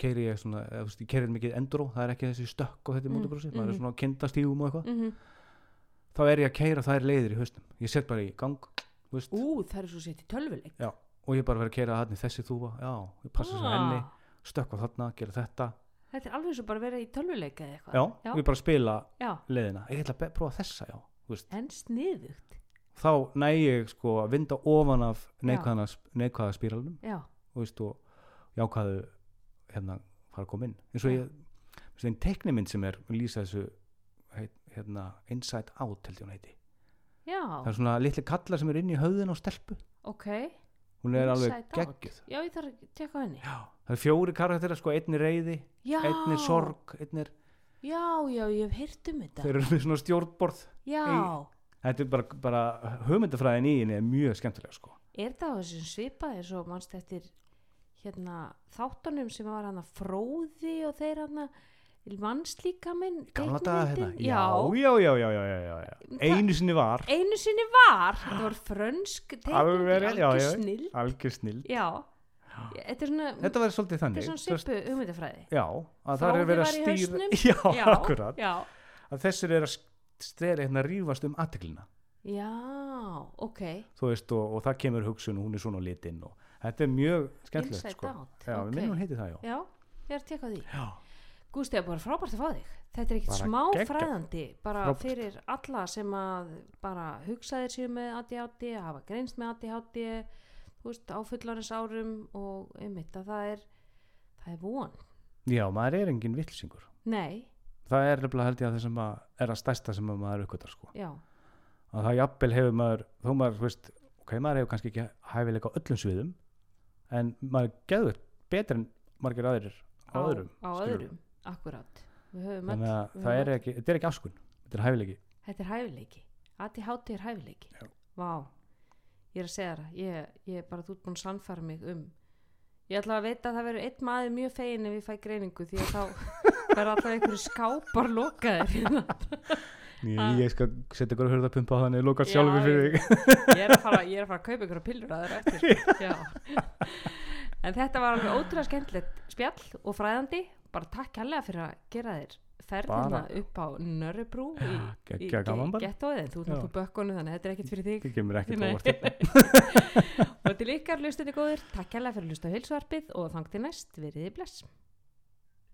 [0.00, 2.90] keiri ég svona, eða, þú veist, ég keiri mikið enduro það er ekki þessi stökk
[2.90, 3.72] og þetta Mm, motocrossi maður mhm.
[3.72, 4.92] er svona á kindastígum og eitthvað.
[4.92, 5.12] Mm
[6.16, 7.66] þá er ég að keira þær leiðir í hausnum.
[7.80, 8.70] Ég set bara í gang,
[9.10, 9.32] þú veist.
[9.34, 10.80] Ú, það er svo sett í tölvuleik.
[11.28, 12.70] Og ég bara verið að keira þarna í þessi þúfa.
[12.80, 12.92] Já,
[13.26, 14.10] ég passa svo henni, Ah,
[14.42, 15.66] stökkva þarna gera þetta,
[16.10, 17.94] þetta er alveg svo bara vera í tölvuleik eða eitthvað.
[17.94, 18.34] Já, Já.
[18.40, 22.56] ég bara spila já, leiðina, ég ætla að prófa þessa, já þú veist, en sniðugt.
[23.00, 27.20] Þá næ ég sko að vinda ofan af neikvæða, spíralunum já,
[27.54, 27.66] og
[28.56, 29.04] jákvæðu
[29.74, 30.00] hérna
[30.34, 30.76] fara að koma inn.
[30.94, 31.18] Eins og Já.
[31.20, 31.28] ég,
[31.94, 33.66] veist, einn teknimynd sem er lýsa þessu
[34.36, 36.54] heit, hérna Inside Out held ég hún heiti
[37.26, 39.76] já, það er svona litli kallar sem er inn í höfðin á stelpu.
[40.08, 40.26] Ok.
[41.00, 41.76] Hún er alveg Inside Out.
[42.00, 42.16] geggjuð.
[42.28, 43.38] Já, ég þarf að tekka á henni.
[43.40, 43.56] Já,
[43.88, 45.56] það er fjóri karakterar sko, einn er reyði,
[45.88, 47.30] já, einn er sorg einn er,
[47.80, 48.02] já,
[48.34, 49.44] já, ég hef heyrt um þetta.
[49.46, 51.06] Þeir eru með svona stjórnborð já,
[51.86, 52.62] þetta er bara, bara
[53.08, 54.92] hugmyndafræðin í henni er mjög skemmtilega sko.
[55.16, 57.24] Er það á þessum svipaði svo mannst eftir
[58.04, 58.36] hérna
[58.76, 61.58] þáttunum sem var hann að fróði og þeir hann að
[62.20, 64.12] vannslíkaminn gamla daga hérna.
[64.18, 64.44] Já.
[64.74, 65.96] Já, já, já, já, já, já.
[66.20, 67.04] einu sinni var.
[67.08, 68.16] Einu sinni var?
[68.24, 71.68] Þetta var frönsk teikning algjör snild
[72.50, 75.44] þetta, svona, þetta var svolítið þannig þetta er svona sippu hugmyndafræði.
[75.54, 75.64] Já,
[76.04, 78.42] að það er verið að stýra já, já, akkurat.
[79.10, 79.76] að þessir er að
[80.20, 81.86] styrja hérna rýfast um aðteglina
[82.28, 82.50] já,
[83.40, 83.62] ok.
[84.02, 87.28] Veist, og, og það kemur hugsun og hún er svona litinn og þetta er mjög
[87.48, 88.10] skemmtilegt sko.
[88.10, 88.58] já, okay.
[88.58, 89.56] við minnum hún heiti það já, já,
[90.10, 90.60] ég er að teka því.
[90.66, 90.84] Já.
[91.50, 92.66] Gústi, það er bara frábært að fá þig.
[92.94, 93.88] Þetta er ekkert smá geggjað.
[93.90, 95.02] fræðandi bara Frábært.
[95.04, 96.48] fyrir alla sem að
[96.82, 100.04] bara hugsaðir sér með ADHD hafa greinst með ADHD
[100.80, 103.64] þú veist, á fullarins árum og einmitt að það er
[104.44, 104.90] það er von.
[105.50, 107.44] Já, maður er engin villsingur nei,
[107.90, 110.44] það er nefnilega held ég að það sem að er að stærsta sem að maður
[110.46, 110.90] uppgötar sko.
[110.94, 111.10] Já,
[111.92, 113.90] að það jafnvel hefur maður þó maður, þú veist,
[114.22, 116.34] ok, maður hefur kannski ekki hæfileika á öllum sviðum
[117.20, 118.20] en maður geður
[118.50, 118.86] betur en
[119.20, 119.78] margir aðrir
[120.10, 121.18] á, öðrum á öðrum,
[122.46, 124.34] höfum þannig að við það er ekki, þetta er ekki áskun
[124.64, 125.16] þetta er hæfileiki
[125.48, 126.22] þetta er hæfileiki
[126.60, 127.86] ADHD er hæfileiki Já.
[128.20, 128.30] vá,
[129.34, 131.82] ég er að segja það ég, ég er bara, þú ert búin að sannfæra mig
[131.94, 132.04] um
[132.90, 135.66] ég ætla að veita að það verður einn maður mjög fegin ef ég fæ greiningu
[135.70, 136.02] því að þá
[136.76, 139.04] verður alltaf einhverju skápar lokaðir hérna.
[140.00, 140.30] ég, Ah.
[140.40, 143.64] ég skal setja ykkur að hörða pumpa á þannig lokar Já, sjálfur fyrir þig ég
[143.66, 145.60] er að fara, ég er að fara að kaupa ykkur pillur að þeirra eftir
[146.06, 146.14] Já.
[147.60, 150.40] en þetta var alveg ótrúlega skemmtilegt spjall og fræðandi
[150.74, 152.36] bara takk kærlega fyrir að gera þér
[152.70, 154.74] ferðina upp á í,
[155.10, 155.88] geggja gaman bara.
[155.88, 156.28] gettóið.
[156.30, 158.00] Þú ert náttúrulega bökkunum þannig að þetta er ekkert fyrir þig.
[158.70, 158.86] Óvart
[160.50, 163.98] og til ykkar lustinni góður takk kærlega fyrir að lusta heilsuarpið og þang til næst
[163.98, 164.62] veriði bless